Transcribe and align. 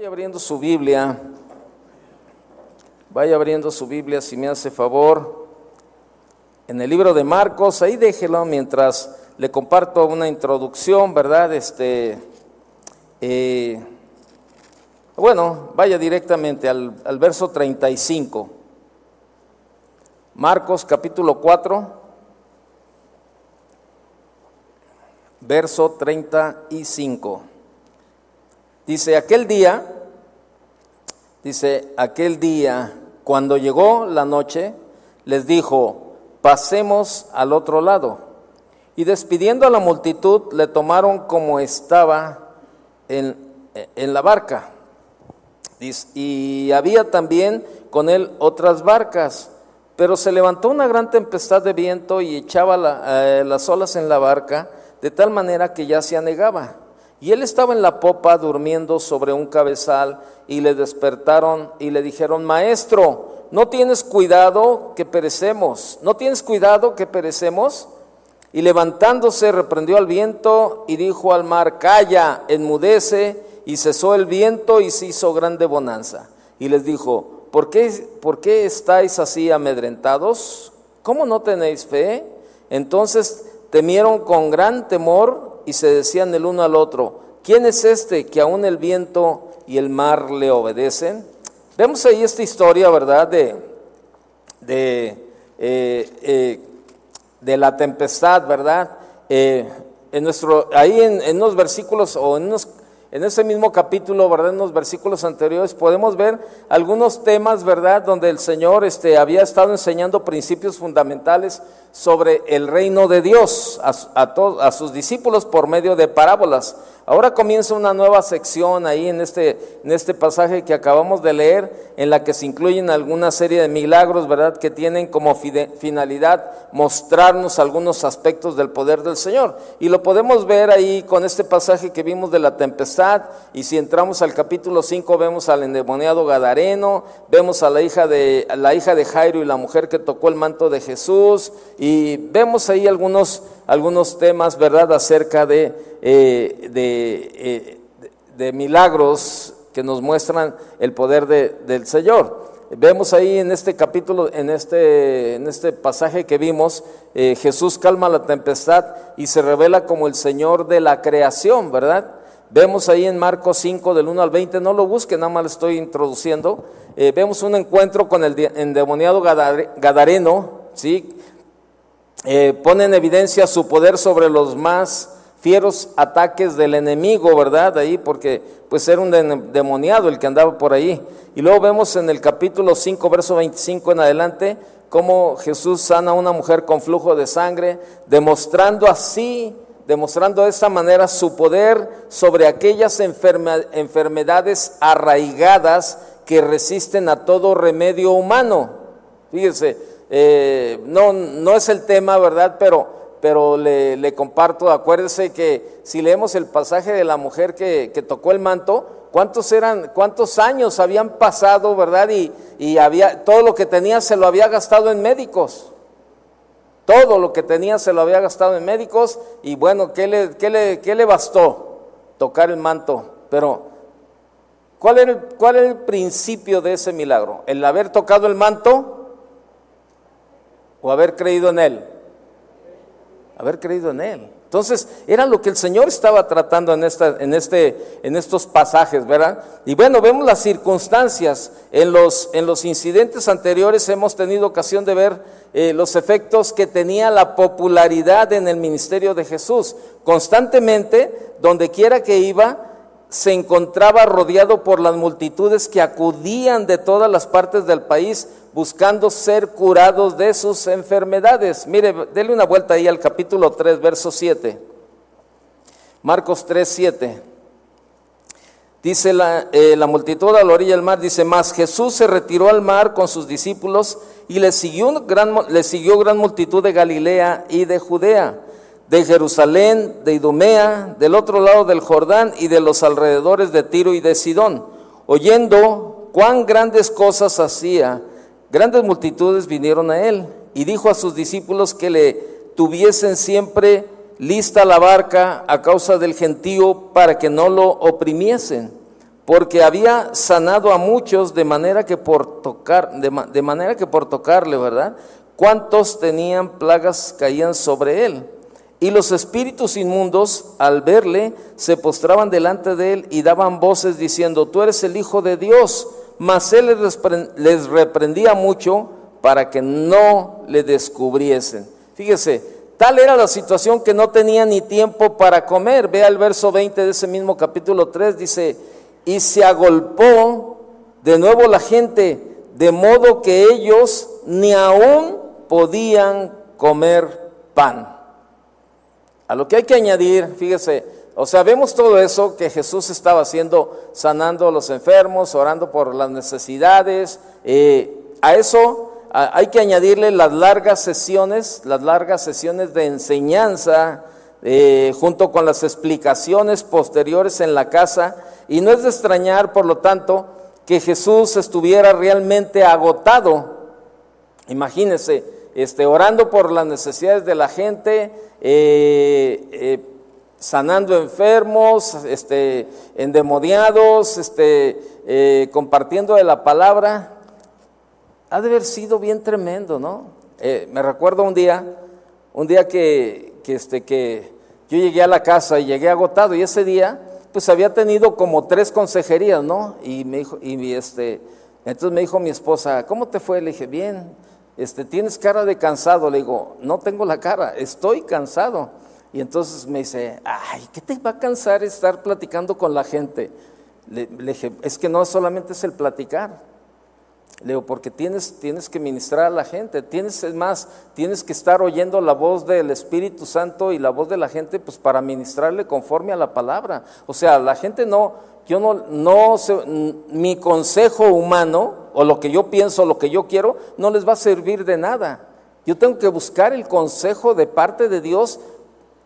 Vaya 0.00 0.08
abriendo 0.08 0.38
su 0.38 0.58
Biblia. 0.58 1.20
Vaya 3.10 3.36
abriendo 3.36 3.70
su 3.70 3.86
Biblia 3.86 4.22
si 4.22 4.34
me 4.34 4.48
hace 4.48 4.70
favor. 4.70 5.46
En 6.66 6.80
el 6.80 6.88
libro 6.88 7.12
de 7.12 7.22
Marcos, 7.22 7.82
ahí 7.82 7.98
déjelo 7.98 8.46
mientras 8.46 9.14
le 9.36 9.50
comparto 9.50 10.06
una 10.06 10.26
introducción, 10.26 11.12
¿verdad? 11.12 11.52
Este, 11.52 12.18
eh, 13.20 13.78
bueno, 15.16 15.72
vaya 15.74 15.98
directamente 15.98 16.66
al, 16.66 16.94
al 17.04 17.18
verso 17.18 17.50
35. 17.50 18.48
Marcos 20.34 20.86
capítulo 20.86 21.42
4, 21.42 21.92
verso 25.42 25.90
35. 25.90 27.49
Dice, 28.90 29.16
aquel 29.16 29.46
día, 29.46 29.86
dice, 31.44 31.94
aquel 31.96 32.40
día, 32.40 32.92
cuando 33.22 33.56
llegó 33.56 34.04
la 34.04 34.24
noche, 34.24 34.74
les 35.26 35.46
dijo, 35.46 36.14
pasemos 36.40 37.26
al 37.32 37.52
otro 37.52 37.82
lado. 37.82 38.18
Y 38.96 39.04
despidiendo 39.04 39.64
a 39.64 39.70
la 39.70 39.78
multitud, 39.78 40.52
le 40.52 40.66
tomaron 40.66 41.20
como 41.28 41.60
estaba 41.60 42.56
en, 43.08 43.36
en 43.94 44.12
la 44.12 44.22
barca. 44.22 44.70
y 45.78 46.72
había 46.72 47.12
también 47.12 47.64
con 47.90 48.08
él 48.08 48.32
otras 48.40 48.82
barcas. 48.82 49.50
Pero 49.94 50.16
se 50.16 50.32
levantó 50.32 50.68
una 50.68 50.88
gran 50.88 51.12
tempestad 51.12 51.62
de 51.62 51.74
viento 51.74 52.20
y 52.20 52.34
echaba 52.34 53.02
eh, 53.06 53.44
las 53.46 53.68
olas 53.68 53.94
en 53.94 54.08
la 54.08 54.18
barca, 54.18 54.68
de 55.00 55.12
tal 55.12 55.30
manera 55.30 55.74
que 55.74 55.86
ya 55.86 56.02
se 56.02 56.16
anegaba. 56.16 56.79
Y 57.20 57.32
él 57.32 57.42
estaba 57.42 57.74
en 57.74 57.82
la 57.82 58.00
popa 58.00 58.38
durmiendo 58.38 58.98
sobre 58.98 59.32
un 59.32 59.46
cabezal 59.46 60.20
y 60.48 60.60
le 60.60 60.74
despertaron 60.74 61.70
y 61.78 61.90
le 61.90 62.02
dijeron, 62.02 62.44
maestro, 62.44 63.46
¿no 63.50 63.68
tienes 63.68 64.04
cuidado 64.04 64.92
que 64.96 65.04
perecemos? 65.04 65.98
¿No 66.02 66.16
tienes 66.16 66.42
cuidado 66.42 66.94
que 66.94 67.06
perecemos? 67.06 67.88
Y 68.52 68.62
levantándose 68.62 69.52
reprendió 69.52 69.96
al 69.96 70.06
viento 70.06 70.84
y 70.88 70.96
dijo 70.96 71.32
al 71.34 71.44
mar, 71.44 71.78
calla, 71.78 72.42
enmudece, 72.48 73.50
y 73.64 73.76
cesó 73.76 74.14
el 74.14 74.26
viento 74.26 74.80
y 74.80 74.90
se 74.90 75.06
hizo 75.06 75.32
grande 75.32 75.66
bonanza. 75.66 76.28
Y 76.58 76.68
les 76.68 76.84
dijo, 76.84 77.44
¿por 77.50 77.70
qué, 77.70 77.90
¿por 78.20 78.40
qué 78.40 78.64
estáis 78.64 79.18
así 79.18 79.50
amedrentados? 79.50 80.72
¿Cómo 81.02 81.26
no 81.26 81.42
tenéis 81.42 81.86
fe? 81.86 82.24
Entonces 82.68 83.44
temieron 83.70 84.20
con 84.20 84.50
gran 84.50 84.88
temor 84.88 85.49
y 85.70 85.72
se 85.72 85.86
decían 85.86 86.34
el 86.34 86.46
uno 86.46 86.64
al 86.64 86.74
otro, 86.74 87.20
¿quién 87.44 87.64
es 87.64 87.84
este 87.84 88.26
que 88.26 88.40
aún 88.40 88.64
el 88.64 88.76
viento 88.76 89.52
y 89.68 89.78
el 89.78 89.88
mar 89.88 90.28
le 90.32 90.50
obedecen? 90.50 91.24
Vemos 91.78 92.04
ahí 92.06 92.24
esta 92.24 92.42
historia, 92.42 92.90
¿verdad? 92.90 93.28
De, 93.28 93.54
de, 94.62 95.16
eh, 95.60 96.58
eh, 97.42 97.56
la 97.56 97.76
tempestad, 97.76 98.48
¿verdad? 98.48 98.98
Eh, 99.28 99.64
en 100.10 100.24
nuestro, 100.24 100.68
ahí 100.72 101.00
en 101.00 101.36
unos 101.36 101.54
versículos 101.54 102.16
o 102.16 102.36
en 102.36 102.46
unos 102.46 102.66
en 103.12 103.24
ese 103.24 103.42
mismo 103.42 103.72
capítulo, 103.72 104.28
¿verdad? 104.28 104.50
En 104.50 104.58
los 104.58 104.72
versículos 104.72 105.24
anteriores 105.24 105.74
podemos 105.74 106.16
ver 106.16 106.38
algunos 106.68 107.24
temas, 107.24 107.64
¿verdad? 107.64 108.02
Donde 108.02 108.30
el 108.30 108.38
Señor 108.38 108.84
este, 108.84 109.18
había 109.18 109.42
estado 109.42 109.72
enseñando 109.72 110.24
principios 110.24 110.76
fundamentales 110.78 111.60
sobre 111.90 112.42
el 112.46 112.68
reino 112.68 113.08
de 113.08 113.20
Dios 113.20 113.80
a, 113.82 113.90
a, 114.14 114.66
a 114.66 114.70
sus 114.72 114.92
discípulos 114.92 115.44
por 115.44 115.66
medio 115.66 115.96
de 115.96 116.06
parábolas. 116.06 116.76
Ahora 117.10 117.34
comienza 117.34 117.74
una 117.74 117.92
nueva 117.92 118.22
sección 118.22 118.86
ahí 118.86 119.08
en 119.08 119.20
este, 119.20 119.58
en 119.82 119.90
este 119.90 120.14
pasaje 120.14 120.62
que 120.62 120.72
acabamos 120.72 121.24
de 121.24 121.32
leer, 121.32 121.90
en 121.96 122.08
la 122.08 122.22
que 122.22 122.32
se 122.32 122.46
incluyen 122.46 122.88
alguna 122.88 123.32
serie 123.32 123.60
de 123.60 123.66
milagros, 123.66 124.28
¿verdad? 124.28 124.56
Que 124.56 124.70
tienen 124.70 125.08
como 125.08 125.34
finalidad 125.34 126.52
mostrarnos 126.70 127.58
algunos 127.58 128.04
aspectos 128.04 128.56
del 128.56 128.70
poder 128.70 129.02
del 129.02 129.16
Señor. 129.16 129.56
Y 129.80 129.88
lo 129.88 130.04
podemos 130.04 130.46
ver 130.46 130.70
ahí 130.70 131.02
con 131.02 131.24
este 131.24 131.42
pasaje 131.42 131.90
que 131.90 132.04
vimos 132.04 132.30
de 132.30 132.38
la 132.38 132.56
tempestad. 132.56 133.22
Y 133.52 133.64
si 133.64 133.76
entramos 133.76 134.22
al 134.22 134.32
capítulo 134.32 134.80
5, 134.80 135.18
vemos 135.18 135.48
al 135.48 135.64
endemoniado 135.64 136.24
Gadareno, 136.24 137.02
vemos 137.28 137.64
a 137.64 137.70
la 137.70 137.82
hija 137.82 138.06
de, 138.06 138.46
la 138.56 138.72
hija 138.74 138.94
de 138.94 139.04
Jairo 139.04 139.42
y 139.42 139.46
la 139.46 139.56
mujer 139.56 139.88
que 139.88 139.98
tocó 139.98 140.28
el 140.28 140.36
manto 140.36 140.70
de 140.70 140.80
Jesús. 140.80 141.52
Y 141.76 142.18
vemos 142.18 142.70
ahí 142.70 142.86
algunos, 142.86 143.42
algunos 143.66 144.18
temas, 144.18 144.58
¿verdad? 144.58 144.92
Acerca 144.92 145.46
de 145.46 145.90
eh, 146.02 146.70
eh, 146.74 147.76
de, 148.38 148.52
milagros 148.54 149.52
que 149.74 149.82
nos 149.82 150.00
muestran 150.00 150.56
el 150.78 150.94
poder 150.94 151.26
del 151.26 151.86
Señor. 151.86 152.48
Vemos 152.70 153.12
ahí 153.12 153.38
en 153.38 153.52
este 153.52 153.76
capítulo, 153.76 154.32
en 154.32 154.48
este, 154.48 155.34
en 155.34 155.46
este 155.46 155.72
pasaje 155.72 156.24
que 156.24 156.38
vimos, 156.38 156.82
eh, 157.14 157.36
Jesús 157.36 157.76
calma 157.78 158.08
la 158.08 158.22
tempestad 158.24 158.86
y 159.18 159.26
se 159.26 159.42
revela 159.42 159.84
como 159.84 160.06
el 160.06 160.14
Señor 160.14 160.68
de 160.68 160.80
la 160.80 161.02
creación, 161.02 161.70
¿verdad? 161.70 162.14
Vemos 162.48 162.88
ahí 162.88 163.04
en 163.04 163.18
Marcos 163.18 163.58
5 163.58 163.92
del 163.92 164.08
1 164.08 164.22
al 164.22 164.30
20, 164.30 164.60
no 164.60 164.72
lo 164.72 164.86
busquen, 164.86 165.20
nada 165.20 165.30
más 165.30 165.42
lo 165.42 165.48
estoy 165.48 165.76
introduciendo. 165.76 166.64
vemos 166.96 167.42
un 167.42 167.56
encuentro 167.56 168.08
con 168.08 168.24
el 168.24 168.38
endemoniado 168.56 169.20
Gadareno, 169.20 170.50
¿sí? 170.74 171.14
Pone 172.62 172.84
en 172.84 172.94
evidencia 172.94 173.46
su 173.46 173.66
poder 173.68 173.96
sobre 173.98 174.28
los 174.28 174.56
más 174.56 175.10
fieros 175.40 175.88
ataques 175.96 176.56
del 176.56 176.74
enemigo, 176.74 177.34
¿verdad? 177.34 177.78
Ahí, 177.78 177.96
porque 177.96 178.42
pues 178.68 178.86
era 178.88 179.00
un 179.00 179.10
demoniado 179.52 180.08
el 180.08 180.18
que 180.18 180.26
andaba 180.26 180.58
por 180.58 180.72
ahí. 180.72 181.00
Y 181.34 181.40
luego 181.40 181.60
vemos 181.60 181.96
en 181.96 182.10
el 182.10 182.20
capítulo 182.20 182.74
5, 182.74 183.08
verso 183.08 183.36
25 183.36 183.92
en 183.92 184.00
adelante, 184.00 184.56
cómo 184.90 185.36
Jesús 185.36 185.80
sana 185.80 186.10
a 186.10 186.14
una 186.14 186.32
mujer 186.32 186.64
con 186.64 186.82
flujo 186.82 187.14
de 187.14 187.26
sangre, 187.26 187.78
demostrando 188.06 188.86
así, 188.86 189.56
demostrando 189.86 190.42
de 190.42 190.50
esta 190.50 190.68
manera 190.68 191.08
su 191.08 191.36
poder 191.36 191.88
sobre 192.08 192.46
aquellas 192.46 193.00
enfermedades 193.00 194.76
arraigadas 194.80 195.98
que 196.26 196.42
resisten 196.42 197.08
a 197.08 197.24
todo 197.24 197.54
remedio 197.54 198.12
humano. 198.12 198.70
Fíjense, 199.32 199.76
eh, 200.10 200.78
no, 200.84 201.12
no 201.12 201.56
es 201.56 201.68
el 201.68 201.86
tema, 201.86 202.18
¿verdad? 202.18 202.56
Pero 202.58 203.00
pero 203.20 203.56
le, 203.56 204.14
comparto, 204.14 204.70
acuérdese 204.70 205.32
que 205.32 205.80
si 205.82 206.02
leemos 206.02 206.34
el 206.34 206.46
pasaje 206.46 206.92
de 206.92 207.04
la 207.04 207.16
mujer 207.16 207.54
que, 207.54 208.04
tocó 208.06 208.32
el 208.32 208.38
manto, 208.38 208.86
¿cuántos 209.12 209.52
eran, 209.52 209.90
cuántos 209.94 210.38
años 210.38 210.80
habían 210.80 211.18
pasado, 211.18 211.76
verdad? 211.76 212.08
Y, 212.08 212.32
y, 212.58 212.78
había, 212.78 213.24
todo 213.24 213.42
lo 213.42 213.54
que 213.54 213.66
tenía 213.66 214.00
se 214.00 214.16
lo 214.16 214.26
había 214.26 214.48
gastado 214.48 214.90
en 214.90 215.02
médicos. 215.02 215.72
Todo 216.86 217.18
lo 217.18 217.32
que 217.32 217.42
tenía 217.42 217.78
se 217.78 217.92
lo 217.92 218.00
había 218.00 218.20
gastado 218.20 218.56
en 218.56 218.64
médicos 218.64 219.18
y 219.42 219.54
bueno, 219.54 219.92
¿qué 219.92 220.06
le, 220.08 220.36
qué 220.36 220.50
le, 220.50 220.80
qué 220.80 220.94
le 220.94 221.04
bastó? 221.04 221.66
Tocar 222.18 222.50
el 222.50 222.56
manto. 222.56 223.04
Pero, 223.28 223.62
¿cuál 224.78 224.98
era, 224.98 225.12
el, 225.12 225.18
¿cuál 225.36 225.56
era 225.56 225.68
el 225.68 225.76
principio 225.76 226.60
de 226.62 226.72
ese 226.72 226.92
milagro? 226.92 227.42
¿El 227.46 227.64
haber 227.64 227.90
tocado 227.90 228.26
el 228.26 228.34
manto 228.34 228.99
o 230.82 230.90
haber 230.90 231.16
creído 231.16 231.50
en 231.50 231.58
él? 231.58 231.84
haber 233.40 233.58
creído 233.58 233.90
en 233.90 234.00
Él. 234.02 234.28
Entonces, 234.44 234.86
era 235.06 235.24
lo 235.24 235.40
que 235.40 235.48
el 235.48 235.56
Señor 235.56 235.88
estaba 235.88 236.28
tratando 236.28 236.74
en, 236.74 236.84
esta, 236.84 237.16
en, 237.20 237.32
este, 237.32 238.00
en 238.02 238.16
estos 238.16 238.46
pasajes, 238.46 239.06
¿verdad? 239.06 239.42
Y 239.64 239.74
bueno, 239.74 240.02
vemos 240.02 240.26
las 240.26 240.42
circunstancias. 240.42 241.52
En 241.72 241.92
los, 241.92 242.28
en 242.34 242.44
los 242.44 242.64
incidentes 242.66 243.28
anteriores 243.28 243.88
hemos 243.88 244.14
tenido 244.14 244.46
ocasión 244.46 244.84
de 244.84 244.94
ver 244.94 245.22
eh, 245.54 245.72
los 245.72 245.96
efectos 245.96 246.52
que 246.52 246.66
tenía 246.66 247.10
la 247.10 247.34
popularidad 247.34 248.30
en 248.34 248.46
el 248.46 248.56
ministerio 248.58 249.14
de 249.14 249.24
Jesús. 249.24 249.74
Constantemente, 250.04 251.34
donde 251.40 251.70
quiera 251.70 252.02
que 252.02 252.18
iba, 252.18 252.69
se 253.10 253.32
encontraba 253.32 254.06
rodeado 254.06 254.62
por 254.62 254.80
las 254.80 254.94
multitudes 254.94 255.68
que 255.68 255.82
acudían 255.82 256.66
de 256.66 256.78
todas 256.78 257.10
las 257.10 257.26
partes 257.26 257.66
del 257.66 257.82
país 257.82 258.28
buscando 258.52 259.10
ser 259.10 259.48
curados 259.48 260.16
de 260.16 260.32
sus 260.32 260.66
enfermedades. 260.66 261.66
Mire, 261.66 261.92
dele 262.14 262.32
una 262.32 262.46
vuelta 262.46 262.74
ahí 262.74 262.88
al 262.88 262.98
capítulo 262.98 263.50
3, 263.50 263.80
verso 263.80 264.10
7. 264.10 264.58
Marcos 266.02 266.46
3, 266.46 266.68
7. 266.68 267.22
Dice 268.82 269.12
la, 269.12 269.48
eh, 269.52 269.76
la, 269.76 269.86
multitud 269.86 270.34
a 270.34 270.42
la 270.42 270.54
orilla 270.54 270.70
del 270.70 270.82
mar, 270.82 271.00
dice 271.00 271.22
más, 271.22 271.52
Jesús 271.52 271.92
se 271.92 272.06
retiró 272.06 272.48
al 272.48 272.62
mar 272.62 272.94
con 272.94 273.08
sus 273.08 273.28
discípulos 273.28 273.98
y 274.26 274.38
le 274.38 274.52
siguió, 274.52 275.04
gran, 275.04 275.34
le 275.50 275.62
siguió 275.62 275.98
gran 275.98 276.16
multitud 276.16 276.62
de 276.62 276.72
Galilea 276.72 277.44
y 277.50 277.66
de 277.66 277.78
Judea, 277.78 278.40
de 278.90 279.04
Jerusalén, 279.04 279.94
de 280.04 280.12
Idumea, 280.12 280.94
del 280.98 281.14
otro 281.14 281.40
lado 281.40 281.64
del 281.64 281.80
Jordán 281.80 282.34
y 282.38 282.48
de 282.48 282.60
los 282.60 282.82
alrededores 282.82 283.52
de 283.52 283.62
Tiro 283.62 283.94
y 283.94 284.00
de 284.00 284.14
Sidón, 284.14 284.66
oyendo 285.06 286.10
cuán 286.12 286.44
grandes 286.44 286.90
cosas 286.90 287.40
hacía 287.40 288.02
Grandes 288.50 288.82
multitudes 288.82 289.46
vinieron 289.46 289.92
a 289.92 290.00
él 290.08 290.26
y 290.54 290.64
dijo 290.64 290.90
a 290.90 290.94
sus 290.94 291.14
discípulos 291.14 291.72
que 291.72 291.88
le 291.88 292.14
tuviesen 292.56 293.16
siempre 293.16 293.86
lista 294.18 294.64
la 294.64 294.80
barca 294.80 295.44
a 295.46 295.62
causa 295.62 295.98
del 295.98 296.14
gentío 296.14 296.90
para 296.92 297.16
que 297.16 297.30
no 297.30 297.48
lo 297.48 297.68
oprimiesen, 297.68 298.72
porque 299.24 299.62
había 299.62 300.10
sanado 300.14 300.72
a 300.72 300.78
muchos 300.78 301.32
de 301.32 301.44
manera 301.44 301.86
que 301.86 301.96
por 301.96 302.42
tocar, 302.42 302.90
de, 302.90 303.42
manera 303.42 303.76
que 303.76 303.86
por 303.86 304.08
tocarle, 304.08 304.56
¿verdad? 304.56 304.96
Cuantos 305.36 306.00
tenían 306.00 306.58
plagas 306.58 307.14
caían 307.16 307.54
sobre 307.54 308.04
él. 308.04 308.26
Y 308.82 308.90
los 308.90 309.12
espíritus 309.12 309.76
inmundos, 309.76 310.46
al 310.58 310.80
verle, 310.80 311.34
se 311.56 311.76
postraban 311.76 312.30
delante 312.30 312.76
de 312.76 312.94
él 312.94 313.06
y 313.10 313.20
daban 313.20 313.60
voces 313.60 313.98
diciendo, 313.98 314.48
tú 314.48 314.62
eres 314.62 314.82
el 314.82 314.96
Hijo 314.96 315.20
de 315.20 315.36
Dios. 315.36 315.86
Mas 316.16 316.52
él 316.54 316.76
les 317.36 317.66
reprendía 317.66 318.32
mucho 318.34 318.88
para 319.20 319.50
que 319.50 319.60
no 319.60 320.44
le 320.48 320.62
descubriesen. 320.62 321.68
Fíjese, 321.94 322.42
tal 322.78 322.98
era 322.98 323.16
la 323.16 323.28
situación 323.28 323.80
que 323.80 323.92
no 323.92 324.08
tenía 324.08 324.46
ni 324.46 324.62
tiempo 324.62 325.18
para 325.18 325.44
comer. 325.44 325.88
Vea 325.88 326.08
el 326.08 326.16
verso 326.16 326.50
20 326.50 326.82
de 326.82 326.90
ese 326.90 327.06
mismo 327.06 327.36
capítulo 327.36 327.88
3, 327.88 328.16
dice, 328.16 328.56
y 329.04 329.20
se 329.20 329.44
agolpó 329.44 330.56
de 331.02 331.18
nuevo 331.18 331.46
la 331.46 331.58
gente, 331.58 332.38
de 332.54 332.72
modo 332.72 333.22
que 333.22 333.44
ellos 333.44 334.08
ni 334.26 334.52
aún 334.52 335.18
podían 335.48 336.32
comer 336.56 337.30
pan. 337.54 337.89
A 339.30 339.36
lo 339.36 339.46
que 339.46 339.54
hay 339.54 339.62
que 339.62 339.74
añadir, 339.76 340.34
fíjese, 340.36 340.84
o 341.14 341.24
sea, 341.24 341.44
vemos 341.44 341.72
todo 341.76 342.00
eso 342.00 342.36
que 342.36 342.50
Jesús 342.50 342.90
estaba 342.90 343.20
haciendo, 343.20 343.78
sanando 343.92 344.48
a 344.48 344.50
los 344.50 344.70
enfermos, 344.70 345.36
orando 345.36 345.70
por 345.70 345.94
las 345.94 346.10
necesidades. 346.10 347.20
Eh, 347.44 348.16
a 348.22 348.34
eso 348.34 348.90
hay 349.12 349.46
que 349.46 349.60
añadirle 349.60 350.10
las 350.10 350.32
largas 350.32 350.82
sesiones, 350.82 351.62
las 351.64 351.80
largas 351.80 352.24
sesiones 352.24 352.74
de 352.74 352.86
enseñanza, 352.86 354.02
eh, 354.42 354.92
junto 354.98 355.30
con 355.30 355.44
las 355.44 355.62
explicaciones 355.62 356.64
posteriores 356.64 357.40
en 357.40 357.54
la 357.54 357.68
casa. 357.68 358.16
Y 358.48 358.60
no 358.60 358.72
es 358.72 358.82
de 358.82 358.88
extrañar, 358.88 359.52
por 359.52 359.64
lo 359.64 359.78
tanto, 359.78 360.26
que 360.66 360.80
Jesús 360.80 361.36
estuviera 361.36 361.92
realmente 361.92 362.64
agotado. 362.64 363.58
Imagínese, 364.48 365.22
este, 365.54 365.86
orando 365.86 366.30
por 366.30 366.52
las 366.52 366.66
necesidades 366.66 367.24
de 367.24 367.34
la 367.34 367.48
gente, 367.48 368.10
eh, 368.40 369.48
eh, 369.52 369.80
sanando 370.38 370.96
enfermos, 370.96 371.94
este, 372.04 372.68
endemoniados, 372.96 374.18
este, 374.18 374.80
eh, 375.06 375.48
compartiendo 375.52 376.14
de 376.14 376.24
la 376.24 376.44
palabra. 376.44 377.16
Ha 378.30 378.40
de 378.40 378.48
haber 378.48 378.64
sido 378.64 378.98
bien 378.98 379.22
tremendo, 379.22 379.78
¿no? 379.78 380.18
me 380.72 380.80
recuerdo 380.80 381.22
un 381.22 381.34
día, 381.34 381.62
un 382.32 382.46
día 382.46 382.66
que, 382.66 383.34
que, 383.44 383.56
este, 383.56 383.82
que 383.82 384.32
yo 384.70 384.78
llegué 384.78 385.02
a 385.02 385.06
la 385.06 385.22
casa 385.22 385.58
y 385.58 385.66
llegué 385.66 385.90
agotado 385.90 386.34
y 386.34 386.40
ese 386.40 386.64
día 386.64 386.98
pues 387.32 387.48
había 387.48 387.72
tenido 387.74 388.16
como 388.16 388.46
tres 388.46 388.72
consejerías, 388.72 389.42
¿no? 389.42 389.76
Y 389.82 390.04
me 390.04 390.18
dijo, 390.18 390.38
y 390.40 390.72
este, 390.72 391.20
entonces 391.64 391.92
me 391.92 392.00
dijo 392.00 392.18
mi 392.18 392.30
esposa, 392.30 392.86
¿cómo 392.86 393.08
te 393.08 393.20
fue? 393.20 393.40
Le 393.40 393.52
dije, 393.52 393.66
bien, 393.66 394.16
este, 394.60 394.84
tienes 394.84 395.16
cara 395.16 395.46
de 395.46 395.56
cansado. 395.56 396.10
Le 396.10 396.18
digo, 396.18 396.58
no 396.60 396.78
tengo 396.78 397.06
la 397.06 397.18
cara, 397.18 397.56
estoy 397.56 398.02
cansado. 398.02 398.68
Y 399.10 399.22
entonces 399.22 399.66
me 399.66 399.78
dice, 399.78 400.20
ay, 400.22 400.68
¿qué 400.70 400.82
te 400.82 400.98
va 400.98 401.10
a 401.10 401.18
cansar 401.18 401.64
estar 401.64 402.02
platicando 402.02 402.58
con 402.58 402.74
la 402.74 402.84
gente? 402.84 403.30
Le, 403.88 404.06
dije, 404.06 404.52
es 404.60 404.76
que 404.76 404.90
no 404.90 405.02
solamente 405.06 405.54
es 405.54 405.64
el 405.64 405.72
platicar. 405.72 406.42
Le 407.40 407.54
digo, 407.54 407.64
porque 407.64 407.90
tienes, 407.90 408.38
tienes 408.38 408.68
que 408.68 408.78
ministrar 408.78 409.24
a 409.24 409.30
la 409.30 409.44
gente, 409.44 409.80
tienes, 409.80 410.22
es 410.24 410.34
más, 410.34 410.68
tienes 410.92 411.24
que 411.24 411.32
estar 411.32 411.62
oyendo 411.62 412.02
la 412.02 412.12
voz 412.12 412.44
del 412.44 412.70
Espíritu 412.70 413.24
Santo 413.24 413.72
y 413.72 413.78
la 413.78 413.88
voz 413.88 414.10
de 414.10 414.18
la 414.18 414.28
gente, 414.28 414.60
pues 414.60 414.76
para 414.76 415.00
ministrarle 415.00 415.66
conforme 415.66 416.12
a 416.12 416.16
la 416.16 416.34
palabra. 416.34 416.84
O 417.06 417.14
sea, 417.14 417.38
la 417.38 417.56
gente 417.56 417.86
no, 417.86 418.12
yo 418.46 418.60
no, 418.60 418.74
no, 418.74 419.36
mi 420.10 420.36
consejo 420.36 421.06
humano 421.06 421.79
o 422.00 422.04
lo 422.04 422.18
que 422.18 422.30
yo 422.30 422.44
pienso, 422.44 422.86
lo 422.86 422.96
que 422.96 423.10
yo 423.10 423.26
quiero, 423.26 423.58
no 423.76 423.90
les 423.90 424.08
va 424.08 424.14
a 424.14 424.16
servir 424.16 424.64
de 424.64 424.78
nada. 424.78 425.20
Yo 425.66 425.76
tengo 425.76 425.98
que 425.98 426.08
buscar 426.08 426.54
el 426.54 426.66
consejo 426.66 427.34
de 427.34 427.46
parte 427.46 427.90
de 427.90 428.00
Dios 428.00 428.40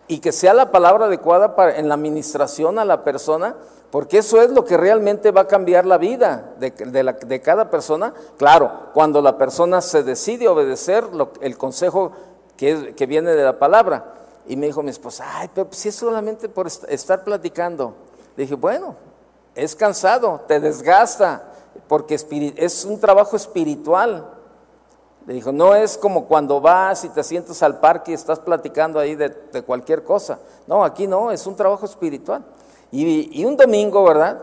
y 0.06 0.20
que 0.20 0.30
sea 0.30 0.54
la 0.54 0.70
palabra 0.70 1.06
adecuada 1.06 1.56
en 1.76 1.88
la 1.88 1.94
administración 1.94 2.78
a 2.78 2.84
la 2.84 3.02
persona, 3.02 3.56
porque 3.90 4.18
eso 4.18 4.40
es 4.40 4.50
lo 4.50 4.64
que 4.64 4.76
realmente 4.76 5.32
va 5.32 5.40
a 5.40 5.48
cambiar 5.48 5.86
la 5.86 5.98
vida 5.98 6.54
de, 6.60 6.70
de, 6.70 7.42
cada 7.42 7.68
persona. 7.68 8.14
Claro, 8.38 8.70
cuando 8.92 9.20
la 9.20 9.38
persona 9.38 9.80
se 9.80 10.04
decide 10.04 10.46
obedecer 10.46 11.02
el 11.40 11.58
consejo 11.58 12.12
que, 12.56 12.94
que, 12.94 13.06
viene 13.06 13.32
de 13.32 13.42
la 13.42 13.58
palabra. 13.58 14.04
Y 14.46 14.54
me 14.54 14.66
dijo 14.66 14.84
mi 14.84 14.90
esposa, 14.90 15.24
ay, 15.34 15.50
pero 15.52 15.66
si 15.72 15.88
es 15.88 15.96
solamente 15.96 16.48
por 16.48 16.68
estar 16.68 17.24
platicando. 17.24 17.96
Le 18.36 18.44
dije, 18.44 18.54
bueno, 18.54 18.94
es 19.56 19.74
cansado, 19.74 20.42
te 20.46 20.60
desgasta, 20.60 21.53
porque 21.88 22.14
es 22.56 22.84
un 22.84 23.00
trabajo 23.00 23.36
espiritual. 23.36 24.30
Le 25.26 25.34
dijo, 25.34 25.52
no 25.52 25.74
es 25.74 25.96
como 25.96 26.26
cuando 26.26 26.60
vas 26.60 27.04
y 27.04 27.08
te 27.08 27.22
sientas 27.22 27.62
al 27.62 27.80
parque 27.80 28.10
y 28.10 28.14
estás 28.14 28.40
platicando 28.40 28.98
ahí 28.98 29.14
de, 29.14 29.32
cualquier 29.64 30.04
cosa. 30.04 30.38
No, 30.66 30.84
aquí 30.84 31.06
no, 31.06 31.30
es 31.30 31.46
un 31.46 31.56
trabajo 31.56 31.86
espiritual. 31.86 32.44
Y, 32.92 33.44
un 33.44 33.56
domingo, 33.56 34.04
¿verdad? 34.04 34.40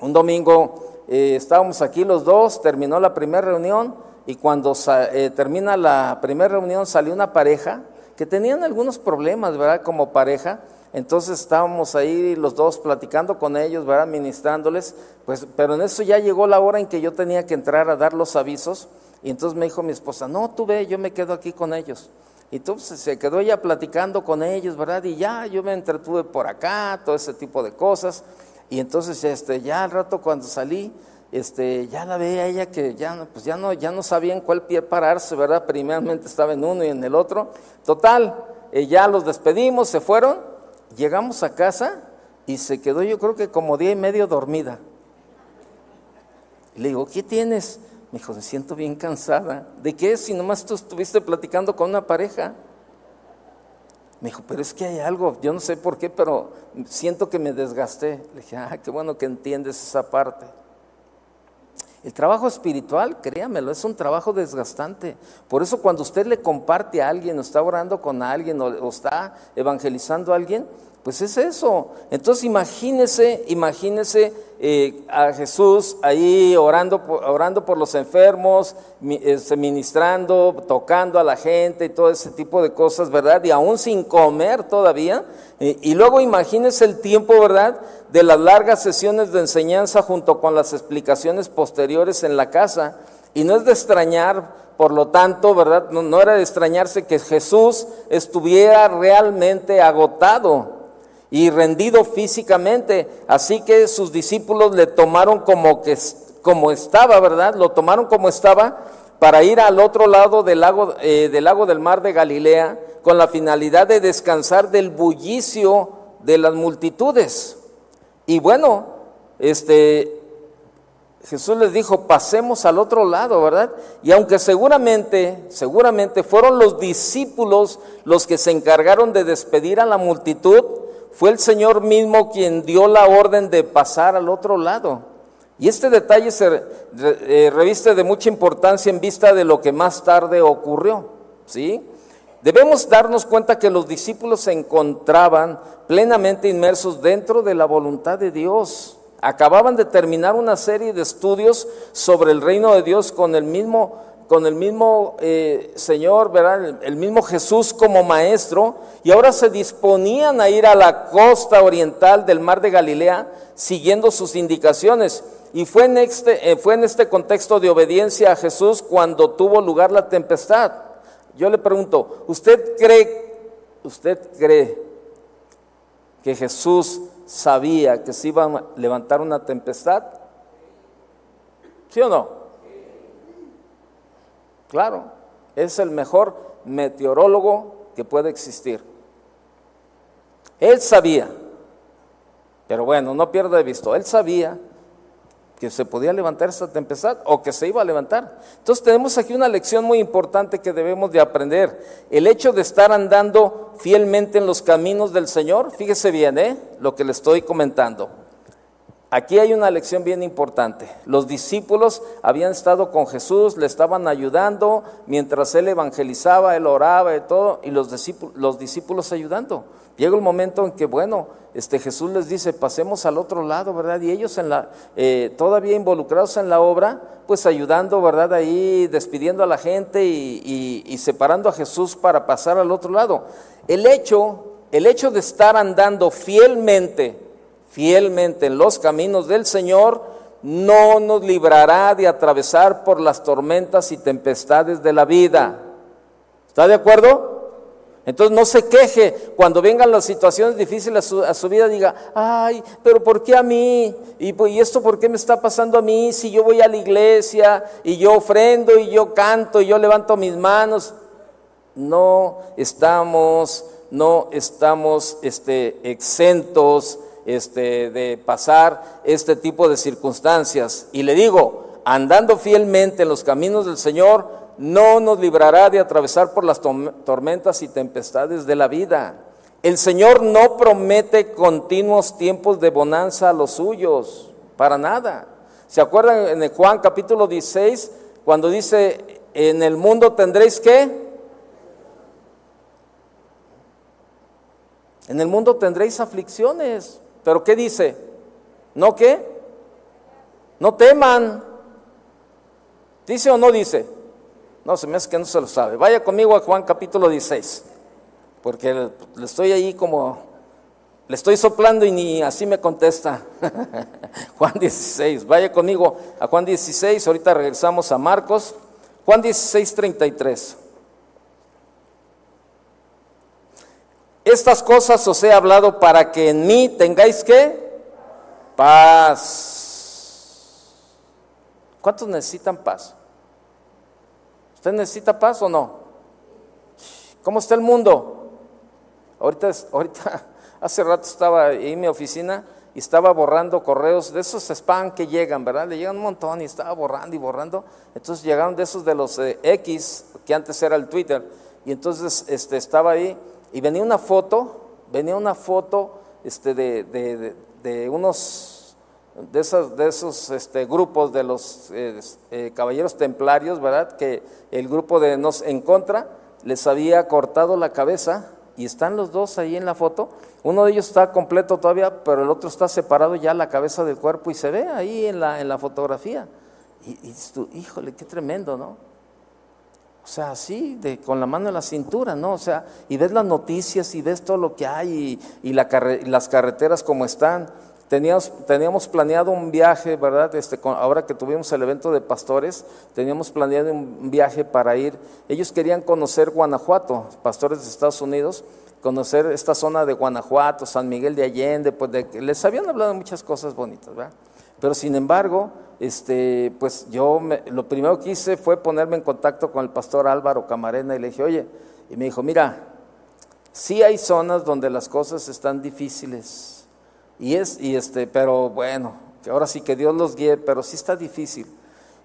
Un 0.00 0.12
domingo 0.12 1.04
eh, 1.08 1.34
estábamos 1.36 1.82
aquí 1.82 2.04
los 2.04 2.24
dos, 2.24 2.62
terminó 2.62 3.00
la 3.00 3.12
primera 3.12 3.42
reunión 3.42 3.94
y 4.24 4.36
cuando 4.36 4.72
eh, 5.12 5.30
termina 5.34 5.76
la 5.76 6.18
primera 6.22 6.48
reunión 6.48 6.86
salió 6.86 7.12
una 7.12 7.32
pareja 7.32 7.82
que 8.16 8.24
tenían 8.24 8.62
algunos 8.62 8.98
problemas, 8.98 9.56
¿verdad? 9.58 9.82
Como 9.82 10.12
pareja 10.12 10.60
entonces 10.92 11.40
estábamos 11.40 11.94
ahí 11.94 12.36
los 12.36 12.54
dos 12.54 12.78
platicando 12.78 13.38
con 13.38 13.56
ellos, 13.56 13.86
¿verdad? 13.86 14.06
Ministrándoles, 14.06 14.94
pues, 15.24 15.46
pero 15.56 15.74
en 15.74 15.82
eso 15.82 16.02
ya 16.02 16.18
llegó 16.18 16.46
la 16.46 16.60
hora 16.60 16.80
en 16.80 16.86
que 16.86 17.00
yo 17.00 17.12
tenía 17.12 17.46
que 17.46 17.54
entrar 17.54 17.88
a 17.88 17.96
dar 17.96 18.12
los 18.12 18.36
avisos. 18.36 18.88
Y 19.22 19.30
entonces 19.30 19.58
me 19.58 19.66
dijo 19.66 19.82
mi 19.82 19.92
esposa, 19.92 20.28
no, 20.28 20.50
tú 20.50 20.66
ve, 20.66 20.86
yo 20.86 20.98
me 20.98 21.12
quedo 21.12 21.32
aquí 21.32 21.52
con 21.52 21.72
ellos. 21.72 22.10
Y 22.50 22.56
entonces 22.56 23.00
se 23.00 23.18
quedó 23.18 23.40
ella 23.40 23.62
platicando 23.62 24.22
con 24.22 24.42
ellos, 24.42 24.76
¿verdad? 24.76 25.02
Y 25.04 25.16
ya 25.16 25.46
yo 25.46 25.62
me 25.62 25.72
entretuve 25.72 26.24
por 26.24 26.46
acá, 26.46 27.00
todo 27.04 27.14
ese 27.14 27.32
tipo 27.32 27.62
de 27.62 27.72
cosas. 27.72 28.24
Y 28.68 28.78
entonces 28.78 29.24
este, 29.24 29.62
ya 29.62 29.84
al 29.84 29.90
rato 29.90 30.20
cuando 30.20 30.44
salí, 30.44 30.92
este, 31.30 31.88
ya 31.88 32.04
la 32.04 32.18
veía 32.18 32.46
ella 32.46 32.66
que 32.66 32.94
ya, 32.94 33.26
pues 33.32 33.46
ya, 33.46 33.56
no, 33.56 33.72
ya 33.72 33.90
no 33.90 34.02
sabía 34.02 34.34
en 34.34 34.42
cuál 34.42 34.62
pie 34.62 34.82
pararse, 34.82 35.34
¿verdad? 35.36 35.64
Primeramente 35.64 36.26
estaba 36.26 36.52
en 36.52 36.62
uno 36.62 36.84
y 36.84 36.88
en 36.88 37.02
el 37.02 37.14
otro. 37.14 37.52
Total, 37.86 38.34
eh, 38.72 38.86
ya 38.86 39.08
los 39.08 39.24
despedimos, 39.24 39.88
se 39.88 40.02
fueron 40.02 40.51
Llegamos 40.96 41.42
a 41.42 41.54
casa 41.54 42.02
y 42.46 42.58
se 42.58 42.80
quedó 42.80 43.02
yo 43.02 43.18
creo 43.18 43.36
que 43.36 43.48
como 43.48 43.76
día 43.76 43.90
y 43.90 43.96
medio 43.96 44.26
dormida. 44.26 44.78
Le 46.76 46.88
digo, 46.88 47.06
¿qué 47.06 47.22
tienes? 47.22 47.80
Me 48.10 48.18
dijo, 48.18 48.34
me 48.34 48.42
siento 48.42 48.74
bien 48.74 48.94
cansada. 48.94 49.66
¿De 49.82 49.94
qué? 49.94 50.16
Si 50.16 50.34
nomás 50.34 50.64
tú 50.64 50.74
estuviste 50.74 51.20
platicando 51.20 51.74
con 51.76 51.90
una 51.90 52.06
pareja. 52.06 52.54
Me 54.20 54.28
dijo, 54.28 54.42
pero 54.46 54.62
es 54.62 54.72
que 54.72 54.84
hay 54.84 55.00
algo, 55.00 55.36
yo 55.42 55.52
no 55.52 55.58
sé 55.58 55.76
por 55.76 55.98
qué, 55.98 56.08
pero 56.08 56.52
siento 56.86 57.28
que 57.28 57.38
me 57.38 57.52
desgasté. 57.52 58.22
Le 58.34 58.40
dije, 58.40 58.56
ah, 58.56 58.78
qué 58.82 58.90
bueno 58.90 59.18
que 59.18 59.26
entiendes 59.26 59.82
esa 59.82 60.10
parte. 60.10 60.46
El 62.04 62.12
trabajo 62.12 62.48
espiritual, 62.48 63.20
créamelo, 63.20 63.70
es 63.70 63.84
un 63.84 63.94
trabajo 63.94 64.32
desgastante. 64.32 65.16
Por 65.48 65.62
eso 65.62 65.80
cuando 65.80 66.02
usted 66.02 66.26
le 66.26 66.40
comparte 66.40 67.00
a 67.00 67.08
alguien, 67.08 67.38
o 67.38 67.42
está 67.42 67.62
orando 67.62 68.00
con 68.00 68.22
alguien, 68.22 68.60
o, 68.60 68.88
está 68.88 69.36
evangelizando 69.54 70.32
a 70.32 70.36
alguien, 70.36 70.66
pues 71.02 71.20
es 71.20 71.36
eso. 71.36 71.88
Entonces 72.10 72.44
imagínese, 72.44 73.44
imagínese 73.48 74.32
eh, 74.60 75.02
a 75.08 75.32
Jesús 75.32 75.96
ahí 76.02 76.54
orando 76.56 77.02
por, 77.02 77.24
orando 77.24 77.64
por 77.64 77.76
los 77.76 77.96
enfermos, 77.96 78.76
este, 79.22 79.56
ministrando, 79.56 80.64
tocando 80.68 81.18
a 81.18 81.24
la 81.24 81.34
gente 81.34 81.86
y 81.86 81.88
todo 81.88 82.10
ese 82.10 82.30
tipo 82.30 82.62
de 82.62 82.72
cosas, 82.72 83.10
¿verdad? 83.10 83.42
Y 83.42 83.50
aún 83.50 83.78
sin 83.78 84.04
comer 84.04 84.62
todavía. 84.62 85.24
Y 85.58 85.94
luego 85.94 86.20
imagínese 86.20 86.84
el 86.84 87.00
tiempo, 87.00 87.40
¿verdad? 87.40 87.80
De 88.10 88.22
las 88.22 88.38
largas 88.38 88.82
sesiones 88.82 89.32
de 89.32 89.40
enseñanza 89.40 90.02
junto 90.02 90.40
con 90.40 90.54
las 90.54 90.72
explicaciones 90.72 91.48
posteriores 91.48 92.24
en 92.24 92.36
la 92.36 92.50
casa. 92.50 92.98
Y 93.34 93.44
no 93.44 93.56
es 93.56 93.64
de 93.64 93.70
extrañar, 93.72 94.54
por 94.76 94.92
lo 94.92 95.08
tanto, 95.08 95.54
¿verdad? 95.54 95.90
No 95.90 96.20
era 96.20 96.34
de 96.34 96.42
extrañarse 96.42 97.06
que 97.06 97.20
Jesús 97.20 97.86
estuviera 98.10 98.88
realmente 98.88 99.80
agotado 99.80 100.81
y 101.32 101.48
rendido 101.48 102.04
físicamente. 102.04 103.08
Así 103.26 103.62
que 103.62 103.88
sus 103.88 104.12
discípulos 104.12 104.76
le 104.76 104.86
tomaron 104.86 105.40
como, 105.40 105.80
que, 105.80 105.98
como 106.42 106.70
estaba, 106.70 107.18
¿verdad? 107.20 107.54
Lo 107.54 107.70
tomaron 107.70 108.04
como 108.04 108.28
estaba 108.28 108.84
para 109.18 109.42
ir 109.42 109.58
al 109.58 109.80
otro 109.80 110.06
lado 110.06 110.42
del 110.42 110.60
lago, 110.60 110.94
eh, 111.00 111.30
del 111.32 111.44
lago 111.44 111.64
del 111.64 111.80
mar 111.80 112.02
de 112.02 112.12
Galilea 112.12 112.78
con 113.02 113.16
la 113.16 113.28
finalidad 113.28 113.86
de 113.86 114.00
descansar 114.00 114.70
del 114.70 114.90
bullicio 114.90 115.88
de 116.20 116.36
las 116.36 116.52
multitudes. 116.52 117.56
Y 118.26 118.38
bueno, 118.38 118.84
este, 119.38 120.20
Jesús 121.24 121.56
les 121.56 121.72
dijo, 121.72 122.06
pasemos 122.06 122.66
al 122.66 122.78
otro 122.78 123.06
lado, 123.06 123.40
¿verdad? 123.40 123.70
Y 124.02 124.12
aunque 124.12 124.38
seguramente, 124.38 125.44
seguramente 125.48 126.24
fueron 126.24 126.58
los 126.58 126.78
discípulos 126.78 127.78
los 128.04 128.26
que 128.26 128.36
se 128.36 128.50
encargaron 128.50 129.14
de 129.14 129.24
despedir 129.24 129.80
a 129.80 129.86
la 129.86 129.96
multitud, 129.96 130.81
fue 131.12 131.30
el 131.30 131.38
Señor 131.38 131.82
mismo 131.82 132.30
quien 132.30 132.62
dio 132.62 132.88
la 132.88 133.06
orden 133.06 133.50
de 133.50 133.64
pasar 133.64 134.16
al 134.16 134.28
otro 134.28 134.56
lado. 134.56 135.12
Y 135.58 135.68
este 135.68 135.90
detalle 135.90 136.30
se 136.30 136.62
eh, 136.98 137.50
reviste 137.54 137.94
de 137.94 138.02
mucha 138.02 138.28
importancia 138.28 138.90
en 138.90 139.00
vista 139.00 139.32
de 139.32 139.44
lo 139.44 139.60
que 139.60 139.70
más 139.70 140.02
tarde 140.02 140.40
ocurrió. 140.40 141.08
¿sí? 141.46 141.86
Debemos 142.42 142.88
darnos 142.88 143.24
cuenta 143.24 143.58
que 143.58 143.70
los 143.70 143.86
discípulos 143.86 144.40
se 144.40 144.52
encontraban 144.52 145.60
plenamente 145.86 146.48
inmersos 146.48 147.00
dentro 147.02 147.42
de 147.42 147.54
la 147.54 147.66
voluntad 147.66 148.18
de 148.18 148.32
Dios. 148.32 148.98
Acababan 149.20 149.76
de 149.76 149.84
terminar 149.84 150.34
una 150.34 150.56
serie 150.56 150.92
de 150.92 151.02
estudios 151.02 151.68
sobre 151.92 152.32
el 152.32 152.40
reino 152.40 152.74
de 152.74 152.82
Dios 152.82 153.12
con 153.12 153.36
el 153.36 153.44
mismo 153.44 154.02
con 154.32 154.46
el 154.46 154.54
mismo 154.54 155.16
eh, 155.20 155.74
Señor, 155.74 156.32
¿verdad? 156.32 156.82
El, 156.82 156.96
mismo 156.96 157.20
Jesús 157.20 157.74
como 157.74 158.02
maestro, 158.02 158.76
y 159.04 159.12
ahora 159.12 159.30
se 159.30 159.50
disponían 159.50 160.40
a 160.40 160.48
ir 160.48 160.64
a 160.64 160.74
la 160.74 161.10
costa 161.10 161.62
oriental 161.62 162.24
del 162.24 162.40
mar 162.40 162.62
de 162.62 162.70
Galilea 162.70 163.30
siguiendo 163.54 164.10
sus 164.10 164.34
indicaciones. 164.34 165.22
Y 165.52 165.66
fue 165.66 165.84
en, 165.84 165.98
este, 165.98 166.50
eh, 166.50 166.56
fue 166.56 166.72
en 166.72 166.84
este 166.84 167.10
contexto 167.10 167.60
de 167.60 167.68
obediencia 167.68 168.32
a 168.32 168.36
Jesús 168.36 168.80
cuando 168.80 169.32
tuvo 169.32 169.60
lugar 169.60 169.92
la 169.92 170.08
tempestad. 170.08 170.72
Yo 171.36 171.50
le 171.50 171.58
pregunto, 171.58 172.24
¿usted 172.26 172.74
cree, 172.78 173.36
usted 173.84 174.18
cree 174.38 174.82
que 176.22 176.34
Jesús 176.34 177.02
sabía 177.26 178.02
que 178.02 178.14
se 178.14 178.28
iba 178.28 178.44
a 178.44 178.64
levantar 178.76 179.20
una 179.20 179.44
tempestad? 179.44 180.04
¿Sí 181.90 182.00
o 182.00 182.08
no? 182.08 182.41
Claro, 184.72 185.04
es 185.54 185.78
el 185.78 185.90
mejor 185.90 186.34
meteorólogo 186.64 187.90
que 187.94 188.06
puede 188.06 188.30
existir. 188.30 188.82
Él 190.58 190.80
sabía, 190.80 191.28
pero 192.66 192.86
bueno, 192.86 193.12
no 193.12 193.30
pierda 193.30 193.58
de 193.58 193.64
visto, 193.64 193.94
él 193.94 194.06
sabía 194.06 194.58
que 195.60 195.68
se 195.68 195.84
podía 195.84 196.14
levantar 196.14 196.48
esa 196.48 196.72
tempestad 196.72 197.18
o 197.26 197.42
que 197.42 197.52
se 197.52 197.68
iba 197.68 197.82
a 197.82 197.84
levantar. 197.84 198.40
Entonces 198.60 198.82
tenemos 198.82 199.18
aquí 199.18 199.34
una 199.34 199.46
lección 199.46 199.84
muy 199.84 199.98
importante 199.98 200.60
que 200.60 200.72
debemos 200.72 201.12
de 201.12 201.20
aprender. 201.20 202.06
El 202.10 202.26
hecho 202.26 202.50
de 202.52 202.62
estar 202.62 202.92
andando 202.92 203.74
fielmente 203.76 204.38
en 204.38 204.46
los 204.46 204.62
caminos 204.62 205.12
del 205.12 205.28
Señor, 205.28 205.70
fíjese 205.72 206.10
bien, 206.10 206.38
¿eh? 206.38 206.56
lo 206.80 206.94
que 206.94 207.04
le 207.04 207.12
estoy 207.12 207.42
comentando. 207.42 208.21
Aquí 209.14 209.38
hay 209.38 209.52
una 209.52 209.70
lección 209.70 210.04
bien 210.04 210.22
importante. 210.22 210.88
Los 211.04 211.26
discípulos 211.26 212.00
habían 212.22 212.52
estado 212.52 212.90
con 212.90 213.06
Jesús, 213.06 213.58
le 213.58 213.66
estaban 213.66 214.08
ayudando, 214.08 214.84
mientras 215.06 215.54
él 215.54 215.68
evangelizaba, 215.68 216.56
él 216.56 216.66
oraba 216.66 217.14
y 217.14 217.20
todo, 217.20 217.60
y 217.62 217.70
los 217.70 217.90
discípulos, 217.90 218.34
los 218.38 218.58
discípulos 218.58 219.12
ayudando. 219.12 219.66
Llega 219.98 220.16
el 220.16 220.22
momento 220.22 220.64
en 220.64 220.72
que, 220.72 220.86
bueno, 220.86 221.26
este 221.52 221.78
Jesús 221.78 222.10
les 222.12 222.30
dice, 222.30 222.54
pasemos 222.54 223.04
al 223.04 223.18
otro 223.18 223.42
lado, 223.42 223.74
¿verdad? 223.74 224.00
Y 224.00 224.10
ellos 224.10 224.38
en 224.38 224.48
la, 224.48 224.70
eh, 224.96 225.30
todavía 225.36 225.76
involucrados 225.76 226.38
en 226.38 226.48
la 226.48 226.62
obra, 226.62 227.02
pues 227.26 227.44
ayudando, 227.44 228.00
¿verdad? 228.00 228.32
Ahí 228.32 228.86
despidiendo 228.86 229.42
a 229.42 229.46
la 229.46 229.58
gente 229.58 230.06
y, 230.06 230.82
y 230.86 230.96
separando 230.96 231.50
a 231.50 231.52
Jesús 231.52 231.96
para 231.96 232.24
pasar 232.24 232.56
al 232.56 232.70
otro 232.70 232.90
lado. 232.90 233.26
El 233.68 233.84
hecho, 233.84 234.54
el 234.72 234.86
hecho 234.86 235.10
de 235.10 235.20
estar 235.20 235.54
andando 235.54 236.10
fielmente, 236.10 237.31
fielmente 237.72 238.46
en 238.46 238.58
los 238.58 238.78
caminos 238.78 239.26
del 239.26 239.46
Señor, 239.46 240.02
no 240.42 241.00
nos 241.00 241.24
librará 241.24 241.94
de 241.94 242.06
atravesar 242.06 242.84
por 242.84 243.00
las 243.00 243.22
tormentas 243.24 243.90
y 243.92 243.96
tempestades 243.96 244.82
de 244.82 244.92
la 244.92 245.06
vida. 245.06 245.58
¿Está 246.48 246.68
de 246.68 246.74
acuerdo? 246.74 247.32
Entonces 248.04 248.36
no 248.36 248.44
se 248.44 248.66
queje 248.66 249.32
cuando 249.36 249.62
vengan 249.62 249.90
las 249.90 250.04
situaciones 250.04 250.56
difíciles 250.56 251.12
a 251.12 251.32
su, 251.32 251.48
vida, 251.48 251.66
diga, 251.66 251.94
ay, 252.14 252.62
pero 252.82 253.02
¿por 253.02 253.22
qué 253.22 253.34
a 253.34 253.42
mí? 253.42 253.94
¿Y, 254.18 254.48
¿Y, 254.48 254.60
esto 254.60 254.82
por 254.82 254.98
qué 254.98 255.08
me 255.08 255.16
está 255.16 255.40
pasando 255.40 255.78
a 255.78 255.82
mí 255.82 256.12
si 256.12 256.30
yo 256.30 256.44
voy 256.44 256.60
a 256.60 256.68
la 256.68 256.76
iglesia 256.76 257.64
y 257.84 257.96
yo 257.96 258.14
ofrendo 258.14 258.78
y 258.78 258.90
yo 258.90 259.14
canto 259.14 259.62
y 259.62 259.66
yo 259.66 259.78
levanto 259.78 260.18
mis 260.18 260.36
manos? 260.36 260.92
No 261.74 262.38
estamos, 262.58 263.64
no 263.90 264.28
estamos 264.32 265.16
este, 265.22 265.78
exentos 265.84 266.98
este, 267.26 267.90
de 267.90 268.18
pasar 268.18 269.00
este 269.04 269.36
tipo 269.36 269.68
de 269.68 269.76
circunstancias. 269.76 270.88
Y 270.92 271.02
le 271.02 271.14
digo, 271.14 271.80
andando 271.84 272.36
fielmente 272.36 273.02
en 273.02 273.08
los 273.08 273.24
caminos 273.24 273.66
del 273.66 273.76
Señor, 273.76 274.42
no 274.58 275.00
nos 275.00 275.18
librará 275.18 275.70
de 275.70 275.78
atravesar 275.78 276.32
por 276.32 276.44
las 276.44 276.60
tormentas 276.60 277.62
y 277.62 277.68
tempestades 277.68 278.46
de 278.46 278.56
la 278.56 278.68
vida. 278.68 279.16
El 279.62 279.78
Señor 279.78 280.22
no 280.22 280.56
promete 280.56 281.32
continuos 281.32 282.18
tiempos 282.18 282.60
de 282.60 282.70
bonanza 282.70 283.30
a 283.30 283.32
los 283.32 283.52
suyos, 283.52 284.30
para 284.56 284.76
nada. 284.76 285.26
¿Se 285.68 285.80
acuerdan 285.80 286.42
en 286.42 286.50
Juan 286.52 286.80
capítulo 286.80 287.26
16, 287.26 287.90
cuando 288.24 288.50
dice, 288.50 289.22
en 289.34 289.62
el 289.62 289.76
mundo 289.76 290.12
tendréis 290.12 290.60
que... 290.60 291.12
En 295.08 295.20
el 295.20 295.26
mundo 295.26 295.56
tendréis 295.56 295.98
aflicciones. 296.00 297.00
Pero 297.24 297.44
¿qué 297.44 297.56
dice? 297.56 297.96
¿No 298.74 298.94
qué? 298.94 299.24
No 300.58 300.74
teman. 300.74 301.44
¿Dice 303.06 303.30
o 303.30 303.38
no 303.38 303.50
dice? 303.52 303.86
No, 304.64 304.76
se 304.76 304.86
me 304.86 304.96
hace 304.96 305.10
que 305.10 305.18
no 305.18 305.24
se 305.24 305.40
lo 305.40 305.46
sabe. 305.46 305.76
Vaya 305.76 306.04
conmigo 306.04 306.36
a 306.36 306.40
Juan 306.40 306.62
capítulo 306.62 307.08
16, 307.08 307.64
porque 308.42 308.72
le 308.72 309.24
estoy 309.24 309.50
ahí 309.50 309.74
como, 309.74 310.22
le 311.08 311.16
estoy 311.16 311.36
soplando 311.36 311.84
y 311.84 311.90
ni 311.90 312.22
así 312.22 312.46
me 312.46 312.60
contesta. 312.60 313.22
Juan 314.38 314.54
16, 314.54 315.26
vaya 315.26 315.50
conmigo 315.50 315.96
a 316.20 316.28
Juan 316.28 316.44
16, 316.44 317.04
ahorita 317.06 317.34
regresamos 317.34 317.90
a 317.90 317.98
Marcos. 317.98 318.54
Juan 319.04 319.20
16, 319.20 319.74
33. 319.74 320.56
Estas 324.24 324.62
cosas 324.62 325.06
os 325.08 325.22
he 325.24 325.32
hablado 325.32 325.80
para 325.80 326.12
que 326.12 326.30
en 326.30 326.46
mí 326.46 326.68
tengáis 326.68 327.24
que 327.24 327.72
paz. 328.56 329.62
¿Cuántos 331.80 332.06
necesitan 332.06 332.56
paz? 332.56 332.94
¿Usted 334.54 334.72
necesita 334.72 335.18
paz 335.18 335.42
o 335.42 335.48
no? 335.48 335.82
¿Cómo 337.24 337.40
está 337.40 337.56
el 337.56 337.60
mundo? 337.60 338.30
Ahorita, 339.18 339.50
hace 340.60 340.84
rato 340.84 341.02
estaba 341.02 341.46
ahí 341.46 341.72
en 341.72 341.80
mi 341.80 341.88
oficina 341.88 342.44
y 342.74 342.78
estaba 342.78 343.12
borrando 343.12 343.62
correos 343.64 344.12
de 344.12 344.20
esos 344.20 344.48
spam 344.50 344.92
que 344.92 345.08
llegan, 345.08 345.44
¿verdad? 345.44 345.68
Le 345.68 345.78
llegan 345.78 345.96
un 345.96 346.02
montón 346.02 346.40
y 346.40 346.44
estaba 346.44 346.72
borrando 346.72 347.16
y 347.16 347.18
borrando. 347.18 347.64
Entonces 347.94 348.24
llegaron 348.24 348.54
de 348.54 348.62
esos 348.62 348.84
de 348.84 348.94
los 348.94 349.18
eh, 349.18 349.38
X, 349.42 350.06
que 350.24 350.32
antes 350.32 350.62
era 350.62 350.76
el 350.76 350.88
Twitter, 350.88 351.28
y 351.64 351.72
entonces 351.72 352.24
este, 352.28 352.56
estaba 352.56 352.92
ahí 352.92 353.16
y 353.52 353.60
venía 353.60 353.82
una 353.82 353.98
foto, 353.98 354.60
venía 354.90 355.16
una 355.16 355.34
foto 355.34 356.00
este, 356.24 356.54
de, 356.54 357.34
de, 357.62 357.88
unos, 357.88 358.76
de 359.32 359.40
esos, 359.40 359.76
de 359.76 359.88
esos 359.88 360.30
este, 360.30 360.66
grupos 360.66 361.12
de 361.12 361.22
los 361.22 361.70
eh, 361.72 362.52
caballeros 362.54 362.96
templarios, 362.96 363.60
¿verdad? 363.60 363.96
Que 363.96 364.22
el 364.50 364.68
grupo 364.68 365.00
de 365.00 365.16
Nos 365.16 365.42
en 365.42 365.60
Contra 365.60 366.08
les 366.44 366.66
había 366.66 367.08
cortado 367.08 367.56
la 367.56 367.72
cabeza 367.72 368.30
y 368.56 368.64
están 368.64 368.96
los 368.96 369.12
dos 369.12 369.38
ahí 369.38 369.56
en 369.56 369.64
la 369.64 369.74
foto. 369.74 370.08
Uno 370.42 370.64
de 370.64 370.72
ellos 370.72 370.88
está 370.88 371.12
completo 371.12 371.58
todavía, 371.58 372.02
pero 372.04 372.22
el 372.22 372.30
otro 372.30 372.48
está 372.48 372.68
separado 372.68 373.16
ya 373.16 373.34
la 373.34 373.48
cabeza 373.48 373.84
del 373.84 373.96
cuerpo 373.96 374.30
y 374.30 374.34
se 374.34 374.50
ve 374.50 374.66
ahí 374.66 375.06
en 375.06 375.20
la, 375.20 375.40
en 375.40 375.48
la 375.48 375.58
fotografía. 375.58 376.28
Y, 376.84 377.14
híjole, 377.52 377.94
qué 377.94 378.04
tremendo, 378.04 378.56
¿no? 378.56 378.91
O 380.04 380.06
sea, 380.06 380.32
así, 380.32 380.76
de, 380.80 380.98
con 380.98 381.20
la 381.20 381.26
mano 381.26 381.48
en 381.48 381.54
la 381.54 381.62
cintura, 381.62 382.16
¿no? 382.16 382.32
O 382.32 382.38
sea, 382.38 382.66
y 382.88 382.96
ves 382.96 383.12
las 383.12 383.24
noticias 383.24 383.94
y 383.94 384.02
ves 384.02 384.22
todo 384.22 384.36
lo 384.36 384.56
que 384.56 384.66
hay 384.66 385.18
y, 385.42 385.52
las 385.52 386.28
carreteras 386.28 386.82
como 386.82 387.04
están. 387.04 387.48
Teníamos, 387.88 388.32
teníamos 388.46 388.88
planeado 388.88 389.30
un 389.30 389.50
viaje, 389.52 389.96
¿verdad? 389.96 390.34
Este, 390.34 390.58
ahora 390.64 391.06
que 391.06 391.14
tuvimos 391.14 391.52
el 391.52 391.62
evento 391.62 391.92
de 391.92 392.00
pastores, 392.00 392.64
teníamos 392.94 393.30
planeado 393.30 393.70
un 393.70 394.10
viaje 394.10 394.44
para 394.44 394.76
ir. 394.76 394.98
Ellos 395.28 395.52
querían 395.52 395.82
conocer 395.82 396.30
Guanajuato, 396.30 397.06
pastores 397.22 397.62
de 397.62 397.68
Estados 397.68 398.00
Unidos, 398.00 398.44
conocer 398.82 399.26
esta 399.26 399.54
zona 399.54 399.86
de 399.86 399.92
Guanajuato, 399.92 400.66
San 400.66 400.88
Miguel 400.88 401.14
de 401.14 401.24
Allende, 401.24 401.70
pues 401.70 401.92
de, 401.92 402.20
les 402.20 402.44
habían 402.44 402.68
hablado 402.68 402.92
muchas 402.94 403.22
cosas 403.22 403.54
bonitas, 403.54 403.94
¿verdad? 403.94 404.12
Pero 404.58 404.74
sin 404.74 404.94
embargo, 404.96 405.50
este, 405.82 406.54
pues 406.60 406.86
yo 406.90 407.20
lo 407.46 407.68
primero 407.68 407.98
que 407.98 408.12
hice 408.12 408.36
fue 408.36 408.56
ponerme 408.56 408.94
en 408.94 409.02
contacto 409.02 409.50
con 409.50 409.64
el 409.64 409.70
pastor 409.70 410.06
Álvaro 410.06 410.46
Camarena 410.46 410.94
y 410.94 411.00
le 411.00 411.08
dije, 411.08 411.24
oye, 411.24 411.44
y 411.90 411.96
me 411.96 412.04
dijo, 412.04 412.22
mira, 412.22 412.68
sí 413.50 413.82
hay 413.82 413.98
zonas 413.98 414.44
donde 414.44 414.70
las 414.70 414.88
cosas 414.88 415.28
están 415.28 415.60
difíciles, 415.60 416.66
y 417.18 417.34
es, 417.34 417.58
y 417.58 417.74
este, 417.74 418.06
pero 418.06 418.48
bueno, 418.48 418.94
que 419.24 419.30
ahora 419.30 419.48
sí 419.48 419.60
que 419.60 419.74
Dios 419.74 419.92
los 419.92 420.14
guíe, 420.14 420.36
pero 420.36 420.62
sí 420.62 420.76
está 420.76 420.94
difícil. 420.94 421.48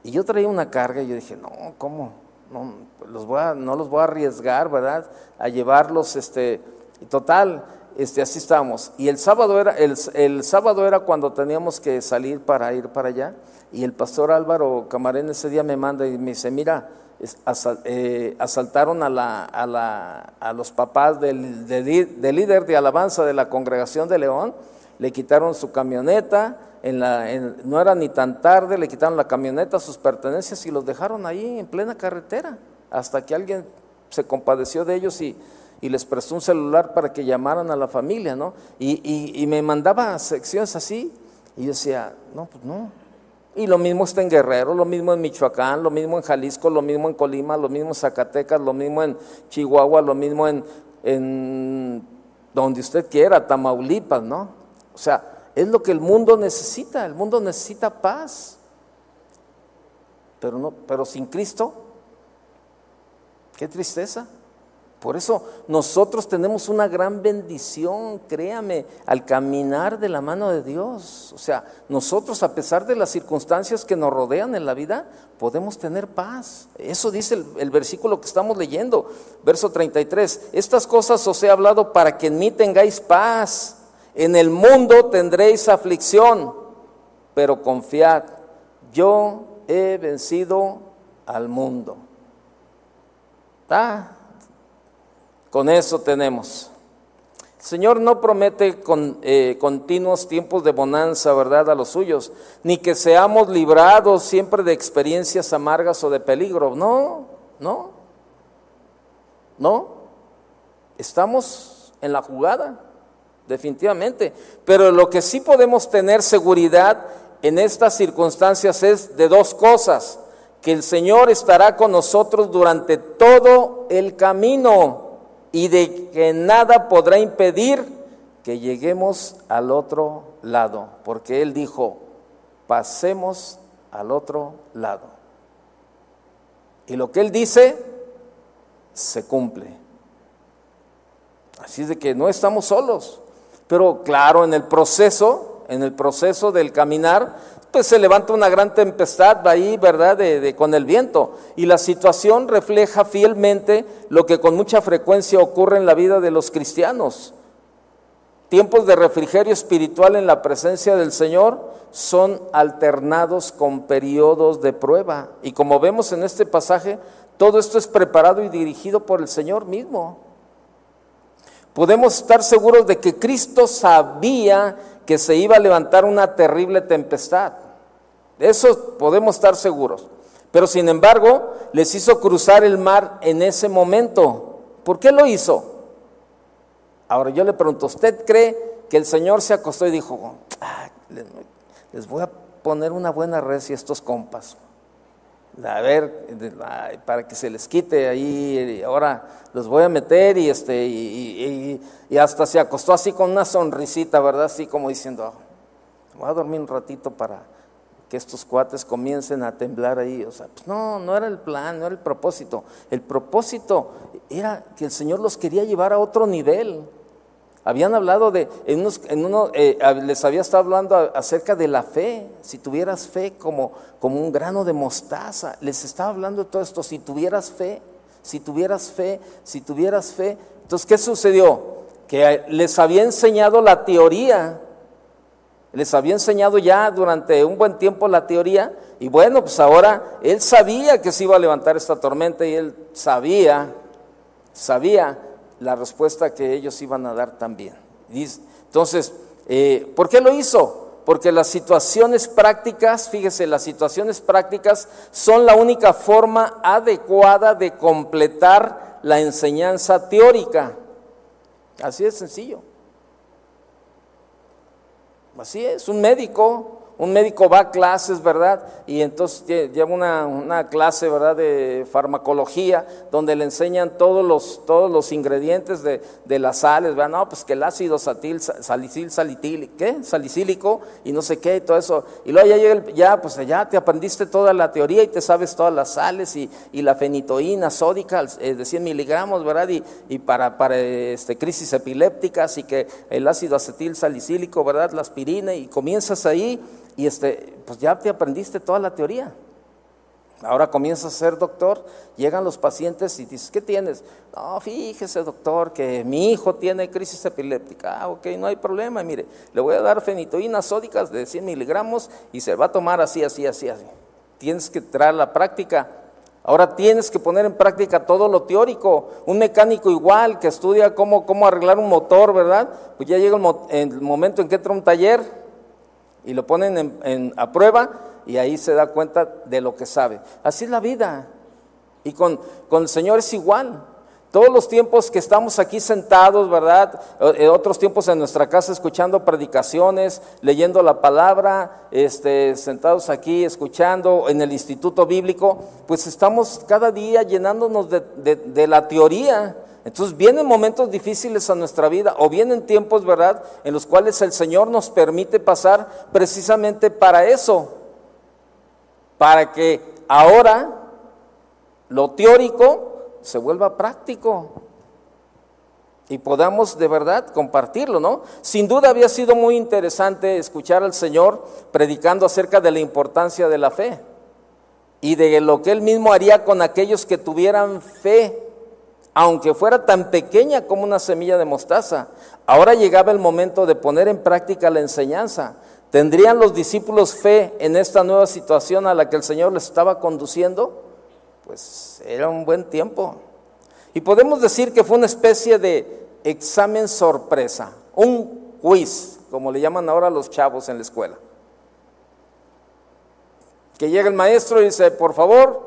Y 0.03 0.10
yo 0.10 0.25
traía 0.25 0.48
una 0.48 0.72
carga 0.72 1.03
y 1.03 1.10
yo 1.10 1.13
dije, 1.13 1.36
no, 1.36 1.75
¿cómo? 1.77 2.13
No 2.51 2.74
los 3.07 3.27
voy 3.27 3.41
a, 3.41 3.53
no 3.53 3.75
los 3.75 3.89
voy 3.89 4.01
a 4.01 4.05
arriesgar, 4.05 4.72
¿verdad? 4.72 5.05
A 5.38 5.50
llevarlos, 5.50 6.15
este, 6.15 6.62
y 7.00 7.05
total, 7.05 7.63
este, 7.98 8.22
así 8.22 8.38
estábamos. 8.38 8.92
Y 9.00 9.08
el 9.08 9.18
sábado, 9.18 9.60
era, 9.60 9.72
el, 9.72 10.44
sábado 10.44 10.88
era 10.88 11.00
cuando 11.00 11.34
teníamos 11.34 11.80
que 11.80 12.00
salir 12.04 12.39
para 12.39 12.72
ir 12.74 12.89
para 12.89 13.10
allá. 13.10 13.34
Y 13.72 13.84
el 13.84 13.92
pastor 13.92 14.32
Álvaro 14.32 14.86
Camarén 14.88 15.30
ese 15.30 15.50
día 15.50 15.63
me 15.63 15.75
manda 15.75 16.06
y 16.08 16.16
me 16.20 16.32
dice, 16.32 16.51
mira, 16.51 16.89
eh, 17.86 18.36
asaltaron 18.38 19.01
a, 19.01 19.10
la, 19.10 19.46
a, 19.46 19.66
la, 19.66 20.34
a, 20.39 20.54
los 20.54 20.72
papás 20.72 21.20
del, 21.20 21.68
del, 21.68 22.36
líder 22.36 22.68
de 22.68 22.77
alabanza 22.77 23.25
de 23.25 23.34
la 23.34 23.50
congregación 23.50 24.08
de 24.08 24.20
León, 24.20 24.54
le 25.00 25.12
quitaron 25.12 25.56
su 25.56 25.72
camioneta, 25.72 26.58
en 26.84 27.00
la, 27.00 27.25
no 27.66 27.82
era 27.82 27.96
ni 27.96 28.10
tan 28.10 28.42
tarde, 28.44 28.77
le 28.77 28.88
quitaron 28.88 29.18
la 29.18 29.27
camioneta, 29.27 29.80
sus 29.80 29.98
pertenencias 29.98 30.63
y 30.68 30.72
los 30.72 30.86
dejaron 30.86 31.25
ahí 31.25 31.58
en 31.58 31.66
plena 31.66 31.96
carretera, 31.96 32.60
hasta 32.92 33.25
que 33.25 33.34
alguien 33.34 33.66
se 34.12 34.24
compadeció 34.24 34.86
de 34.86 34.94
ellos 34.94 35.20
y, 35.20 35.36
y 35.81 35.89
les 35.89 36.05
prestó 36.05 36.36
un 36.36 36.41
celular 36.41 36.93
para 36.93 37.13
que 37.13 37.24
llamaran 37.24 37.69
a 37.69 37.75
la 37.75 37.88
familia, 37.88 38.36
¿no? 38.36 38.53
Y, 38.79 39.01
y, 39.41 39.46
me 39.48 39.62
mandaba 39.62 40.17
secciones 40.17 40.75
así, 40.75 41.13
y 41.55 41.63
yo 41.63 41.67
decía, 41.69 42.13
no, 42.34 42.46
pues 42.46 42.63
no. 42.63 42.91
Y 43.55 43.67
lo 43.67 43.77
mismo 43.77 44.03
está 44.03 44.22
en 44.22 44.29
Guerrero, 44.29 44.74
lo 44.74 44.86
mismo 44.86 45.13
en 45.13 45.22
Michoacán, 45.22 45.81
lo 45.81 45.89
mismo 45.89 46.17
en 46.17 46.24
Jalisco, 46.24 46.69
lo 46.69 46.81
mismo 46.81 47.10
en 47.10 47.15
Colima, 47.15 47.57
lo 47.57 47.69
mismo 47.69 47.89
en 47.89 47.96
Zacatecas, 47.96 48.62
lo 48.62 48.74
mismo 48.74 49.03
en 49.03 49.17
Chihuahua, 49.50 50.01
lo 50.01 50.13
mismo 50.13 50.48
en, 50.48 50.63
en 51.03 52.07
donde 52.53 52.81
usted 52.81 53.07
quiera, 53.10 53.46
Tamaulipas, 53.46 54.22
¿no? 54.22 54.50
O 54.93 54.98
sea, 54.98 55.50
es 55.55 55.67
lo 55.67 55.81
que 55.81 55.91
el 55.91 56.00
mundo 56.00 56.38
necesita, 56.38 57.05
el 57.05 57.15
mundo 57.15 57.39
necesita 57.39 57.89
paz. 58.01 58.57
Pero 60.39 60.60
no, 60.60 60.72
pero 60.72 61.03
sin 61.03 61.25
Cristo, 61.25 61.74
qué 63.55 63.67
tristeza. 63.67 64.27
Por 65.00 65.16
eso 65.16 65.44
nosotros 65.68 66.27
tenemos 66.27 66.70
una 66.70 66.88
gran 66.88 67.22
bendición, 67.22 68.20
créame, 68.27 68.86
al 69.06 69.25
caminar 69.25 70.00
de 70.00 70.10
la 70.10 70.22
mano 70.22 70.50
de 70.50 70.63
Dios. 70.63 71.32
O 71.34 71.38
sea, 71.38 71.63
nosotros 71.88 72.42
a 72.42 72.56
pesar 72.56 72.88
de 72.88 72.96
las 72.96 73.12
circunstancias 73.12 73.86
que 73.86 73.96
nos 73.96 74.12
rodean 74.12 74.56
en 74.56 74.66
la 74.66 74.74
vida, 74.74 75.08
podemos 75.38 75.77
tener 75.77 76.08
paz. 76.08 76.68
Eso 76.80 77.12
dice 77.12 77.44
el, 77.58 77.70
versículo 77.70 78.20
que 78.20 78.25
estamos 78.25 78.58
leyendo, 78.58 79.12
verso 79.44 79.72
33. 79.72 80.50
Estas 80.51 80.88
cosas 80.88 81.25
os 81.27 81.44
he 81.44 81.50
hablado 81.51 81.94
para 81.94 82.18
que 82.18 82.27
en 82.27 82.39
mí 82.39 82.50
tengáis 82.50 83.00
paz. 83.00 83.75
En 84.16 84.36
el 84.36 84.50
mundo 84.50 85.06
tendréis 85.12 85.70
aflicción, 85.70 86.56
pero 87.36 87.62
confiad, 87.62 88.24
yo 88.92 89.44
he 89.68 90.00
vencido 90.01 90.80
al 91.27 91.48
mundo. 91.50 91.98
Ah, 93.70 94.16
con 95.50 95.70
eso 95.70 96.01
tenemos. 96.01 96.72
El 97.58 97.66
Señor 97.66 98.00
no 98.00 98.22
promete 98.22 98.80
con, 98.80 99.18
eh, 99.24 99.58
continuos 99.60 100.27
tiempos 100.27 100.63
de 100.63 100.72
bonanza, 100.72 101.34
¿verdad?, 101.34 101.70
a 101.70 101.75
los 101.75 101.89
suyos, 101.89 102.32
ni 102.63 102.77
que 102.77 102.96
seamos 102.96 103.50
librados 103.50 104.24
siempre 104.24 104.63
de 104.63 104.74
experiencias 104.74 105.51
amargas 105.54 106.04
o 106.04 106.10
de 106.10 106.20
peligro. 106.20 106.75
No, 106.75 107.25
no, 107.60 107.92
no. 109.58 109.88
Estamos 110.98 111.94
en 112.00 112.13
la 112.13 112.22
jugada, 112.22 112.80
definitivamente. 113.48 114.34
Pero 114.63 114.92
lo 114.92 115.10
que 115.10 115.22
sí 115.22 115.42
podemos 115.42 115.89
tener 115.89 116.22
seguridad 116.22 117.08
en 117.42 117.60
estas 117.60 117.96
circunstancias 117.98 118.84
es 118.84 119.18
de 119.18 119.27
dos 119.27 119.54
cosas, 119.54 120.20
que 120.62 120.72
el 120.72 120.84
Señor 120.84 121.30
estará 121.30 121.75
con 121.75 121.92
nosotros 121.92 122.51
durante 122.51 122.98
todo 122.98 123.88
el 123.89 124.16
camino 124.16 125.07
y 125.58 125.70
de 125.70 126.12
que 126.12 126.34
nada 126.34 126.88
podrá 126.88 127.18
impedir 127.18 127.84
que 128.44 128.60
lleguemos 128.60 129.38
al 129.50 129.72
otro 129.72 130.36
lado, 130.44 130.90
porque 131.04 131.42
Él 131.42 131.52
dijo, 131.52 131.98
pasemos 132.68 133.58
al 133.90 134.12
otro 134.12 134.54
lado. 134.76 135.08
Y 136.86 136.96
lo 136.96 137.12
que 137.12 137.22
Él 137.22 137.32
dice, 137.32 137.76
se 138.93 139.26
cumple. 139.26 139.76
Así 141.60 141.82
es 141.82 141.88
de 141.88 141.98
que 141.98 142.13
no 142.13 142.30
estamos 142.30 142.65
solos, 142.65 143.20
pero 143.65 144.04
claro, 144.04 144.43
en 144.43 144.54
el 144.54 144.62
proceso, 144.62 145.63
en 145.70 145.82
el 145.82 145.91
proceso 145.91 146.52
del 146.52 146.72
caminar, 146.72 147.36
pues 147.71 147.88
se 147.88 147.99
levanta 147.99 148.34
una 148.34 148.49
gran 148.49 148.73
tempestad 148.73 149.47
ahí, 149.47 149.77
¿verdad?, 149.77 150.17
de, 150.17 150.56
con 150.56 150.73
el 150.73 150.86
viento. 150.86 151.34
Y 151.56 151.65
la 151.65 151.77
situación 151.77 152.47
refleja 152.47 153.06
fielmente 153.06 153.86
lo 154.10 154.25
que 154.25 154.39
con 154.39 154.56
mucha 154.56 154.82
frecuencia 154.82 155.39
ocurre 155.39 155.77
en 155.77 155.86
la 155.86 155.93
vida 155.93 156.19
de 156.19 156.32
los 156.32 156.51
cristianos. 156.51 157.34
Tiempos 158.49 158.86
de 158.86 158.95
refrigerio 158.95 159.51
espiritual 159.51 160.15
en 160.15 160.25
la 160.25 160.41
presencia 160.41 160.95
del 160.95 161.12
Señor 161.12 161.60
son 161.91 162.41
alternados 162.53 163.51
con 163.51 163.82
periodos 163.82 164.62
de 164.62 164.71
prueba. 164.71 165.30
Y 165.43 165.51
como 165.51 165.80
vemos 165.80 166.13
en 166.13 166.23
este 166.23 166.45
pasaje, 166.45 166.97
todo 167.38 167.60
esto 167.60 167.77
es 167.77 167.88
preparado 167.88 168.41
y 168.43 168.49
dirigido 168.49 169.06
por 169.06 169.19
el 169.19 169.27
Señor 169.27 169.65
mismo. 169.65 170.19
Podemos 171.73 172.15
estar 172.15 172.41
seguros 172.41 172.88
de 172.88 172.97
que 172.97 173.15
Cristo 173.15 173.67
sabía 173.67 174.77
que 175.08 175.17
se 175.17 175.36
iba 175.36 175.56
a 175.56 175.60
levantar 175.60 176.06
una 176.06 176.36
terrible 176.36 176.82
tempestad. 176.82 177.54
De 178.38 178.50
eso 178.50 178.98
podemos 179.00 179.36
estar 179.36 179.56
seguros. 179.56 180.06
Pero 180.52 180.67
sin 180.67 180.88
embargo, 180.89 181.56
les 181.74 181.96
hizo 181.96 182.20
cruzar 182.20 182.63
el 182.63 182.78
mar 182.78 183.17
en 183.22 183.41
ese 183.41 183.70
momento. 183.70 184.60
¿Por 184.84 185.00
qué 185.00 185.12
lo 185.12 185.26
hizo? 185.26 185.63
Ahora 187.08 187.30
yo 187.30 187.43
le 187.43 187.54
pregunto, 187.54 187.86
¿usted 187.86 188.26
cree 188.26 188.84
que 188.89 188.98
el 188.98 189.06
Señor 189.06 189.41
se 189.41 189.54
acostó 189.54 189.88
y 189.88 189.91
dijo, 189.91 190.36
ah, 190.62 190.89
les 191.93 192.08
voy 192.08 192.22
a 192.22 192.30
poner 192.62 192.91
una 192.91 193.10
buena 193.10 193.39
red 193.39 193.63
y 193.70 193.74
estos 193.74 194.02
compas? 194.02 194.58
A 195.63 195.82
ver, 195.82 196.28
para 197.06 197.28
que 197.28 197.36
se 197.36 197.50
les 197.50 197.67
quite 197.67 198.08
ahí, 198.08 198.82
ahora 198.84 199.28
los 199.54 199.67
voy 199.67 199.84
a 199.84 199.89
meter 199.89 200.38
y, 200.38 200.50
este, 200.50 200.86
y, 200.86 201.82
hasta 202.17 202.46
se 202.46 202.60
acostó 202.60 202.93
así 202.93 203.12
con 203.12 203.32
una 203.32 203.46
sonrisita, 203.46 204.20
¿verdad? 204.20 204.46
Así 204.46 204.67
como 204.67 204.89
diciendo, 204.89 205.34
voy 206.17 206.30
a 206.30 206.34
dormir 206.34 206.60
un 206.60 206.67
ratito 206.67 207.12
para 207.12 207.41
que 208.10 208.17
estos 208.17 208.46
cuates 208.46 208.86
comiencen 208.86 209.43
a 209.43 209.58
temblar 209.58 210.00
ahí. 210.00 210.24
O 210.24 210.32
sea, 210.32 210.48
pues 210.48 210.67
no, 210.67 211.00
no 211.00 211.15
era 211.17 211.28
el 211.28 211.39
plan, 211.39 211.80
no 211.80 211.88
era 211.88 211.93
el 211.93 212.02
propósito. 212.02 212.63
El 212.89 213.02
propósito 213.02 213.91
era 214.30 214.63
que 214.76 214.86
el 214.86 214.91
Señor 214.91 215.20
los 215.20 215.38
quería 215.38 215.63
llevar 215.63 215.93
a 215.93 216.00
otro 216.00 216.28
nivel. 216.28 216.88
Habían 217.67 217.93
hablado 217.93 218.32
de, 218.32 218.47
en, 218.65 218.80
unos, 218.80 219.01
en 219.10 219.25
uno, 219.25 219.49
eh, 219.53 219.77
les 220.01 220.23
había 220.23 220.39
estado 220.39 220.63
hablando 220.63 220.95
acerca 221.13 221.53
de 221.53 221.67
la 221.67 221.84
fe, 221.84 222.25
si 222.41 222.60
tuvieras 222.60 223.10
fe 223.10 223.34
como, 223.38 223.73
como 223.99 224.21
un 224.21 224.32
grano 224.32 224.63
de 224.63 224.71
mostaza, 224.71 225.58
les 225.60 225.84
estaba 225.84 226.12
hablando 226.12 226.45
de 226.45 226.49
todo 226.49 226.62
esto, 226.62 226.82
si 226.82 226.97
tuvieras 226.97 227.51
fe, 227.51 227.82
si 228.21 228.39
tuvieras 228.39 228.89
fe, 228.89 229.19
si 229.43 229.60
tuvieras 229.60 230.13
fe. 230.13 230.38
Entonces, 230.62 230.86
¿qué 230.86 230.97
sucedió? 230.97 231.60
Que 232.08 232.45
les 232.47 232.80
había 232.80 233.03
enseñado 233.03 233.62
la 233.62 233.84
teoría, 233.84 234.62
les 235.73 235.93
había 235.93 236.13
enseñado 236.13 236.60
ya 236.60 236.89
durante 236.89 237.43
un 237.43 237.58
buen 237.58 237.77
tiempo 237.77 238.08
la 238.08 238.25
teoría, 238.25 238.71
y 238.97 239.10
bueno, 239.10 239.41
pues 239.41 239.60
ahora 239.60 240.19
él 240.23 240.39
sabía 240.39 241.01
que 241.01 241.12
se 241.12 241.25
iba 241.25 241.36
a 241.36 241.39
levantar 241.39 241.75
esta 241.75 241.99
tormenta 241.99 242.45
y 242.45 242.53
él 242.53 242.73
sabía, 242.93 243.73
sabía 244.53 245.19
la 245.60 245.76
respuesta 245.76 246.34
que 246.34 246.54
ellos 246.54 246.82
iban 246.82 247.06
a 247.06 247.13
dar 247.13 247.38
también. 247.38 247.76
Entonces, 248.12 249.13
eh, 249.48 249.91
¿por 249.96 250.10
qué 250.10 250.22
lo 250.22 250.34
hizo? 250.34 251.02
Porque 251.06 251.32
las 251.32 251.48
situaciones 251.48 252.28
prácticas, 252.28 253.10
fíjese, 253.10 253.48
las 253.48 253.63
situaciones 253.63 254.20
prácticas 254.20 254.89
son 255.12 255.46
la 255.46 255.56
única 255.56 255.93
forma 255.93 256.60
adecuada 256.63 257.56
de 257.56 257.72
completar 257.72 259.00
la 259.04 259.20
enseñanza 259.20 260.10
teórica. 260.10 260.76
Así 261.82 262.04
de 262.04 262.12
sencillo. 262.12 262.62
Así 265.38 265.63
es, 265.63 265.88
un 265.88 266.02
médico 266.02 266.80
un 266.97 267.13
médico 267.13 267.47
va 267.47 267.60
a 267.60 267.71
clases, 267.71 268.23
¿verdad? 268.23 268.63
Y 268.88 269.01
entonces 269.01 269.71
lleva 269.71 269.93
una, 269.93 270.67
clase, 270.69 271.07
¿verdad? 271.07 271.36
De 271.36 271.86
farmacología, 271.91 272.88
donde 273.12 273.36
le 273.36 273.43
enseñan 273.43 273.97
todos 273.97 274.25
los, 274.25 274.65
todos 274.65 274.89
los 274.89 275.12
ingredientes 275.12 275.83
de, 275.83 276.01
las 276.39 276.60
sales, 276.60 276.95
¿verdad? 276.95 277.10
No, 277.10 277.29
pues 277.29 277.43
que 277.43 277.53
el 277.53 277.63
ácido 277.63 277.99
salicil, 277.99 279.12
salitil, 279.12 279.71
¿qué? 279.77 280.03
Salicílico 280.03 280.81
y 281.03 281.12
no 281.12 281.21
sé 281.21 281.39
qué 281.39 281.57
y 281.57 281.62
todo 281.62 281.77
eso. 281.77 282.03
Y 282.25 282.31
luego 282.31 282.47
ya 282.47 282.57
llega, 282.57 282.83
ya, 282.93 283.21
pues 283.21 283.36
ya 283.45 283.69
te 283.69 283.77
aprendiste 283.77 284.25
toda 284.25 284.53
la 284.53 284.71
teoría 284.71 285.03
y 285.03 285.07
te 285.07 285.21
sabes 285.21 285.55
todas 285.55 285.73
las 285.73 285.93
sales 285.93 286.36
y, 286.36 286.49
la 286.88 286.95
fenitoína 286.95 287.69
sódica 287.69 288.25
eh, 288.39 288.53
de 288.53 288.63
100 288.63 288.81
miligramos, 288.81 289.43
¿verdad? 289.43 289.67
Y, 289.67 289.83
y 290.07 290.19
para, 290.19 290.57
para 290.57 290.77
este, 290.77 291.38
crisis 291.38 291.73
epilépticas 291.73 292.57
y 292.57 292.63
que 292.63 292.88
el 293.10 293.27
ácido 293.27 293.57
acetil 293.57 293.95
salicílico, 293.95 294.63
¿verdad? 294.63 294.91
La 294.91 295.01
aspirina 295.01 295.53
y 295.53 295.67
comienzas 295.67 296.25
ahí 296.25 296.62
y 296.97 297.05
este, 297.05 297.53
pues 297.65 297.77
ya 297.77 297.97
te 297.97 298.10
aprendiste 298.10 298.60
toda 298.60 298.79
la 298.79 298.93
teoría. 298.93 299.33
Ahora 300.43 300.69
comienza 300.69 301.07
a 301.07 301.12
ser 301.12 301.38
doctor, 301.38 301.83
llegan 302.15 302.43
los 302.43 302.57
pacientes 302.60 303.19
y 303.19 303.25
dices, 303.25 303.49
¿qué 303.49 303.62
tienes? 303.62 304.03
No, 304.36 304.60
fíjese 304.60 305.23
doctor, 305.23 305.73
que 305.73 306.03
mi 306.03 306.31
hijo 306.31 306.55
tiene 306.55 306.91
crisis 306.91 307.23
epiléptica. 307.25 308.01
Ah, 308.01 308.10
ok, 308.10 308.27
no 308.38 308.45
hay 308.45 308.55
problema, 308.55 309.01
mire, 309.01 309.25
le 309.53 309.62
voy 309.62 309.75
a 309.75 309.81
dar 309.81 310.01
fenitoínas 310.01 310.65
sódicas 310.65 311.12
de 311.12 311.25
100 311.25 311.43
miligramos 311.43 312.10
y 312.31 312.41
se 312.41 312.53
va 312.55 312.65
a 312.65 312.71
tomar 312.71 313.01
así, 313.01 313.23
así, 313.23 313.47
así, 313.47 313.69
así. 313.69 313.86
Tienes 314.38 314.69
que 314.69 314.81
traer 314.81 315.15
la 315.15 315.33
práctica. 315.33 315.89
Ahora 316.43 316.75
tienes 316.75 317.10
que 317.10 317.19
poner 317.19 317.45
en 317.45 317.53
práctica 317.53 318.05
todo 318.05 318.27
lo 318.27 318.43
teórico. 318.43 319.10
Un 319.25 319.39
mecánico 319.39 319.89
igual 319.89 320.39
que 320.39 320.47
estudia 320.47 320.93
cómo, 320.93 321.25
cómo 321.25 321.47
arreglar 321.47 321.79
un 321.79 321.89
motor, 321.89 322.31
¿verdad? 322.33 322.69
Pues 322.95 323.10
ya 323.10 323.17
llega 323.17 323.36
el, 323.71 324.01
momento 324.01 324.41
en 324.43 324.47
que 324.47 324.55
entra 324.55 324.71
un 324.71 324.83
taller 324.83 325.46
y 326.28 326.34
lo 326.34 326.46
ponen 326.46 327.00
en, 327.04 327.34
a 327.38 327.52
prueba 327.54 327.90
y 328.26 328.38
ahí 328.38 328.58
se 328.58 328.74
da 328.74 328.88
cuenta 328.88 329.26
de 329.46 329.62
lo 329.62 329.76
que 329.76 329.86
sabe. 329.86 330.20
Así 330.44 330.66
es 330.66 330.70
la 330.70 330.82
vida. 330.82 331.28
Y 332.04 332.12
con, 332.12 332.40
con 332.70 332.84
el 332.84 332.90
Señor 332.90 333.20
es 333.20 333.34
igual. 333.34 333.82
Todos 334.30 334.50
los 334.50 334.68
tiempos 334.68 335.10
que 335.10 335.20
estamos 335.20 335.58
aquí 335.58 335.80
sentados, 335.80 336.50
¿verdad? 336.50 337.00
Eh, 337.38 337.48
otros 337.48 337.80
tiempos 337.80 338.10
en 338.10 338.20
nuestra 338.20 338.50
casa 338.50 338.74
escuchando 338.74 339.24
predicaciones, 339.24 340.22
leyendo 340.42 340.84
la 340.84 341.00
palabra, 341.00 341.88
este, 341.92 342.58
sentados 342.58 343.10
aquí 343.10 343.46
escuchando 343.46 344.26
en 344.28 344.42
el 344.42 344.52
instituto 344.52 345.06
bíblico, 345.06 345.60
pues 345.88 346.08
estamos 346.08 346.62
cada 346.68 346.92
día 346.92 347.24
llenándonos 347.24 347.90
de, 347.90 348.02
de 348.36 348.68
la 348.68 348.90
teoría. 348.90 349.56
Entonces 349.88 350.17
vienen 350.17 350.45
momentos 350.45 350.91
difíciles 350.91 351.50
a 351.50 351.56
nuestra 351.56 351.88
vida 351.88 352.13
o 352.19 352.28
vienen 352.28 352.65
tiempos, 352.65 353.06
¿verdad?, 353.06 353.41
en 353.63 353.73
los 353.73 353.86
cuales 353.86 354.21
el 354.21 354.34
Señor 354.34 354.67
nos 354.67 354.89
permite 354.89 355.39
pasar 355.39 356.10
precisamente 356.12 356.91
para 356.91 357.23
eso, 357.23 357.69
para 359.17 359.54
que 359.54 359.80
ahora 360.10 360.89
lo 361.88 362.10
teórico 362.12 363.12
se 363.21 363.38
vuelva 363.38 363.78
práctico 363.78 364.50
y 366.10 366.17
podamos 366.17 366.78
de 366.78 366.89
verdad 366.89 367.28
compartirlo, 367.28 368.02
¿no? 368.02 368.23
Sin 368.41 368.67
duda 368.67 368.89
había 368.89 369.08
sido 369.08 369.36
muy 369.36 369.56
interesante 369.56 370.38
escuchar 370.38 370.84
al 370.84 370.93
Señor 370.93 371.47
predicando 371.71 372.26
acerca 372.26 372.60
de 372.60 372.71
la 372.71 372.80
importancia 372.80 373.47
de 373.47 373.58
la 373.58 373.71
fe 373.71 373.97
y 375.00 375.15
de 375.15 375.39
lo 375.39 375.62
que 375.62 375.71
Él 375.71 375.82
mismo 375.82 376.12
haría 376.12 376.43
con 376.43 376.62
aquellos 376.62 377.06
que 377.06 377.17
tuvieran 377.17 377.82
fe, 377.82 378.46
aunque 379.19 379.56
fuera 379.56 379.84
tan 379.84 380.12
pequeña 380.12 380.67
como 380.67 380.84
una 380.84 380.99
semilla 380.99 381.39
de 381.39 381.45
mostaza. 381.45 382.10
Ahora 382.45 382.75
llegaba 382.75 383.12
el 383.12 383.17
momento 383.17 383.65
de 383.65 383.73
poner 383.73 384.08
en 384.08 384.19
práctica 384.19 384.69
la 384.69 384.80
enseñanza. 384.80 385.56
¿Tendrían 385.89 386.38
los 386.38 386.53
discípulos 386.53 387.15
fe 387.15 387.51
en 387.58 387.77
esta 387.77 388.03
nueva 388.03 388.27
situación 388.27 388.86
a 388.86 388.93
la 388.93 389.10
que 389.10 389.15
el 389.15 389.23
Señor 389.23 389.53
les 389.53 389.63
estaba 389.63 389.99
conduciendo? 389.99 390.84
Pues 391.47 392.03
era 392.06 392.30
un 392.30 392.45
buen 392.45 392.65
tiempo. 392.65 393.15
Y 393.95 394.01
podemos 394.01 394.39
decir 394.39 394.71
que 394.71 394.84
fue 394.84 394.97
una 394.97 395.08
especie 395.08 395.58
de 395.58 396.08
examen 396.23 396.88
sorpresa, 396.88 397.71
un 397.95 398.53
quiz, 398.62 399.17
como 399.32 399.51
le 399.51 399.60
llaman 399.60 399.89
ahora 399.89 400.12
los 400.12 400.30
chavos 400.30 400.69
en 400.69 400.75
la 400.75 400.84
escuela. 400.84 401.17
Que 403.80 403.89
llega 403.89 404.10
el 404.10 404.13
maestro 404.13 404.62
y 404.62 404.65
dice, 404.65 404.91
por 404.91 405.15
favor, 405.15 405.66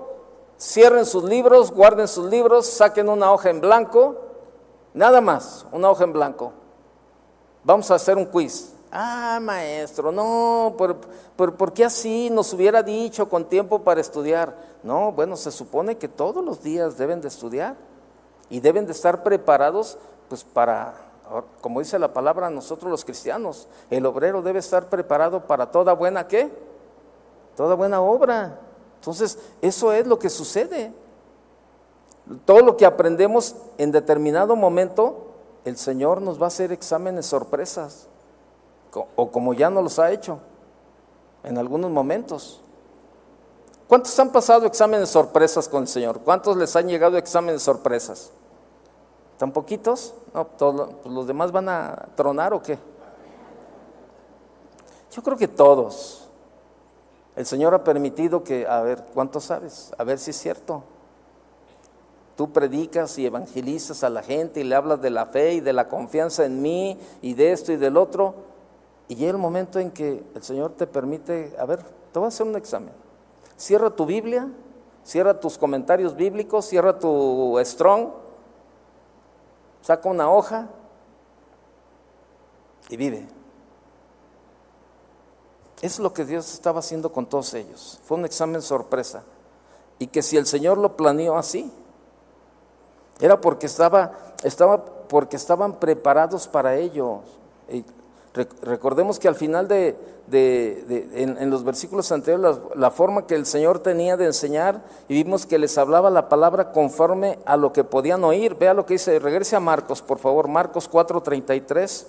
cierren 0.60 1.06
sus 1.06 1.24
libros, 1.24 1.72
guarden 1.72 2.06
sus 2.06 2.26
libros, 2.26 2.66
saquen 2.66 3.08
una 3.08 3.32
hoja 3.32 3.50
en 3.50 3.60
blanco, 3.60 4.16
nada 4.92 5.20
más, 5.20 5.66
una 5.72 5.90
hoja 5.90 6.04
en 6.04 6.12
blanco. 6.12 6.52
Vamos 7.64 7.90
a 7.90 7.94
hacer 7.94 8.16
un 8.16 8.26
quiz. 8.26 8.74
Ah, 8.92 9.38
maestro, 9.40 10.10
no, 10.10 10.74
¿por, 10.76 10.96
por, 11.36 11.72
qué 11.72 11.84
así 11.84 12.28
nos 12.28 12.52
hubiera 12.52 12.82
dicho 12.82 13.28
con 13.28 13.44
tiempo 13.44 13.80
para 13.82 14.00
estudiar? 14.00 14.56
No, 14.82 15.12
bueno, 15.12 15.36
se 15.36 15.52
supone 15.52 15.96
que 15.96 16.08
todos 16.08 16.44
los 16.44 16.62
días 16.62 16.98
deben 16.98 17.20
de 17.20 17.28
estudiar 17.28 17.76
y 18.48 18.58
deben 18.58 18.86
de 18.86 18.92
estar 18.92 19.22
preparados 19.22 19.96
pues 20.28 20.42
para, 20.42 20.94
como 21.60 21.78
dice 21.78 22.00
la 22.00 22.12
palabra 22.12 22.50
nosotros 22.50 22.90
los 22.90 23.04
cristianos, 23.04 23.68
el 23.90 24.04
obrero 24.06 24.42
debe 24.42 24.58
estar 24.58 24.88
preparado 24.88 25.46
para 25.46 25.70
toda 25.70 25.92
buena 25.92 26.26
qué? 26.26 26.50
Toda 27.56 27.76
buena 27.76 28.00
obra. 28.00 28.58
Entonces, 29.00 29.38
eso 29.62 29.92
es 29.94 30.06
lo 30.06 30.18
que 30.18 30.28
sucede. 30.28 30.92
Todo 32.44 32.60
lo 32.60 32.76
que 32.76 32.84
aprendemos 32.84 33.56
en 33.78 33.92
determinado 33.92 34.56
momento, 34.56 35.32
el 35.64 35.78
Señor 35.78 36.20
nos 36.20 36.38
va 36.38 36.44
a 36.44 36.48
hacer 36.48 36.70
exámenes 36.70 37.24
sorpresas 37.24 38.08
o 39.16 39.30
como 39.30 39.54
ya 39.54 39.70
no 39.70 39.80
los 39.80 39.98
ha 39.98 40.10
hecho 40.10 40.38
en 41.44 41.56
algunos 41.56 41.90
momentos. 41.90 42.60
¿Cuántos 43.88 44.16
han 44.20 44.30
pasado 44.30 44.66
exámenes 44.66 45.08
sorpresas 45.08 45.66
con 45.66 45.82
el 45.82 45.88
Señor? 45.88 46.20
¿Cuántos 46.20 46.58
les 46.58 46.76
han 46.76 46.86
llegado 46.86 47.16
exámenes 47.16 47.62
sorpresas? 47.62 48.30
¿Tan 49.38 49.50
poquitos? 49.50 50.12
No, 50.34 50.44
todos, 50.46 50.90
pues 51.02 51.14
los 51.14 51.26
demás 51.26 51.50
van 51.50 51.70
a 51.70 52.08
tronar 52.14 52.52
o 52.52 52.62
qué? 52.62 52.78
Yo 55.10 55.22
creo 55.22 55.38
que 55.38 55.48
todos. 55.48 56.19
El 57.40 57.46
Señor 57.46 57.72
ha 57.72 57.82
permitido 57.82 58.44
que, 58.44 58.66
a 58.66 58.82
ver, 58.82 59.02
¿cuánto 59.14 59.40
sabes? 59.40 59.94
A 59.96 60.04
ver 60.04 60.18
si 60.18 60.30
es 60.30 60.36
cierto. 60.36 60.84
Tú 62.36 62.52
predicas 62.52 63.16
y 63.18 63.24
evangelizas 63.24 64.04
a 64.04 64.10
la 64.10 64.22
gente 64.22 64.60
y 64.60 64.64
le 64.64 64.74
hablas 64.74 65.00
de 65.00 65.08
la 65.08 65.24
fe 65.24 65.54
y 65.54 65.60
de 65.60 65.72
la 65.72 65.88
confianza 65.88 66.44
en 66.44 66.60
mí 66.60 66.98
y 67.22 67.32
de 67.32 67.52
esto 67.52 67.72
y 67.72 67.78
del 67.78 67.96
otro. 67.96 68.34
Y 69.08 69.14
llega 69.14 69.30
el 69.30 69.38
momento 69.38 69.78
en 69.78 69.90
que 69.90 70.22
el 70.34 70.42
Señor 70.42 70.72
te 70.72 70.86
permite, 70.86 71.54
a 71.58 71.64
ver, 71.64 71.82
te 72.12 72.18
voy 72.18 72.26
a 72.26 72.28
hacer 72.28 72.46
un 72.46 72.56
examen. 72.56 72.92
Cierra 73.56 73.88
tu 73.88 74.04
Biblia, 74.04 74.46
cierra 75.02 75.40
tus 75.40 75.56
comentarios 75.56 76.14
bíblicos, 76.14 76.66
cierra 76.66 76.98
tu 76.98 77.58
strong, 77.64 78.10
saca 79.80 80.10
una 80.10 80.30
hoja 80.30 80.68
y 82.90 82.98
vive. 82.98 83.39
Es 85.82 85.98
lo 85.98 86.12
que 86.12 86.24
Dios 86.24 86.52
estaba 86.52 86.80
haciendo 86.80 87.10
con 87.12 87.26
todos 87.26 87.54
ellos. 87.54 88.00
Fue 88.04 88.18
un 88.18 88.24
examen 88.24 88.60
sorpresa. 88.60 89.22
Y 89.98 90.08
que 90.08 90.22
si 90.22 90.36
el 90.36 90.46
Señor 90.46 90.78
lo 90.78 90.96
planeó 90.96 91.36
así, 91.36 91.70
era 93.20 93.40
porque 93.40 93.66
estaba, 93.66 94.12
estaba 94.42 94.84
porque 94.84 95.36
estaban 95.36 95.74
preparados 95.74 96.48
para 96.48 96.76
ello. 96.76 97.20
Recordemos 98.62 99.18
que 99.18 99.28
al 99.28 99.34
final 99.34 99.68
de, 99.68 99.96
en, 100.32 101.50
los 101.50 101.64
versículos 101.64 102.12
anteriores, 102.12 102.58
la, 102.76 102.90
forma 102.90 103.26
que 103.26 103.34
el 103.34 103.44
Señor 103.44 103.80
tenía 103.80 104.16
de 104.16 104.26
enseñar, 104.26 104.82
y 105.08 105.14
vimos 105.14 105.46
que 105.46 105.58
les 105.58 105.76
hablaba 105.78 106.10
la 106.10 106.28
palabra 106.28 106.72
conforme 106.72 107.38
a 107.44 107.56
lo 107.56 107.72
que 107.72 107.84
podían 107.84 108.22
oír. 108.24 108.54
Vea 108.54 108.74
lo 108.74 108.86
que 108.86 108.94
dice, 108.94 109.18
regrese 109.18 109.56
a 109.56 109.60
Marcos, 109.60 110.00
por 110.00 110.18
favor, 110.18 110.48
Marcos 110.48 110.88
4:33. 110.88 112.06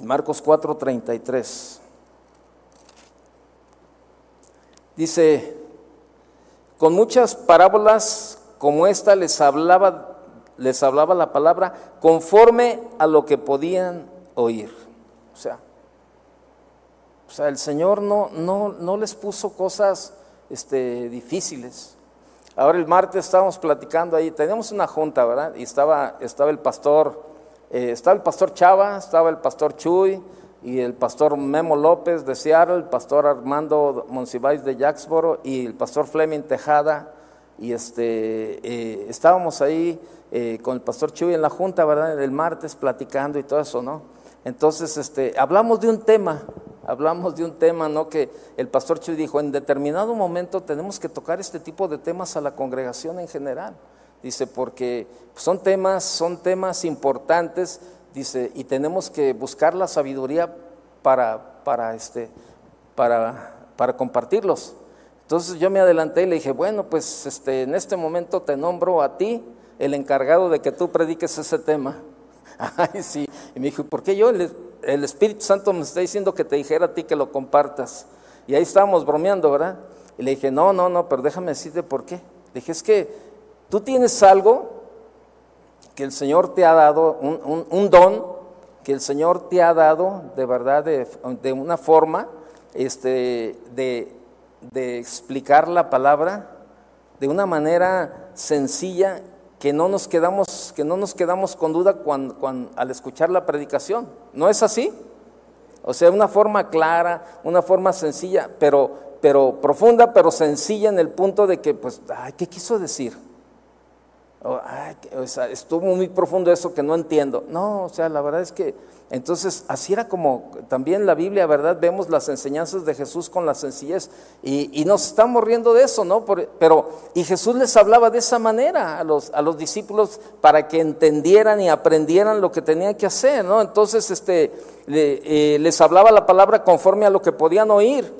Marcos 0.00 0.42
4:33. 0.42 1.80
Dice, 4.96 5.56
con 6.78 6.94
muchas 6.94 7.34
parábolas 7.34 8.38
como 8.58 8.86
esta 8.86 9.14
les 9.14 9.40
hablaba, 9.40 10.16
les 10.56 10.82
hablaba 10.82 11.14
la 11.14 11.32
palabra 11.32 11.74
conforme 12.00 12.80
a 12.98 13.06
lo 13.06 13.26
que 13.26 13.36
podían 13.36 14.08
oír. 14.34 14.74
O 15.34 15.36
sea, 15.36 15.58
o 17.28 17.30
sea 17.30 17.48
el 17.48 17.58
Señor 17.58 18.00
no, 18.00 18.30
no, 18.32 18.70
no 18.70 18.96
les 18.96 19.14
puso 19.14 19.52
cosas 19.52 20.14
este, 20.48 21.10
difíciles. 21.10 21.94
Ahora 22.56 22.78
el 22.78 22.86
martes 22.86 23.26
estábamos 23.26 23.58
platicando 23.58 24.16
ahí, 24.16 24.30
teníamos 24.30 24.72
una 24.72 24.86
junta, 24.86 25.26
¿verdad? 25.26 25.54
Y 25.56 25.62
estaba, 25.62 26.16
estaba 26.20 26.50
el 26.50 26.58
pastor, 26.58 27.22
eh, 27.70 27.90
estaba 27.90 28.16
el 28.16 28.22
pastor 28.22 28.54
Chava, 28.54 28.96
estaba 28.96 29.28
el 29.28 29.36
pastor 29.38 29.76
Chuy 29.76 30.22
y 30.62 30.80
el 30.80 30.94
pastor 30.94 31.36
Memo 31.36 31.76
López 31.76 32.24
de 32.24 32.34
Seattle, 32.34 32.76
el 32.76 32.84
pastor 32.84 33.26
Armando 33.26 34.06
Monsiváis 34.08 34.64
de 34.64 34.76
Jacksboro 34.76 35.40
y 35.44 35.66
el 35.66 35.74
pastor 35.74 36.06
Fleming 36.06 36.42
Tejada. 36.42 37.12
Y 37.58 37.72
este, 37.72 38.60
eh, 38.62 39.06
estábamos 39.08 39.62
ahí 39.62 40.00
eh, 40.30 40.58
con 40.62 40.74
el 40.74 40.82
pastor 40.82 41.12
Chuy 41.12 41.34
en 41.34 41.42
la 41.42 41.50
junta, 41.50 41.84
¿verdad? 41.84 42.20
El 42.22 42.30
martes 42.30 42.74
platicando 42.74 43.38
y 43.38 43.44
todo 43.44 43.60
eso, 43.60 43.82
¿no? 43.82 44.02
Entonces, 44.44 44.96
este, 44.96 45.34
hablamos 45.38 45.80
de 45.80 45.88
un 45.88 46.00
tema, 46.00 46.42
hablamos 46.86 47.36
de 47.36 47.44
un 47.44 47.52
tema, 47.58 47.88
¿no? 47.88 48.08
Que 48.08 48.30
el 48.56 48.68
pastor 48.68 49.00
Chuy 49.00 49.14
dijo, 49.14 49.40
en 49.40 49.52
determinado 49.52 50.14
momento 50.14 50.62
tenemos 50.62 50.98
que 51.00 51.08
tocar 51.08 51.40
este 51.40 51.60
tipo 51.60 51.88
de 51.88 51.98
temas 51.98 52.36
a 52.36 52.40
la 52.40 52.54
congregación 52.54 53.18
en 53.18 53.28
general. 53.28 53.76
Dice, 54.22 54.46
porque 54.46 55.06
son 55.34 55.62
temas, 55.62 56.04
son 56.04 56.42
temas 56.42 56.84
importantes, 56.84 57.80
dice, 58.16 58.50
y 58.54 58.64
tenemos 58.64 59.10
que 59.10 59.34
buscar 59.34 59.74
la 59.74 59.86
sabiduría 59.86 60.54
para, 61.02 61.62
para, 61.64 61.94
este, 61.94 62.30
para, 62.94 63.54
para 63.76 63.96
compartirlos. 63.96 64.74
Entonces 65.22 65.58
yo 65.58 65.70
me 65.70 65.80
adelanté 65.80 66.22
y 66.22 66.26
le 66.26 66.36
dije, 66.36 66.50
bueno, 66.50 66.84
pues 66.84 67.26
este, 67.26 67.62
en 67.62 67.74
este 67.74 67.96
momento 67.96 68.42
te 68.42 68.56
nombro 68.56 69.02
a 69.02 69.18
ti 69.18 69.44
el 69.78 69.92
encargado 69.92 70.48
de 70.48 70.60
que 70.60 70.72
tú 70.72 70.90
prediques 70.90 71.36
ese 71.36 71.58
tema. 71.58 71.96
Ay, 72.58 73.02
sí. 73.02 73.28
Y 73.54 73.60
me 73.60 73.66
dijo, 73.66 73.84
¿por 73.84 74.02
qué 74.02 74.16
yo? 74.16 74.30
El, 74.30 75.04
Espíritu 75.04 75.42
Santo 75.42 75.72
me 75.72 75.82
está 75.82 76.00
diciendo 76.00 76.32
que 76.32 76.44
te 76.44 76.56
dijera 76.56 76.86
a 76.86 76.94
ti 76.94 77.04
que 77.04 77.16
lo 77.16 77.32
compartas. 77.32 78.06
Y 78.46 78.54
ahí 78.54 78.62
estábamos 78.62 79.04
bromeando, 79.04 79.50
¿verdad? 79.50 79.76
Y 80.16 80.22
le 80.22 80.30
dije, 80.30 80.50
no, 80.50 80.72
no, 80.72 80.88
no, 80.88 81.08
pero 81.08 81.20
déjame 81.20 81.48
decirte 81.48 81.82
por 81.82 82.06
qué. 82.06 82.14
Le 82.14 82.60
dije, 82.60 82.72
es 82.72 82.82
que 82.82 83.12
tú 83.68 83.80
tienes 83.80 84.22
algo 84.22 84.75
que 85.96 86.04
el 86.04 86.12
Señor 86.12 86.54
te 86.54 86.64
ha 86.64 86.74
dado, 86.74 87.18
un, 87.20 87.90
don 87.90 88.24
que 88.84 88.92
el 88.92 89.00
Señor 89.00 89.48
te 89.48 89.62
ha 89.62 89.74
dado 89.74 90.22
de 90.36 90.46
verdad, 90.46 90.84
de, 90.84 91.52
una 91.52 91.76
forma 91.76 92.28
este, 92.74 93.58
de, 93.74 94.14
de 94.60 94.98
explicar 94.98 95.66
la 95.66 95.90
palabra 95.90 96.50
de 97.18 97.28
una 97.28 97.46
manera 97.46 98.30
sencilla 98.34 99.22
que 99.58 99.72
no 99.72 99.88
nos 99.88 100.06
quedamos, 100.06 100.72
que 100.76 100.84
no 100.84 100.96
nos 100.96 101.14
quedamos 101.14 101.56
con 101.56 101.72
duda 101.72 101.94
cuando, 101.94 102.36
al 102.76 102.90
escuchar 102.90 103.30
la 103.30 103.46
predicación. 103.46 104.06
¿No 104.34 104.48
es 104.48 104.62
así? 104.62 104.92
O 105.82 105.94
sea, 105.94 106.10
una 106.10 106.28
forma 106.28 106.68
clara, 106.68 107.24
una 107.42 107.62
forma 107.62 107.92
sencilla, 107.92 108.50
pero, 108.58 108.90
pero 109.22 109.60
profunda, 109.60 110.12
pero 110.12 110.30
sencilla 110.30 110.90
en 110.90 110.98
el 110.98 111.08
punto 111.08 111.46
de 111.46 111.60
que, 111.60 111.74
pues, 111.74 112.02
ay, 112.14 112.34
¿qué 112.34 112.46
quiso 112.46 112.78
decir? 112.78 113.16
O 114.46 115.26
sea, 115.26 115.48
estuvo 115.48 115.94
muy 115.94 116.08
profundo 116.08 116.52
eso 116.52 116.72
que 116.72 116.82
no 116.82 116.94
entiendo. 116.94 117.44
No, 117.48 117.84
o 117.84 117.88
sea, 117.88 118.08
la 118.08 118.20
verdad 118.20 118.40
es 118.40 118.52
que 118.52 118.74
entonces 119.08 119.64
así 119.68 119.92
era 119.92 120.08
como 120.08 120.50
también 120.68 121.06
la 121.06 121.14
Biblia, 121.14 121.46
¿verdad? 121.46 121.78
Vemos 121.80 122.08
las 122.10 122.28
enseñanzas 122.28 122.84
de 122.84 122.94
Jesús 122.94 123.30
con 123.30 123.46
la 123.46 123.54
sencillez 123.54 124.10
y, 124.42 124.84
nos 124.84 125.06
estamos 125.06 125.44
riendo 125.44 125.74
de 125.74 125.84
eso, 125.84 126.04
¿no? 126.04 126.24
pero, 126.24 126.90
y 127.14 127.24
Jesús 127.24 127.54
les 127.56 127.76
hablaba 127.76 128.10
de 128.10 128.18
esa 128.18 128.38
manera 128.38 128.98
a 128.98 129.04
los, 129.04 129.30
a 129.32 129.42
los 129.42 129.56
discípulos 129.58 130.20
para 130.40 130.66
que 130.68 130.80
entendieran 130.80 131.60
y 131.60 131.68
aprendieran 131.68 132.40
lo 132.40 132.50
que 132.50 132.62
tenían 132.62 132.94
que 132.94 133.06
hacer, 133.06 133.44
¿no? 133.44 133.60
Entonces, 133.60 134.10
este, 134.10 134.52
eh, 134.88 135.56
les 135.60 135.80
hablaba 135.80 136.10
la 136.10 136.26
palabra 136.26 136.62
conforme 136.62 137.06
a 137.06 137.10
lo 137.10 137.22
que 137.22 137.32
podían 137.32 137.70
oír. 137.70 138.12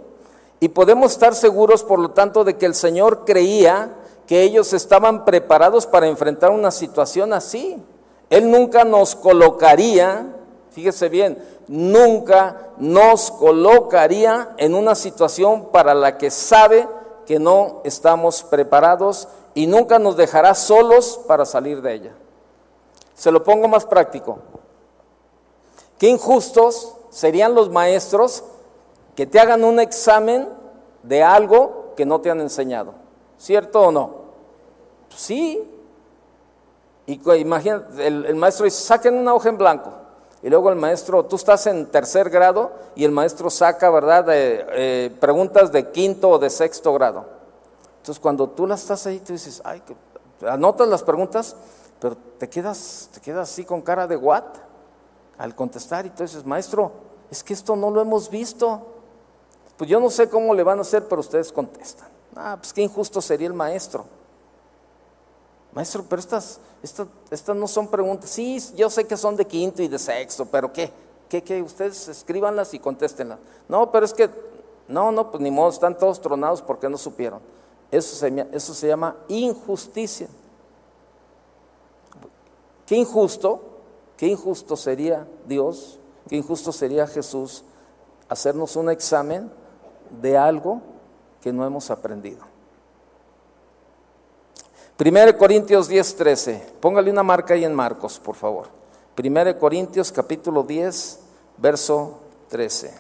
Y 0.59 0.69
podemos 0.69 1.13
estar 1.13 1.35
seguros, 1.35 1.83
por 1.83 1.99
lo 1.99 2.11
tanto, 2.11 2.43
de 2.43 2.57
que 2.57 2.67
el 2.67 2.75
Señor 2.75 3.25
creía 3.25 3.93
que 4.27 4.43
ellos 4.43 4.73
estaban 4.73 5.25
preparados 5.25 5.87
para 5.87 6.09
enfrentar 6.09 6.51
una 6.51 6.71
situación 6.71 7.33
así. 7.33 7.83
Él 8.29 8.51
nunca 8.51 8.85
nos 8.85 9.15
colocaría, 9.15 10.27
fíjese 10.73 11.09
bien, 11.09 11.43
nunca 11.69 12.71
nos 12.79 13.31
colocaría 13.31 14.51
en 14.57 14.75
una 14.75 14.95
situación 14.95 15.67
para 15.71 15.95
la 15.95 16.19
que 16.19 16.31
sabe 16.31 16.89
que 17.25 17.39
no 17.39 17.81
estamos 17.85 18.43
preparados 18.43 19.29
y 19.55 19.67
nunca 19.67 19.99
nos 19.99 20.17
dejará 20.17 20.55
solos 20.55 21.21
para 21.27 21.45
salir 21.45 21.81
de 21.81 21.95
ella. 21.95 22.13
Se 23.15 23.31
lo 23.31 23.43
pongo 23.43 23.69
más 23.69 23.87
práctico. 23.87 24.39
Qué 25.99 26.09
injustos 26.09 26.95
serían 27.11 27.55
los 27.55 27.71
maestros 27.71 28.45
que 29.15 29.27
te 29.27 29.41
hagan 29.41 29.65
un 29.65 29.81
examen 29.81 30.49
de 31.03 31.23
algo 31.23 31.95
que 31.97 32.05
no 32.05 32.21
te 32.21 32.31
han 32.31 32.41
enseñado. 32.41 33.06
¿Cierto 33.39 33.81
o 33.81 33.93
no? 33.93 34.15
Sí. 35.15 35.73
Y 37.07 37.21
imagínate, 37.37 38.07
el, 38.07 38.35
maestro 38.35 38.65
dice, 38.65 38.83
saquen 38.83 39.15
una 39.15 39.35
hoja 39.35 39.49
en 39.49 39.59
blanco. 39.59 39.93
Y 40.43 40.51
luego 40.51 40.71
el 40.71 40.77
maestro, 40.77 41.25
tú 41.25 41.37
estás 41.37 41.67
en 41.67 41.87
tercer 41.87 42.31
grado 42.31 42.73
y 42.95 43.05
el 43.05 43.11
maestro 43.11 43.51
saca, 43.51 43.91
¿verdad?, 43.91 44.25
de, 44.25 44.67
eh, 44.71 45.17
preguntas 45.21 45.73
de 45.73 45.91
quinto 45.91 46.31
o 46.31 46.39
de 46.39 46.51
sexto 46.51 46.93
grado. 46.93 47.27
Entonces 47.99 48.21
cuando 48.21 48.49
tú 48.51 48.67
las 48.67 48.83
estás 48.83 49.07
ahí, 49.07 49.19
tú 49.21 49.33
dices, 49.33 49.63
ay, 49.65 49.83
anotas 50.47 50.89
las 50.89 51.03
preguntas, 51.03 51.57
pero 52.01 52.17
te 52.39 52.49
quedas, 52.49 53.09
te 53.13 53.21
quedas 53.21 53.51
así 53.51 53.65
con 53.65 53.81
cara 53.83 54.07
de 54.07 54.17
what 54.17 54.45
al 55.39 55.55
contestar 55.55 56.07
y 56.07 56.11
tú 56.11 56.23
dices, 56.23 56.45
maestro, 56.45 56.93
es 57.31 57.43
que 57.43 57.55
esto 57.55 57.75
no 57.75 57.91
lo 57.91 58.01
hemos 58.01 58.31
visto. 58.31 58.87
Pues 59.77 59.91
yo 59.91 60.01
no 60.01 60.11
sé 60.11 60.29
cómo 60.29 60.55
le 60.55 60.63
van 60.63 60.79
a 60.79 60.83
hacer, 60.83 61.07
pero 61.09 61.21
ustedes 61.21 61.53
contestan. 61.53 62.09
Ah, 62.37 62.57
pues 62.59 62.73
qué 62.73 62.83
injusto 62.83 63.23
sería 63.23 63.47
el 63.47 63.55
maestro. 63.55 64.05
Maestro, 65.73 66.05
pero 66.09 66.21
estas, 66.21 66.61
estas, 66.83 67.09
estas 67.31 67.57
no 67.57 67.67
son 67.67 67.89
preguntas. 67.89 68.29
Sí, 68.31 68.63
yo 68.77 68.91
sé 68.91 69.07
que 69.07 69.17
son 69.17 69.37
de 69.37 69.47
quinto 69.47 69.83
y 69.83 69.89
de 69.89 69.99
sexto, 69.99 70.45
pero 70.47 70.73
¿qué? 70.73 70.93
¿Qué, 71.31 71.43
qué? 71.43 71.63
Ustedes 71.63 72.09
escríbanlas 72.09 72.75
y 72.75 72.79
contéstenlas. 72.79 73.39
No, 73.69 73.91
pero 73.91 74.05
es 74.05 74.13
que, 74.13 74.31
no, 74.87 75.11
no, 75.11 75.31
pues 75.31 75.43
ni 75.43 75.51
modo, 75.51 75.71
están 75.71 75.97
todos 75.97 76.21
tronados 76.21 76.61
porque 76.61 76.89
no 76.89 76.99
supieron. 76.99 77.41
Eso 77.91 78.15
se, 78.15 78.47
eso 78.53 78.75
se 78.75 78.89
llama 78.89 79.17
injusticia. 79.29 80.29
Qué 82.85 82.97
injusto, 82.97 83.63
qué 84.17 84.27
injusto 84.29 84.77
sería 84.77 85.27
Dios, 85.47 85.99
qué 86.29 86.37
injusto 86.37 86.71
sería 86.71 87.07
Jesús 87.07 87.65
hacernos 88.29 88.77
un 88.77 88.91
examen 88.91 89.51
de 90.21 90.37
algo 90.37 90.83
que 91.47 91.53
no 91.53 91.65
hemos 91.65 91.93
aprendido. 91.93 92.41
1 94.99 95.39
Corintios 95.39 95.87
10, 95.87 96.17
13. 96.17 96.67
Póngale 96.81 97.09
una 97.09 97.23
marca 97.23 97.55
ahí 97.55 97.65
en 97.65 97.73
Marcos, 97.73 98.19
por 98.19 98.35
favor. 98.35 98.67
1 99.17 99.57
Corintios 99.57 100.11
capítulo 100.11 100.65
10, 100.65 101.21
verso 101.59 102.19
13. 102.49 102.95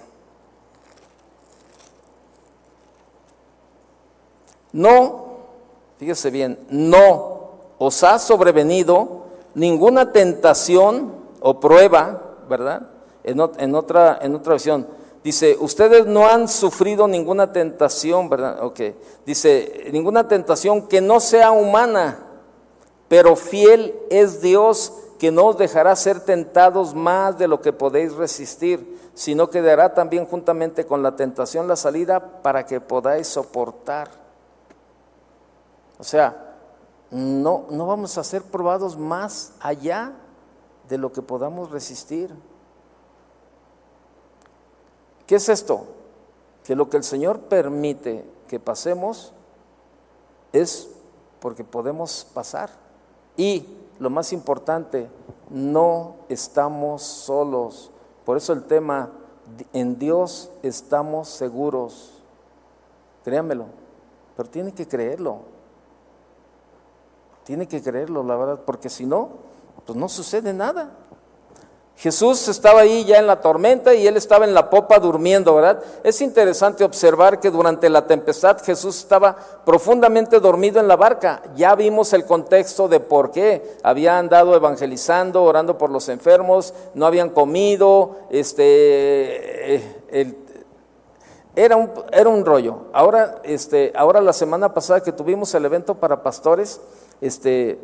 No, 4.74 5.38
fíjese 5.98 6.30
bien, 6.30 6.56
no 6.70 7.50
os 7.78 8.04
ha 8.04 8.16
sobrevenido 8.20 9.24
ninguna 9.56 10.12
tentación 10.12 11.14
o 11.40 11.58
prueba, 11.58 12.36
¿verdad? 12.48 12.90
En, 13.24 13.40
en 13.58 13.74
otra, 13.74 14.20
en 14.22 14.36
otra 14.36 14.54
visión 14.54 14.86
Dice, 15.26 15.56
ustedes 15.58 16.06
no 16.06 16.24
han 16.28 16.46
sufrido 16.46 17.08
ninguna 17.08 17.52
tentación, 17.52 18.28
¿verdad? 18.28 18.62
Ok. 18.62 18.80
Dice, 19.26 19.88
ninguna 19.90 20.28
tentación 20.28 20.86
que 20.86 21.00
no 21.00 21.18
sea 21.18 21.50
humana, 21.50 22.16
pero 23.08 23.34
fiel 23.34 23.92
es 24.08 24.40
Dios 24.40 24.92
que 25.18 25.32
no 25.32 25.46
os 25.46 25.58
dejará 25.58 25.96
ser 25.96 26.20
tentados 26.20 26.94
más 26.94 27.38
de 27.38 27.48
lo 27.48 27.60
que 27.60 27.72
podéis 27.72 28.12
resistir, 28.12 29.00
sino 29.14 29.50
que 29.50 29.62
dará 29.62 29.94
también 29.94 30.26
juntamente 30.26 30.86
con 30.86 31.02
la 31.02 31.16
tentación 31.16 31.66
la 31.66 31.74
salida 31.74 32.40
para 32.40 32.64
que 32.64 32.80
podáis 32.80 33.26
soportar. 33.26 34.08
O 35.98 36.04
sea, 36.04 36.54
no, 37.10 37.64
no 37.68 37.84
vamos 37.84 38.16
a 38.16 38.22
ser 38.22 38.42
probados 38.42 38.96
más 38.96 39.54
allá 39.58 40.12
de 40.88 40.98
lo 40.98 41.10
que 41.10 41.20
podamos 41.20 41.72
resistir. 41.72 42.30
¿Qué 45.26 45.36
es 45.36 45.48
esto? 45.48 45.86
Que 46.64 46.76
lo 46.76 46.88
que 46.88 46.96
el 46.96 47.04
Señor 47.04 47.40
permite 47.40 48.24
que 48.48 48.60
pasemos 48.60 49.32
es 50.52 50.88
porque 51.40 51.64
podemos 51.64 52.26
pasar. 52.32 52.70
Y 53.36 53.66
lo 53.98 54.10
más 54.10 54.32
importante, 54.32 55.08
no 55.50 56.16
estamos 56.28 57.02
solos. 57.02 57.90
Por 58.24 58.36
eso 58.36 58.52
el 58.52 58.64
tema, 58.64 59.10
en 59.72 59.98
Dios 59.98 60.50
estamos 60.62 61.28
seguros. 61.28 62.12
Créanmelo, 63.24 63.66
pero 64.36 64.48
tiene 64.48 64.72
que 64.72 64.86
creerlo. 64.86 65.40
Tiene 67.44 67.68
que 67.68 67.82
creerlo, 67.82 68.24
la 68.24 68.36
verdad, 68.36 68.60
porque 68.64 68.88
si 68.88 69.06
no, 69.06 69.30
pues 69.84 69.96
no 69.96 70.08
sucede 70.08 70.52
nada. 70.52 70.90
Jesús 71.98 72.46
estaba 72.48 72.80
ahí 72.80 73.06
ya 73.06 73.18
en 73.18 73.26
la 73.26 73.40
tormenta 73.40 73.94
y 73.94 74.06
él 74.06 74.18
estaba 74.18 74.44
en 74.44 74.52
la 74.52 74.68
popa 74.68 74.98
durmiendo, 74.98 75.54
¿verdad? 75.54 75.82
Es 76.04 76.20
interesante 76.20 76.84
observar 76.84 77.40
que 77.40 77.50
durante 77.50 77.88
la 77.88 78.06
tempestad 78.06 78.62
Jesús 78.62 78.98
estaba 78.98 79.34
profundamente 79.64 80.38
dormido 80.38 80.78
en 80.78 80.88
la 80.88 80.96
barca. 80.96 81.42
Ya 81.54 81.74
vimos 81.74 82.12
el 82.12 82.26
contexto 82.26 82.86
de 82.86 83.00
por 83.00 83.30
qué. 83.30 83.78
Había 83.82 84.18
andado 84.18 84.54
evangelizando, 84.54 85.42
orando 85.42 85.78
por 85.78 85.88
los 85.88 86.10
enfermos, 86.10 86.74
no 86.92 87.06
habían 87.06 87.30
comido, 87.30 88.16
este, 88.28 89.76
eh, 89.76 90.34
era, 91.56 91.76
un, 91.76 91.90
era 92.12 92.28
un 92.28 92.44
rollo. 92.44 92.88
Ahora, 92.92 93.40
este, 93.42 93.94
ahora 93.96 94.20
la 94.20 94.34
semana 94.34 94.74
pasada 94.74 95.02
que 95.02 95.12
tuvimos 95.12 95.54
el 95.54 95.64
evento 95.64 95.94
para 95.94 96.22
pastores, 96.22 96.78
este, 97.22 97.78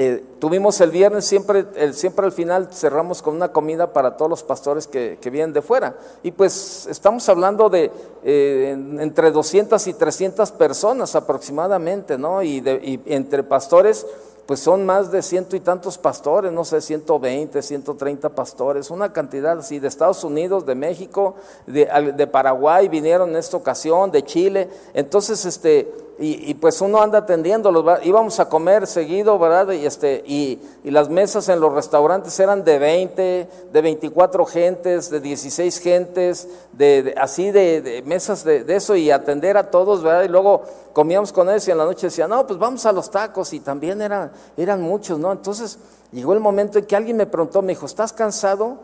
eh, 0.00 0.24
tuvimos 0.38 0.80
el 0.80 0.92
viernes, 0.92 1.24
siempre, 1.24 1.66
el, 1.74 1.92
siempre 1.92 2.24
al 2.24 2.30
final 2.30 2.68
cerramos 2.72 3.20
con 3.20 3.34
una 3.34 3.50
comida 3.50 3.92
para 3.92 4.16
todos 4.16 4.30
los 4.30 4.44
pastores 4.44 4.86
que, 4.86 5.18
vienen 5.24 5.52
de 5.52 5.60
fuera. 5.60 5.96
Y 6.22 6.30
pues 6.30 6.86
estamos 6.88 7.28
hablando 7.28 7.68
de 7.68 7.90
eh, 8.22 8.76
entre 9.00 9.32
200 9.32 9.84
y 9.88 9.94
300 9.94 10.52
personas 10.52 11.16
aproximadamente, 11.16 12.16
¿no? 12.16 12.44
Y, 12.44 12.58
y, 12.58 13.02
entre 13.06 13.42
pastores, 13.42 14.06
pues 14.46 14.60
son 14.60 14.86
más 14.86 15.10
de 15.10 15.20
ciento 15.20 15.56
y 15.56 15.60
tantos 15.60 15.98
pastores, 15.98 16.52
no 16.52 16.64
sé, 16.64 16.80
120, 16.80 17.60
130 17.60 18.28
pastores, 18.28 18.92
una 18.92 19.12
cantidad 19.12 19.58
así, 19.58 19.80
de 19.80 19.88
Estados 19.88 20.22
Unidos, 20.22 20.64
de 20.64 20.76
México, 20.76 21.34
de, 21.66 22.12
de 22.16 22.26
Paraguay 22.28 22.86
vinieron 22.86 23.30
en 23.30 23.36
esta 23.36 23.56
ocasión, 23.56 24.12
de 24.12 24.22
Chile. 24.22 24.70
Entonces, 24.94 25.44
este 25.44 26.07
y, 26.20 26.54
pues 26.54 26.80
uno 26.80 27.00
anda 27.00 27.18
atendiéndolos, 27.18 28.00
íbamos 28.02 28.40
a 28.40 28.48
comer 28.48 28.88
seguido, 28.88 29.38
¿verdad? 29.38 29.70
Y, 29.70 29.86
este, 29.86 30.24
y, 30.26 30.60
las 30.82 31.08
mesas 31.08 31.48
en 31.48 31.60
los 31.60 31.72
restaurantes 31.72 32.38
eran 32.40 32.64
de 32.64 32.76
20, 32.80 33.48
de 33.72 33.80
24 33.80 34.44
gentes, 34.44 35.10
de 35.10 35.20
16 35.20 35.78
gentes, 35.78 36.48
de, 36.72 37.14
así 37.16 37.52
de, 37.52 38.02
mesas 38.04 38.42
de, 38.42 38.64
eso 38.68 38.96
y 38.96 39.12
atender 39.12 39.56
a 39.56 39.70
todos, 39.70 40.02
¿verdad? 40.02 40.24
Y 40.24 40.28
luego 40.28 40.62
comíamos 40.92 41.32
con 41.32 41.48
ellos 41.50 41.68
y 41.68 41.70
en 41.70 41.78
la 41.78 41.84
noche 41.84 42.08
decían, 42.08 42.30
no, 42.30 42.44
pues 42.48 42.58
vamos 42.58 42.84
a 42.84 42.90
los 42.90 43.12
tacos 43.12 43.52
y 43.52 43.60
también 43.60 44.02
eran, 44.02 44.32
eran 44.56 44.82
muchos, 44.82 45.20
¿no? 45.20 45.30
Entonces 45.30 45.78
llegó 46.10 46.32
el 46.32 46.40
momento 46.40 46.80
en 46.80 46.86
que 46.86 46.96
alguien 46.96 47.16
me 47.16 47.26
preguntó, 47.26 47.62
me 47.62 47.74
dijo, 47.74 47.86
¿estás 47.86 48.12
cansado? 48.12 48.78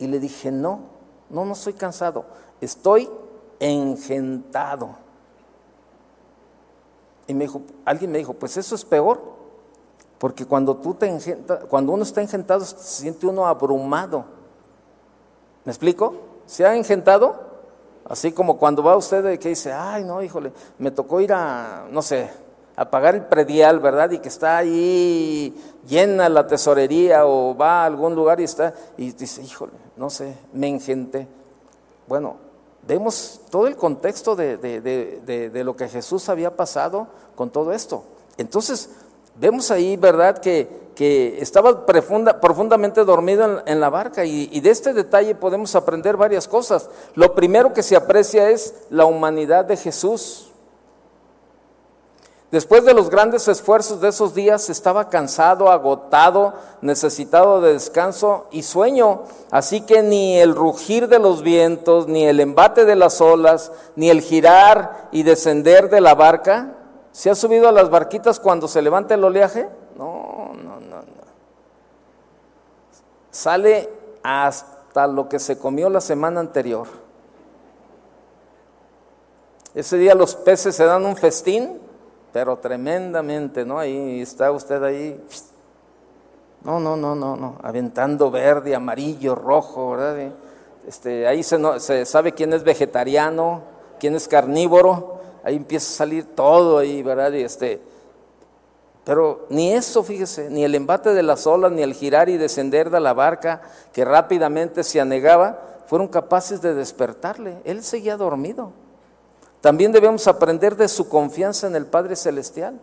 Y 0.00 0.08
le 0.08 0.18
dije, 0.18 0.50
no, 0.50 0.80
no, 1.28 1.44
no 1.44 1.52
estoy 1.52 1.74
cansado, 1.74 2.24
estoy 2.60 3.08
engentado. 3.60 5.09
Y 7.30 7.34
me 7.34 7.44
dijo, 7.44 7.62
alguien 7.84 8.10
me 8.10 8.18
dijo, 8.18 8.34
pues 8.34 8.56
eso 8.56 8.74
es 8.74 8.84
peor, 8.84 9.22
porque 10.18 10.44
cuando, 10.44 10.76
tú 10.78 10.94
te 10.94 11.08
cuando 11.68 11.92
uno 11.92 12.02
está 12.02 12.20
engentado 12.20 12.64
se 12.64 12.76
siente 12.76 13.24
uno 13.24 13.46
abrumado. 13.46 14.24
¿Me 15.64 15.70
explico? 15.70 16.12
¿Se 16.46 16.66
ha 16.66 16.74
engentado? 16.74 17.36
Así 18.04 18.32
como 18.32 18.58
cuando 18.58 18.82
va 18.82 18.96
usted 18.96 19.30
y 19.30 19.38
que 19.38 19.50
dice, 19.50 19.72
ay, 19.72 20.02
no, 20.02 20.20
híjole, 20.24 20.52
me 20.78 20.90
tocó 20.90 21.20
ir 21.20 21.32
a, 21.32 21.86
no 21.88 22.02
sé, 22.02 22.28
a 22.74 22.90
pagar 22.90 23.14
el 23.14 23.26
predial, 23.26 23.78
¿verdad? 23.78 24.10
Y 24.10 24.18
que 24.18 24.28
está 24.28 24.56
ahí 24.56 25.54
llena 25.86 26.28
la 26.28 26.48
tesorería 26.48 27.26
o 27.26 27.56
va 27.56 27.82
a 27.82 27.84
algún 27.84 28.16
lugar 28.16 28.40
y 28.40 28.44
está, 28.44 28.74
y 28.96 29.12
dice, 29.12 29.40
híjole, 29.40 29.74
no 29.96 30.10
sé, 30.10 30.36
me 30.52 30.66
engenté. 30.66 31.28
Bueno, 32.08 32.49
vemos 32.86 33.40
todo 33.50 33.66
el 33.66 33.76
contexto 33.76 34.36
de, 34.36 35.62
lo 35.64 35.76
que 35.76 35.88
Jesús 35.88 36.28
había 36.28 36.56
pasado 36.56 37.08
con 37.34 37.50
todo 37.50 37.72
esto. 37.72 38.04
Entonces, 38.36 38.90
vemos 39.36 39.70
ahí, 39.70 39.96
¿verdad?, 39.96 40.38
que, 40.38 40.80
estaba 41.40 41.86
profundamente 41.86 43.06
dormido 43.06 43.62
en, 43.64 43.80
la 43.80 43.88
barca 43.88 44.26
y, 44.26 44.60
de 44.60 44.68
este 44.68 44.92
detalle 44.92 45.34
podemos 45.34 45.74
aprender 45.74 46.18
varias 46.18 46.46
cosas. 46.46 46.90
Lo 47.14 47.34
primero 47.34 47.72
que 47.72 47.82
se 47.82 47.96
aprecia 47.96 48.50
es 48.50 48.74
la 48.90 49.06
humanidad 49.06 49.64
de 49.64 49.78
Jesús. 49.78 50.49
Después 52.50 52.84
de 52.84 52.94
los 52.94 53.10
grandes 53.10 53.46
esfuerzos 53.46 54.00
de 54.00 54.08
esos 54.08 54.34
días, 54.34 54.70
estaba 54.70 55.08
cansado, 55.08 55.70
agotado, 55.70 56.54
necesitado 56.80 57.60
de 57.60 57.74
descanso 57.74 58.48
y 58.50 58.64
sueño. 58.64 59.22
Así 59.52 59.82
que 59.82 60.02
ni 60.02 60.40
el 60.40 60.56
rugir 60.56 61.06
de 61.06 61.20
los 61.20 61.42
vientos, 61.42 62.08
ni 62.08 62.26
el 62.26 62.40
embate 62.40 62.84
de 62.84 62.96
las 62.96 63.20
olas, 63.20 63.70
ni 63.94 64.10
el 64.10 64.20
girar 64.20 65.08
y 65.12 65.22
descender 65.22 65.90
de 65.90 66.00
la 66.00 66.16
barca. 66.16 66.74
¿Se 67.12 67.30
ha 67.30 67.36
subido 67.36 67.68
a 67.68 67.72
las 67.72 67.88
barquitas 67.88 68.40
cuando 68.40 68.66
se 68.66 68.82
levanta 68.82 69.14
el 69.14 69.22
oleaje? 69.22 69.68
No, 69.96 70.50
no, 70.54 70.80
no, 70.80 70.96
no. 70.96 71.04
Sale 73.30 73.88
hasta 74.24 75.06
lo 75.06 75.28
que 75.28 75.38
se 75.38 75.56
comió 75.56 75.88
la 75.88 76.00
semana 76.00 76.40
anterior. 76.40 76.88
Ese 79.72 79.98
día 79.98 80.16
los 80.16 80.34
peces 80.34 80.74
se 80.74 80.84
dan 80.84 81.06
un 81.06 81.16
festín 81.16 81.89
pero 82.32 82.58
tremendamente, 82.58 83.64
¿no? 83.64 83.78
Ahí 83.78 84.20
está 84.20 84.50
usted 84.52 84.82
ahí, 84.82 85.20
no, 86.64 86.78
no, 86.78 86.96
no, 86.96 87.14
no, 87.14 87.36
no, 87.36 87.56
aventando 87.62 88.30
verde, 88.30 88.74
amarillo, 88.74 89.34
rojo, 89.34 89.90
¿verdad? 89.92 90.32
Este, 90.86 91.26
ahí 91.26 91.42
se, 91.42 91.58
no, 91.58 91.78
se 91.80 92.04
sabe 92.04 92.32
quién 92.32 92.52
es 92.52 92.62
vegetariano, 92.62 93.62
quién 93.98 94.14
es 94.14 94.28
carnívoro, 94.28 95.20
ahí 95.42 95.56
empieza 95.56 95.92
a 95.92 95.96
salir 95.96 96.24
todo 96.34 96.78
ahí, 96.78 97.02
¿verdad? 97.02 97.32
Y 97.32 97.42
este, 97.42 97.80
pero 99.04 99.46
ni 99.48 99.72
eso, 99.72 100.02
fíjese, 100.02 100.50
ni 100.50 100.64
el 100.64 100.74
embate 100.74 101.14
de 101.14 101.22
las 101.22 101.46
olas, 101.46 101.72
ni 101.72 101.82
el 101.82 101.94
girar 101.94 102.28
y 102.28 102.36
descender 102.36 102.90
de 102.90 103.00
la 103.00 103.12
barca 103.12 103.62
que 103.92 104.04
rápidamente 104.04 104.84
se 104.84 105.00
anegaba, 105.00 105.58
fueron 105.86 106.08
capaces 106.08 106.62
de 106.62 106.74
despertarle. 106.74 107.56
Él 107.64 107.82
seguía 107.82 108.16
dormido. 108.16 108.72
También 109.60 109.92
debemos 109.92 110.26
aprender 110.26 110.76
de 110.76 110.88
su 110.88 111.08
confianza 111.08 111.66
en 111.66 111.76
el 111.76 111.86
Padre 111.86 112.16
Celestial. 112.16 112.80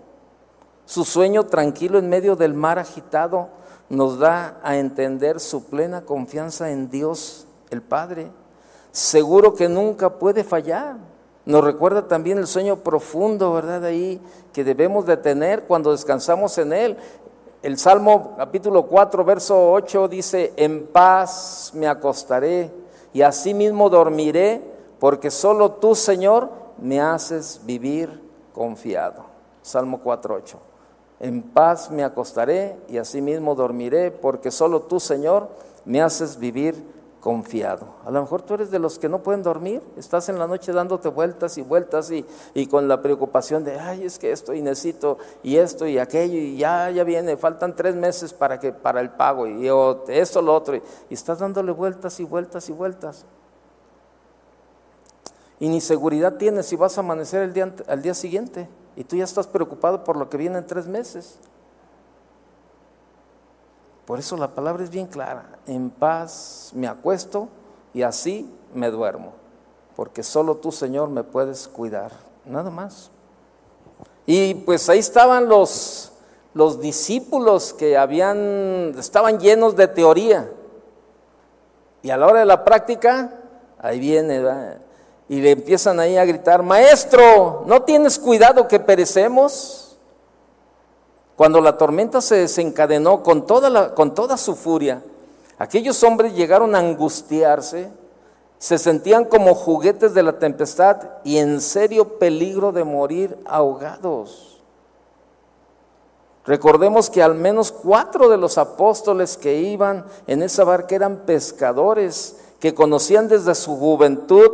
Su 0.85 1.03
sueño 1.03 1.45
tranquilo 1.45 1.97
en 1.97 2.07
medio 2.07 2.35
del 2.35 2.53
mar 2.53 2.77
agitado 2.77 3.49
nos 3.89 4.19
da 4.19 4.59
a 4.63 4.77
entender 4.77 5.39
su 5.39 5.65
plena 5.65 6.01
confianza 6.01 6.69
en 6.71 6.89
Dios, 6.89 7.47
el 7.71 7.81
Padre. 7.81 8.29
Seguro 8.91 9.55
que 9.55 9.69
nunca 9.69 10.11
puede 10.11 10.43
fallar. 10.43 10.97
Nos 11.45 11.63
recuerda 11.63 12.07
también 12.07 12.37
el 12.37 12.47
sueño 12.47 12.77
profundo, 12.77 13.53
¿verdad? 13.53 13.85
Ahí 13.85 14.21
que 14.53 14.63
debemos 14.63 15.05
de 15.05 15.17
tener 15.17 15.63
cuando 15.63 15.91
descansamos 15.91 16.57
en 16.57 16.73
Él. 16.73 16.97
El 17.63 17.77
Salmo 17.77 18.35
capítulo 18.37 18.83
4, 18.83 19.25
verso 19.25 19.71
8 19.71 20.07
dice, 20.09 20.53
en 20.57 20.85
paz 20.87 21.71
me 21.73 21.87
acostaré 21.87 22.71
y 23.13 23.23
asimismo 23.23 23.89
dormiré, 23.89 24.61
porque 24.99 25.31
solo 25.31 25.71
tú, 25.71 25.95
Señor, 25.95 26.66
me 26.79 27.01
haces 27.01 27.61
vivir 27.65 28.21
confiado. 28.53 29.25
Salmo 29.61 30.01
4.8. 30.03 30.55
En 31.19 31.41
paz 31.41 31.89
me 31.89 32.03
acostaré 32.03 32.77
y 32.87 32.97
asimismo 32.97 33.55
dormiré, 33.55 34.11
porque 34.11 34.51
solo 34.51 34.83
tú, 34.83 34.99
Señor, 34.99 35.49
me 35.85 36.01
haces 36.01 36.37
vivir 36.37 36.75
confiado. 37.19 37.87
A 38.05 38.11
lo 38.11 38.21
mejor 38.21 38.43
tú 38.43 38.53
eres 38.53 38.69
de 38.69 38.79
los 38.79 38.99
que 38.99 39.09
no 39.09 39.23
pueden 39.23 39.41
dormir, 39.41 39.81
estás 39.97 40.29
en 40.29 40.37
la 40.37 40.47
noche 40.47 40.71
dándote 40.71 41.09
vueltas 41.09 41.57
y 41.57 41.61
vueltas 41.61 42.11
y, 42.11 42.25
y, 42.53 42.67
con 42.67 42.87
la 42.87 43.01
preocupación 43.01 43.63
de, 43.63 43.79
ay, 43.79 44.03
es 44.03 44.19
que 44.19 44.31
esto 44.31 44.53
y 44.53 44.61
necesito 44.61 45.17
y 45.43 45.57
esto 45.57 45.87
y 45.87 45.97
aquello 45.97 46.37
y 46.37 46.57
ya, 46.57 46.89
ya 46.91 47.03
viene, 47.03 47.35
faltan 47.35 47.75
tres 47.75 47.95
meses 47.95 48.31
para, 48.33 48.59
que, 48.59 48.71
para 48.71 49.01
el 49.01 49.09
pago 49.09 49.47
y 49.47 49.67
esto, 50.07 50.41
lo 50.41 50.53
otro, 50.53 50.75
y 50.75 50.81
estás 51.13 51.39
dándole 51.39 51.71
vueltas 51.71 52.19
y 52.19 52.23
vueltas 52.23 52.69
y 52.69 52.71
vueltas 52.71 53.25
y 55.59 55.69
ni 55.69 55.81
seguridad 55.81 56.35
tienes 56.35 56.67
si 56.67 56.75
vas 56.75 56.97
a 56.97 57.01
amanecer 57.01 57.41
el 57.41 57.53
día, 57.53 57.73
al 57.87 58.01
día 58.01 58.13
siguiente 58.13 58.67
y 58.95 59.03
tú 59.03 59.15
ya 59.15 59.23
estás 59.23 59.47
preocupado 59.47 60.03
por 60.03 60.17
lo 60.17 60.29
que 60.29 60.37
viene 60.37 60.57
en 60.57 60.65
tres 60.65 60.87
meses. 60.87 61.37
Por 64.05 64.19
eso 64.19 64.37
la 64.37 64.47
palabra 64.47 64.83
es 64.83 64.89
bien 64.89 65.05
clara, 65.05 65.59
en 65.67 65.89
paz 65.89 66.71
me 66.73 66.87
acuesto 66.87 67.49
y 67.93 68.03
así 68.03 68.49
me 68.73 68.89
duermo, 68.89 69.33
porque 69.95 70.23
solo 70.23 70.55
tú 70.55 70.71
Señor 70.71 71.09
me 71.09 71.23
puedes 71.23 71.67
cuidar, 71.67 72.11
nada 72.45 72.69
más. 72.69 73.11
Y 74.25 74.55
pues 74.55 74.89
ahí 74.89 74.99
estaban 74.99 75.47
los, 75.47 76.11
los 76.53 76.79
discípulos 76.79 77.73
que 77.73 77.97
habían, 77.97 78.95
estaban 78.97 79.39
llenos 79.39 79.75
de 79.75 79.87
teoría. 79.87 80.49
Y 82.01 82.09
a 82.09 82.17
la 82.17 82.27
hora 82.27 82.39
de 82.39 82.45
la 82.45 82.63
práctica, 82.63 83.31
ahí 83.77 83.99
viene, 83.99 84.41
y 85.29 85.41
le 85.41 85.51
empiezan 85.51 85.99
ahí 85.99 86.17
a 86.17 86.25
gritar, 86.25 86.63
maestro, 86.63 87.63
¿no 87.65 87.81
tienes 87.83 88.17
cuidado 88.17 88.67
que 88.67 88.79
perecemos? 88.79 89.97
Cuando 91.35 91.59
la 91.61 91.77
tormenta 91.77 92.21
se 92.21 92.35
desencadenó 92.35 93.23
con 93.23 93.45
toda, 93.45 93.69
la, 93.69 93.93
con 93.93 94.15
toda 94.15 94.37
su 94.37 94.55
furia, 94.55 95.03
aquellos 95.57 96.01
hombres 96.03 96.33
llegaron 96.33 96.75
a 96.75 96.79
angustiarse, 96.79 97.89
se 98.57 98.77
sentían 98.77 99.25
como 99.25 99.53
juguetes 99.53 100.13
de 100.13 100.23
la 100.23 100.39
tempestad 100.39 100.97
y 101.23 101.37
en 101.37 101.61
serio 101.61 102.17
peligro 102.17 102.71
de 102.71 102.83
morir 102.83 103.37
ahogados. 103.45 104.61
Recordemos 106.45 107.09
que 107.09 107.21
al 107.21 107.35
menos 107.35 107.73
cuatro 107.73 108.29
de 108.29 108.37
los 108.37 108.57
apóstoles 108.57 109.35
que 109.35 109.59
iban 109.59 110.05
en 110.27 110.41
esa 110.41 110.63
barca 110.63 110.95
eran 110.95 111.17
pescadores 111.17 112.37
que 112.61 112.73
conocían 112.73 113.27
desde 113.27 113.53
su 113.53 113.75
juventud 113.75 114.49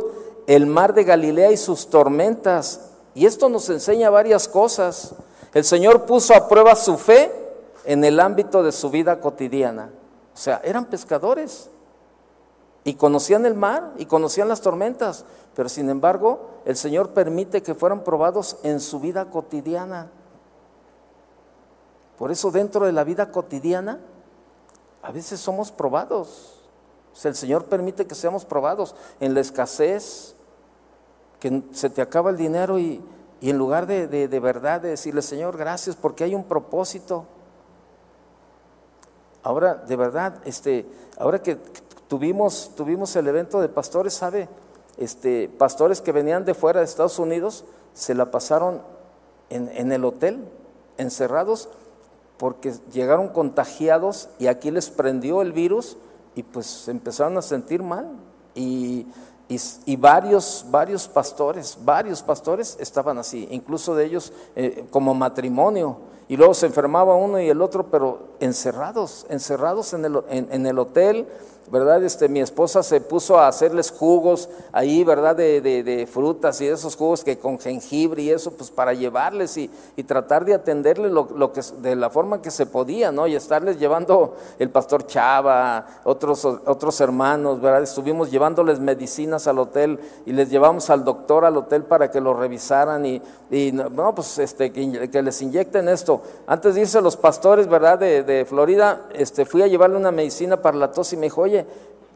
el 0.46 0.66
mar 0.66 0.94
de 0.94 1.04
Galilea 1.04 1.52
y 1.52 1.56
sus 1.56 1.88
tormentas. 1.88 2.90
Y 3.14 3.26
esto 3.26 3.48
nos 3.48 3.68
enseña 3.70 4.10
varias 4.10 4.48
cosas. 4.48 5.14
El 5.52 5.64
Señor 5.64 6.04
puso 6.04 6.34
a 6.34 6.48
prueba 6.48 6.74
su 6.74 6.98
fe 6.98 7.32
en 7.84 8.04
el 8.04 8.20
ámbito 8.20 8.62
de 8.62 8.72
su 8.72 8.90
vida 8.90 9.20
cotidiana. 9.20 9.90
O 10.34 10.36
sea, 10.36 10.60
eran 10.64 10.86
pescadores 10.86 11.70
y 12.82 12.94
conocían 12.94 13.46
el 13.46 13.54
mar 13.54 13.92
y 13.96 14.06
conocían 14.06 14.48
las 14.48 14.60
tormentas, 14.60 15.24
pero 15.54 15.68
sin 15.68 15.88
embargo 15.88 16.50
el 16.64 16.76
Señor 16.76 17.10
permite 17.10 17.62
que 17.62 17.74
fueran 17.74 18.04
probados 18.04 18.56
en 18.62 18.80
su 18.80 19.00
vida 19.00 19.30
cotidiana. 19.30 20.10
Por 22.18 22.30
eso 22.30 22.50
dentro 22.50 22.86
de 22.86 22.92
la 22.92 23.04
vida 23.04 23.30
cotidiana 23.32 24.00
a 25.02 25.12
veces 25.12 25.40
somos 25.40 25.70
probados. 25.70 26.63
Sea, 27.14 27.30
el 27.30 27.36
Señor 27.36 27.66
permite 27.66 28.06
que 28.06 28.14
seamos 28.14 28.44
probados 28.44 28.94
en 29.20 29.34
la 29.34 29.40
escasez, 29.40 30.34
que 31.38 31.62
se 31.72 31.88
te 31.88 32.02
acaba 32.02 32.30
el 32.30 32.36
dinero 32.36 32.78
y, 32.78 33.02
en 33.40 33.56
lugar 33.56 33.86
de, 33.86 34.08
de, 34.08 34.40
verdad 34.40 34.80
de 34.80 34.90
decirle, 34.90 35.22
Señor, 35.22 35.56
gracias 35.56 35.94
porque 35.94 36.24
hay 36.24 36.34
un 36.34 36.44
propósito. 36.44 37.26
Ahora, 39.42 39.74
de 39.74 39.94
verdad, 39.96 40.40
este, 40.44 40.86
ahora 41.18 41.40
que 41.40 41.56
tuvimos, 42.08 42.72
tuvimos 42.74 43.14
el 43.14 43.28
evento 43.28 43.60
de 43.60 43.68
pastores, 43.68 44.14
¿sabe? 44.14 44.48
Este, 44.96 45.48
pastores 45.48 46.00
que 46.00 46.12
venían 46.12 46.44
de 46.44 46.54
fuera 46.54 46.80
de 46.80 46.86
Estados 46.86 47.18
Unidos 47.18 47.64
se 47.92 48.14
la 48.14 48.30
pasaron 48.30 48.82
en, 49.50 49.68
en 49.74 49.92
el 49.92 50.04
hotel, 50.04 50.48
encerrados, 50.96 51.68
porque 52.38 52.72
llegaron 52.92 53.28
contagiados 53.28 54.30
y 54.38 54.48
aquí 54.48 54.70
les 54.70 54.90
prendió 54.90 55.42
el 55.42 55.52
virus 55.52 55.96
y 56.34 56.42
pues 56.42 56.88
empezaron 56.88 57.36
a 57.38 57.42
sentir 57.42 57.82
mal. 57.82 58.10
Y, 58.54 59.06
y, 59.48 59.96
varios, 59.96 60.64
varios 60.70 61.08
pastores, 61.08 61.78
varios 61.82 62.22
pastores 62.22 62.76
estaban 62.80 63.18
así, 63.18 63.46
incluso 63.50 63.94
de 63.94 64.06
ellos 64.06 64.32
eh, 64.56 64.86
como 64.90 65.14
matrimonio. 65.14 65.98
Y 66.28 66.36
luego 66.36 66.54
se 66.54 66.66
enfermaba 66.66 67.16
uno 67.16 67.38
y 67.38 67.48
el 67.48 67.60
otro, 67.60 67.90
pero 67.90 68.28
encerrados, 68.40 69.26
encerrados 69.28 69.92
en 69.92 70.06
el, 70.06 70.22
en 70.30 70.66
el 70.66 70.78
hotel, 70.78 71.26
¿verdad? 71.74 72.04
Este, 72.04 72.28
mi 72.28 72.38
esposa 72.38 72.84
se 72.84 73.00
puso 73.00 73.36
a 73.36 73.48
hacerles 73.48 73.90
jugos 73.90 74.48
ahí, 74.70 75.02
¿verdad? 75.02 75.34
De, 75.34 75.60
de, 75.60 76.06
frutas 76.06 76.60
y 76.60 76.68
esos 76.68 76.94
jugos 76.94 77.24
que 77.24 77.36
con 77.36 77.58
jengibre 77.58 78.22
y 78.22 78.30
eso, 78.30 78.52
pues 78.52 78.70
para 78.70 78.94
llevarles 78.94 79.56
y, 79.56 79.68
y 79.96 80.04
tratar 80.04 80.44
de 80.44 80.54
atenderles 80.54 81.10
lo, 81.10 81.28
lo, 81.36 81.52
que, 81.52 81.62
de 81.82 81.96
la 81.96 82.10
forma 82.10 82.40
que 82.40 82.52
se 82.52 82.66
podía, 82.66 83.10
¿no? 83.10 83.26
Y 83.26 83.34
estarles 83.34 83.80
llevando 83.80 84.36
el 84.60 84.70
pastor 84.70 85.04
Chava, 85.08 85.84
otros, 86.04 86.44
otros 86.44 87.00
hermanos, 87.00 87.60
¿verdad? 87.60 87.82
Estuvimos 87.82 88.30
llevándoles 88.30 88.78
medicinas 88.78 89.48
al 89.48 89.58
hotel 89.58 89.98
y 90.26 90.32
les 90.32 90.50
llevamos 90.50 90.90
al 90.90 91.04
doctor 91.04 91.44
al 91.44 91.56
hotel 91.56 91.82
para 91.82 92.08
que 92.08 92.20
lo 92.20 92.34
revisaran 92.34 93.04
y, 93.04 93.20
y 93.50 93.72
no, 93.72 94.14
pues 94.14 94.38
este, 94.38 94.70
que, 94.70 95.10
que, 95.10 95.22
les 95.22 95.42
inyecten 95.42 95.88
esto. 95.88 96.22
Antes 96.46 96.76
de 96.76 96.82
irse 96.82 97.00
los 97.00 97.16
pastores, 97.16 97.66
¿verdad? 97.66 97.98
De, 97.98 98.22
de 98.22 98.44
Florida, 98.44 99.08
este, 99.12 99.44
fui 99.44 99.62
a 99.62 99.66
llevarle 99.66 99.96
una 99.96 100.12
medicina 100.12 100.62
para 100.62 100.76
la 100.76 100.92
tos 100.92 101.12
y 101.12 101.16
me 101.16 101.26
dijo, 101.26 101.40
oye, 101.40 101.63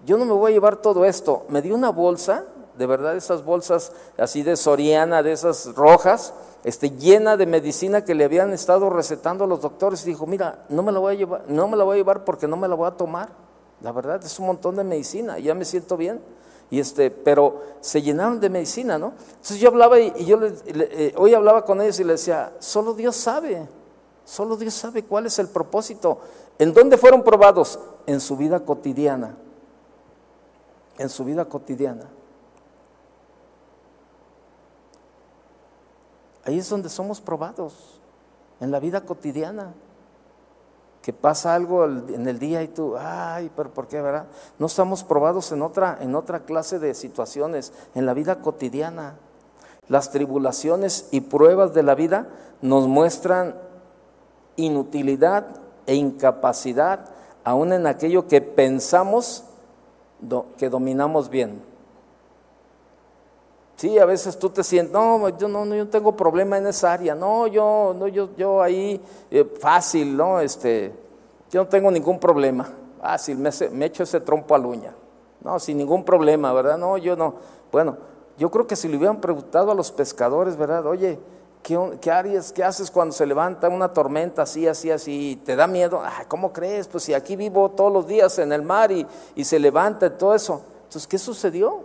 yo 0.07 0.16
no 0.16 0.24
me 0.24 0.32
voy 0.32 0.53
a 0.53 0.55
llevar 0.55 0.76
todo 0.76 1.05
esto. 1.05 1.44
Me 1.49 1.62
dio 1.62 1.74
una 1.74 1.90
bolsa, 1.90 2.44
de 2.76 2.86
verdad, 2.86 3.16
esas 3.16 3.44
bolsas 3.44 3.92
así 4.16 4.42
de 4.42 4.57
Soriana, 4.57 5.22
de 5.22 5.32
esas 5.32 5.74
rojas, 5.74 6.32
este, 6.64 6.90
llena 6.90 7.36
de 7.36 7.46
medicina 7.46 8.05
que 8.05 8.14
le 8.14 8.24
habían 8.24 8.53
estado 8.53 8.88
recetando 8.90 9.44
a 9.44 9.46
los 9.46 9.61
doctores. 9.61 10.03
Y 10.05 10.11
dijo, 10.11 10.26
mira, 10.26 10.64
no 10.68 10.82
me 10.82 10.92
la 10.92 10.99
voy 10.99 11.14
a 11.14 11.18
llevar, 11.18 11.44
no 11.49 11.68
me 11.68 11.76
la 11.76 11.84
voy 11.84 11.94
a 11.94 11.99
llevar 11.99 12.24
porque 12.24 12.46
no 12.46 12.57
me 12.57 12.68
la 12.68 12.74
voy 12.74 12.86
a 12.88 12.92
tomar. 12.92 13.30
La 13.80 13.92
verdad, 13.92 14.22
es 14.24 14.38
un 14.38 14.46
montón 14.46 14.76
de 14.76 14.84
medicina, 14.84 15.38
ya 15.38 15.55
me 15.55 15.64
siento 15.64 15.96
bien. 15.96 16.20
Y 16.70 16.80
este, 16.80 17.11
pero 17.11 17.62
se 17.80 18.03
llenaron 18.03 18.40
de 18.40 18.51
medicina, 18.51 18.99
¿no? 18.99 19.14
Entonces 19.30 19.59
yo 19.59 19.68
hablaba 19.68 19.99
y, 19.99 20.24
yo 20.24 20.38
eh, 20.42 21.14
hoy 21.16 21.32
hablaba 21.34 21.64
con 21.64 21.80
ellos 21.80 21.99
y 22.01 22.05
les 22.05 22.20
decía, 22.20 22.53
solo 22.59 22.92
Dios 22.92 23.16
sabe, 23.16 23.66
solo 24.29 24.57
Dios 24.57 24.74
sabe 24.74 25.05
cuál 25.05 25.24
es 25.24 25.39
el 25.39 25.49
propósito. 25.49 26.20
¿En 26.59 26.74
dónde 26.74 26.99
fueron 26.99 27.22
probados? 27.22 27.79
En 28.07 28.20
su 28.20 28.37
vida 28.37 28.61
cotidiana. 28.61 29.37
En 30.99 31.09
su 31.09 31.24
vida 31.24 31.47
cotidiana. 31.47 32.05
Ahí 36.45 36.59
es 36.59 36.68
donde 36.68 36.89
somos 36.89 37.20
probados, 37.20 38.01
en 38.61 38.70
la 38.70 38.81
vida 38.81 39.03
cotidiana. 39.03 39.74
Que 41.03 41.12
pasa 41.12 41.55
algo 41.55 41.85
en 41.85 42.29
el 42.29 42.39
día 42.39 42.62
y 42.62 42.68
tú, 42.68 42.97
ay, 42.99 43.51
pero 43.57 43.72
¿por 43.72 43.89
qué, 43.89 44.03
verdad? 44.03 44.26
No 44.59 44.66
estamos 44.66 45.05
probados 45.05 45.53
en 45.53 45.62
otra, 45.62 45.97
en 46.01 46.14
otra 46.14 46.41
clase 46.41 46.79
de 46.79 46.95
situaciones, 46.95 47.72
en 47.95 48.05
la 48.05 48.12
vida 48.12 48.41
cotidiana. 48.43 49.16
Las 49.89 50.11
tribulaciones 50.11 51.09
y 51.12 51.22
pruebas 51.22 51.72
de 51.72 51.83
la 51.83 51.95
vida 51.95 52.29
nos 52.61 52.89
muestran 52.89 53.67
inutilidad 54.59 55.46
e 55.86 55.94
incapacidad 55.94 57.06
aún 57.44 57.72
en 57.72 57.86
aquello 57.86 58.28
que 58.28 58.42
pensamos 58.42 59.44
que 60.59 60.68
dominamos 60.68 61.30
bien. 61.30 61.62
Sí, 63.76 63.98
a 63.98 64.04
veces 64.04 64.38
tú 64.38 64.50
te 64.50 64.64
sientes, 64.64 64.92
no, 64.92 65.28
yo 65.38 65.46
no, 65.46 65.64
yo 65.72 65.88
tengo 65.88 66.16
problema 66.16 66.59
en 66.59 66.66
esa 66.66 66.92
área, 66.92 67.14
no, 67.14 67.46
yo, 67.46 67.94
no, 67.96 68.09
yo, 68.09 68.28
yo 68.36 68.61
ahí 68.61 69.00
eh, 69.30 69.44
fácil, 69.61 70.16
no, 70.16 70.40
este, 70.40 70.92
yo 71.50 71.62
no 71.62 71.68
tengo 71.68 71.88
ningún 71.88 72.18
problema, 72.18 72.68
fácil, 73.00 73.38
me, 73.38 73.50
me 73.70 73.86
echo 73.86 74.02
ese 74.02 74.20
trompo 74.20 74.56
a 74.56 74.59
uña, 74.59 74.92
no, 75.44 75.61
sin 75.61 75.78
ningún 75.78 76.02
problema, 76.02 76.52
¿verdad? 76.52 76.76
No, 76.76 76.98
yo 76.98 77.14
no. 77.14 77.34
Bueno, 77.70 77.96
yo 78.36 78.50
creo 78.50 78.66
que 78.66 78.74
si 78.74 78.88
le 78.88 78.96
hubieran 78.96 79.20
preguntado 79.20 79.70
a 79.70 79.74
los 79.74 79.92
pescadores, 79.92 80.56
¿verdad? 80.56 80.84
Oye, 80.84 81.20
¿Qué, 81.62 82.11
harías, 82.11 82.52
¿Qué 82.52 82.64
haces 82.64 82.90
cuando 82.90 83.12
se 83.12 83.26
levanta 83.26 83.68
una 83.68 83.92
tormenta 83.92 84.42
así, 84.42 84.66
así, 84.66 84.90
así? 84.90 85.40
¿Te 85.44 85.54
da 85.54 85.66
miedo? 85.66 86.02
¿Cómo 86.28 86.52
crees? 86.52 86.88
Pues 86.88 87.04
si 87.04 87.12
aquí 87.12 87.36
vivo 87.36 87.70
todos 87.70 87.92
los 87.92 88.06
días 88.06 88.38
en 88.38 88.52
el 88.52 88.62
mar 88.62 88.90
y, 88.90 89.06
y 89.34 89.44
se 89.44 89.59
levanta 89.59 90.06
y 90.06 90.11
todo 90.11 90.34
eso. 90.34 90.62
Entonces, 90.84 91.06
¿qué 91.06 91.18
sucedió? 91.18 91.80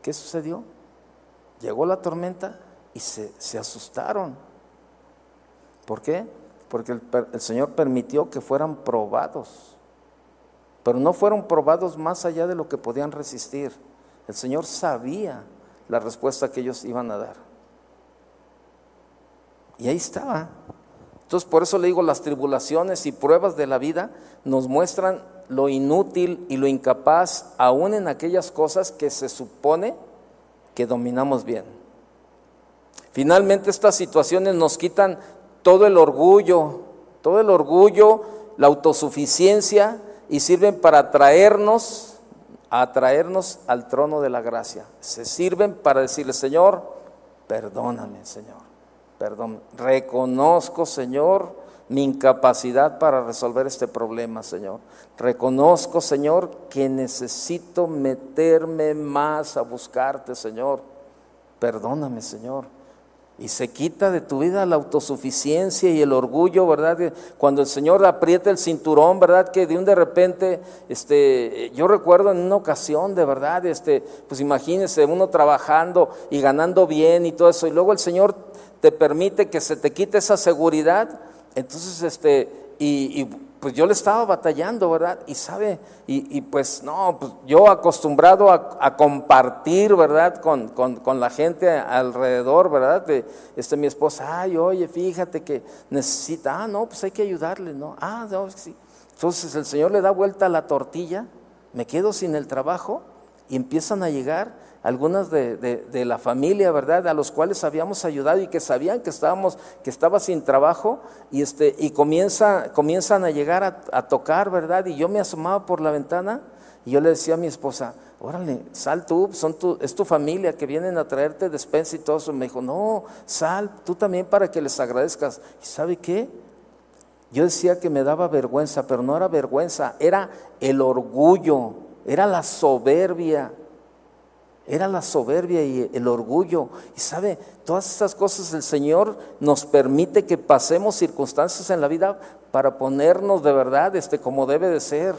¿Qué 0.00 0.12
sucedió? 0.12 0.62
Llegó 1.60 1.84
la 1.84 2.00
tormenta 2.00 2.58
y 2.94 3.00
se, 3.00 3.32
se 3.36 3.58
asustaron. 3.58 4.36
¿Por 5.84 6.00
qué? 6.00 6.26
Porque 6.68 6.98
el 7.32 7.40
Señor 7.40 7.74
permitió 7.74 8.30
que 8.30 8.40
fueran 8.40 8.76
probados. 8.76 9.76
Pero 10.82 10.98
no 10.98 11.12
fueron 11.12 11.46
probados 11.46 11.98
más 11.98 12.24
allá 12.24 12.46
de 12.46 12.54
lo 12.54 12.68
que 12.68 12.78
podían 12.78 13.12
resistir. 13.12 13.72
El 14.28 14.34
Señor 14.34 14.64
sabía 14.64 15.42
la 15.88 16.00
respuesta 16.00 16.50
que 16.50 16.60
ellos 16.60 16.84
iban 16.84 17.10
a 17.10 17.18
dar. 17.18 17.36
Y 19.78 19.88
ahí 19.88 19.96
estaba. 19.96 20.48
Entonces 21.22 21.48
por 21.48 21.62
eso 21.62 21.78
le 21.78 21.88
digo, 21.88 22.02
las 22.02 22.22
tribulaciones 22.22 23.06
y 23.06 23.12
pruebas 23.12 23.56
de 23.56 23.66
la 23.66 23.78
vida 23.78 24.10
nos 24.44 24.68
muestran 24.68 25.22
lo 25.48 25.68
inútil 25.68 26.44
y 26.48 26.56
lo 26.56 26.66
incapaz 26.66 27.52
aún 27.58 27.94
en 27.94 28.08
aquellas 28.08 28.50
cosas 28.50 28.92
que 28.92 29.10
se 29.10 29.28
supone 29.28 29.94
que 30.74 30.86
dominamos 30.86 31.44
bien. 31.44 31.64
Finalmente 33.12 33.70
estas 33.70 33.94
situaciones 33.94 34.54
nos 34.54 34.78
quitan 34.78 35.18
todo 35.62 35.86
el 35.86 35.96
orgullo, 35.96 36.80
todo 37.22 37.40
el 37.40 37.50
orgullo, 37.50 38.22
la 38.56 38.66
autosuficiencia 38.66 40.00
y 40.28 40.40
sirven 40.40 40.80
para 40.80 41.10
traernos 41.10 42.15
a 42.80 42.92
traernos 42.92 43.60
al 43.66 43.88
trono 43.88 44.20
de 44.20 44.30
la 44.30 44.40
gracia. 44.40 44.84
Se 45.00 45.24
sirven 45.24 45.74
para 45.74 46.00
decirle, 46.00 46.32
Señor, 46.32 46.82
perdóname, 47.46 48.24
Señor. 48.24 48.66
Perdón, 49.18 49.60
reconozco, 49.76 50.84
Señor, 50.84 51.54
mi 51.88 52.04
incapacidad 52.04 52.98
para 52.98 53.24
resolver 53.24 53.66
este 53.66 53.88
problema, 53.88 54.42
Señor. 54.42 54.80
Reconozco, 55.16 56.00
Señor, 56.00 56.50
que 56.68 56.88
necesito 56.88 57.86
meterme 57.86 58.92
más 58.92 59.56
a 59.56 59.62
buscarte, 59.62 60.34
Señor. 60.34 60.82
Perdóname, 61.58 62.20
Señor. 62.20 62.75
Y 63.38 63.48
se 63.48 63.68
quita 63.68 64.10
de 64.10 64.22
tu 64.22 64.38
vida 64.38 64.64
la 64.64 64.76
autosuficiencia 64.76 65.90
y 65.90 66.00
el 66.00 66.12
orgullo, 66.12 66.66
¿verdad? 66.66 67.12
Cuando 67.36 67.60
el 67.60 67.66
Señor 67.66 68.04
aprieta 68.06 68.48
el 68.48 68.56
cinturón, 68.56 69.20
¿verdad? 69.20 69.50
Que 69.50 69.66
de 69.66 69.76
un 69.76 69.84
de 69.84 69.94
repente, 69.94 70.60
este, 70.88 71.70
yo 71.74 71.86
recuerdo 71.86 72.30
en 72.30 72.38
una 72.38 72.56
ocasión, 72.56 73.14
de 73.14 73.26
verdad, 73.26 73.66
este, 73.66 74.02
pues 74.26 74.40
imagínese 74.40 75.04
uno 75.04 75.28
trabajando 75.28 76.08
y 76.30 76.40
ganando 76.40 76.86
bien 76.86 77.26
y 77.26 77.32
todo 77.32 77.50
eso, 77.50 77.66
y 77.66 77.72
luego 77.72 77.92
el 77.92 77.98
Señor 77.98 78.34
te 78.80 78.90
permite 78.90 79.50
que 79.50 79.60
se 79.60 79.76
te 79.76 79.92
quite 79.92 80.16
esa 80.16 80.38
seguridad, 80.38 81.20
entonces, 81.54 82.02
este, 82.02 82.48
y, 82.78 83.22
y 83.22 83.45
pues 83.60 83.74
yo 83.74 83.86
le 83.86 83.92
estaba 83.92 84.24
batallando, 84.24 84.90
¿verdad? 84.90 85.20
Y 85.26 85.34
sabe, 85.34 85.78
y, 86.06 86.40
pues 86.42 86.82
no, 86.82 87.16
pues 87.18 87.32
yo 87.46 87.68
acostumbrado 87.70 88.50
a, 88.50 88.96
compartir, 88.96 89.94
¿verdad? 89.94 90.40
Con, 90.40 90.68
con, 90.68 91.20
la 91.20 91.30
gente 91.30 91.70
alrededor, 91.70 92.70
¿verdad? 92.70 93.04
Este, 93.56 93.76
mi 93.76 93.86
esposa, 93.86 94.40
ay, 94.42 94.56
oye, 94.56 94.86
fíjate 94.88 95.42
que 95.42 95.62
necesita, 95.90 96.62
ah, 96.62 96.68
no, 96.68 96.86
pues 96.86 97.02
hay 97.04 97.10
que 97.10 97.22
ayudarle, 97.22 97.72
¿no? 97.72 97.96
Ah, 98.00 98.26
no, 98.30 98.50
sí. 98.50 98.76
Entonces 99.12 99.54
el 99.54 99.64
Señor 99.64 99.90
le 99.92 100.02
da 100.02 100.10
vuelta 100.10 100.46
a 100.46 100.50
la 100.50 100.66
tortilla, 100.66 101.26
me 101.72 101.86
quedo 101.86 102.12
sin 102.12 102.34
el 102.34 102.46
trabajo 102.46 103.02
y 103.48 103.56
empiezan 103.56 104.02
a 104.02 104.10
llegar 104.10 104.54
algunas 104.86 105.32
de, 105.32 106.04
la 106.06 106.16
familia, 106.16 106.70
¿verdad? 106.70 107.08
A 107.08 107.14
los 107.14 107.32
cuales 107.32 107.64
habíamos 107.64 108.04
ayudado 108.04 108.40
y 108.40 108.46
que 108.46 108.60
sabían 108.60 109.00
que 109.00 109.10
estábamos, 109.10 109.58
que 109.82 109.90
estaba 109.90 110.20
sin 110.20 110.42
trabajo 110.42 111.00
y 111.32 111.42
este, 111.42 111.74
y 111.76 111.90
comienza, 111.90 112.72
comienzan 112.72 113.24
a 113.24 113.30
llegar 113.30 113.64
a, 113.64 114.02
tocar, 114.06 114.48
¿verdad? 114.48 114.86
Y 114.86 114.94
yo 114.94 115.08
me 115.08 115.18
asomaba 115.18 115.66
por 115.66 115.80
la 115.80 115.90
ventana 115.90 116.40
y 116.84 116.92
yo 116.92 117.00
le 117.00 117.08
decía 117.08 117.34
a 117.34 117.36
mi 117.36 117.48
esposa, 117.48 117.94
órale, 118.20 118.62
sal 118.70 119.06
tú, 119.06 119.30
son 119.32 119.54
tu, 119.54 119.76
es 119.80 119.92
tu 119.92 120.04
familia 120.04 120.56
que 120.56 120.66
vienen 120.66 120.96
a 120.98 121.08
traerte 121.08 121.50
despensa 121.50 121.96
y 121.96 121.98
todo 121.98 122.18
eso. 122.18 122.32
Me 122.32 122.44
dijo, 122.44 122.62
no, 122.62 123.02
sal 123.24 123.68
tú 123.84 123.96
también 123.96 124.26
para 124.26 124.52
que 124.52 124.62
les 124.62 124.78
agradezcas. 124.78 125.40
¿Y 125.60 125.66
sabe 125.66 125.96
qué? 125.96 126.28
Yo 127.32 127.42
decía 127.42 127.80
que 127.80 127.90
me 127.90 128.04
daba 128.04 128.28
vergüenza, 128.28 128.86
pero 128.86 129.02
no 129.02 129.16
era 129.16 129.26
vergüenza, 129.26 129.96
era 129.98 130.30
el 130.60 130.80
orgullo, 130.80 131.72
era 132.06 132.24
la 132.28 132.44
soberbia 132.44 133.50
era 134.68 134.88
la 134.88 135.02
soberbia 135.02 135.62
y 135.62 135.90
el 135.92 136.08
orgullo. 136.08 136.68
Y 136.96 137.00
sabe, 137.00 137.38
todas 137.64 137.90
estas 137.90 138.14
cosas 138.14 138.52
el 138.52 138.62
Señor 138.62 139.16
nos 139.40 139.64
permite 139.64 140.24
que 140.24 140.38
pasemos 140.38 140.96
circunstancias 140.96 141.70
en 141.70 141.80
la 141.80 141.88
vida 141.88 142.18
para 142.50 142.78
ponernos 142.78 143.42
de 143.42 143.52
verdad 143.52 143.94
este, 143.96 144.18
como 144.18 144.46
debe 144.46 144.68
de 144.68 144.80
ser. 144.80 145.14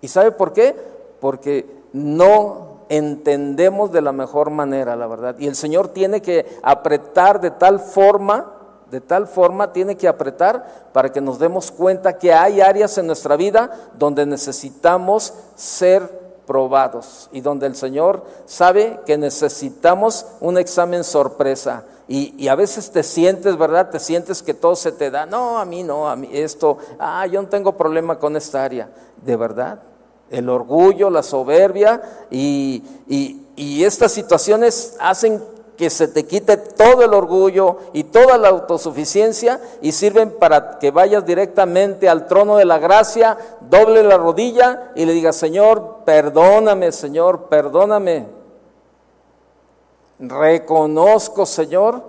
¿Y 0.00 0.08
sabe 0.08 0.30
por 0.32 0.52
qué? 0.52 0.76
Porque 1.20 1.66
no 1.92 2.80
entendemos 2.88 3.92
de 3.92 4.02
la 4.02 4.12
mejor 4.12 4.50
manera, 4.50 4.96
la 4.96 5.06
verdad. 5.06 5.36
Y 5.38 5.46
el 5.46 5.56
Señor 5.56 5.88
tiene 5.88 6.22
que 6.22 6.58
apretar 6.62 7.40
de 7.40 7.50
tal 7.50 7.80
forma, 7.80 8.52
de 8.90 9.00
tal 9.00 9.26
forma 9.26 9.72
tiene 9.72 9.96
que 9.96 10.08
apretar 10.08 10.90
para 10.92 11.12
que 11.12 11.20
nos 11.20 11.38
demos 11.38 11.70
cuenta 11.70 12.18
que 12.18 12.32
hay 12.32 12.60
áreas 12.60 12.98
en 12.98 13.06
nuestra 13.06 13.36
vida 13.36 13.70
donde 13.96 14.26
necesitamos 14.26 15.34
ser 15.54 16.19
y 17.32 17.40
donde 17.40 17.66
el 17.66 17.76
Señor 17.76 18.24
sabe 18.46 19.00
que 19.06 19.16
necesitamos 19.16 20.26
un 20.40 20.58
examen 20.58 21.04
sorpresa. 21.04 21.84
Y, 22.08 22.48
a 22.48 22.56
veces 22.56 22.90
te 22.90 23.04
sientes, 23.04 23.56
¿verdad? 23.56 23.90
Te 23.90 24.00
sientes 24.00 24.42
que 24.42 24.52
todo 24.52 24.74
se 24.74 24.90
te 24.90 25.12
da. 25.12 25.26
No, 25.26 25.58
a 25.58 25.64
mí 25.64 25.84
no, 25.84 26.08
a 26.08 26.16
mí 26.16 26.28
esto, 26.32 26.78
ah, 26.98 27.24
yo 27.26 27.40
no 27.40 27.48
tengo 27.48 27.76
problema 27.76 28.18
con 28.18 28.36
esta 28.36 28.64
área. 28.64 28.90
¿De 29.24 29.36
verdad? 29.36 29.80
El 30.28 30.48
orgullo, 30.48 31.08
la 31.08 31.22
soberbia 31.22 32.02
y, 32.30 32.82
y 33.54 33.84
estas 33.84 34.10
situaciones 34.10 34.96
hacen 34.98 35.40
que 35.80 35.88
se 35.88 36.08
te 36.08 36.26
quite 36.26 36.58
todo 36.58 37.04
el 37.04 37.14
orgullo 37.14 37.78
y 37.94 38.04
toda 38.04 38.36
la 38.36 38.48
autosuficiencia 38.48 39.62
y 39.80 39.92
sirven 39.92 40.30
para 40.32 40.78
que 40.78 40.90
vayas 40.90 41.24
directamente 41.24 42.06
al 42.06 42.26
trono 42.26 42.58
de 42.58 42.66
la 42.66 42.78
gracia, 42.78 43.38
doble 43.62 44.02
la 44.02 44.18
rodilla 44.18 44.92
y 44.94 45.06
le 45.06 45.14
digas, 45.14 45.36
Señor, 45.36 46.00
perdóname, 46.04 46.92
Señor, 46.92 47.44
perdóname. 47.44 48.26
Reconozco, 50.18 51.46
Señor, 51.46 52.02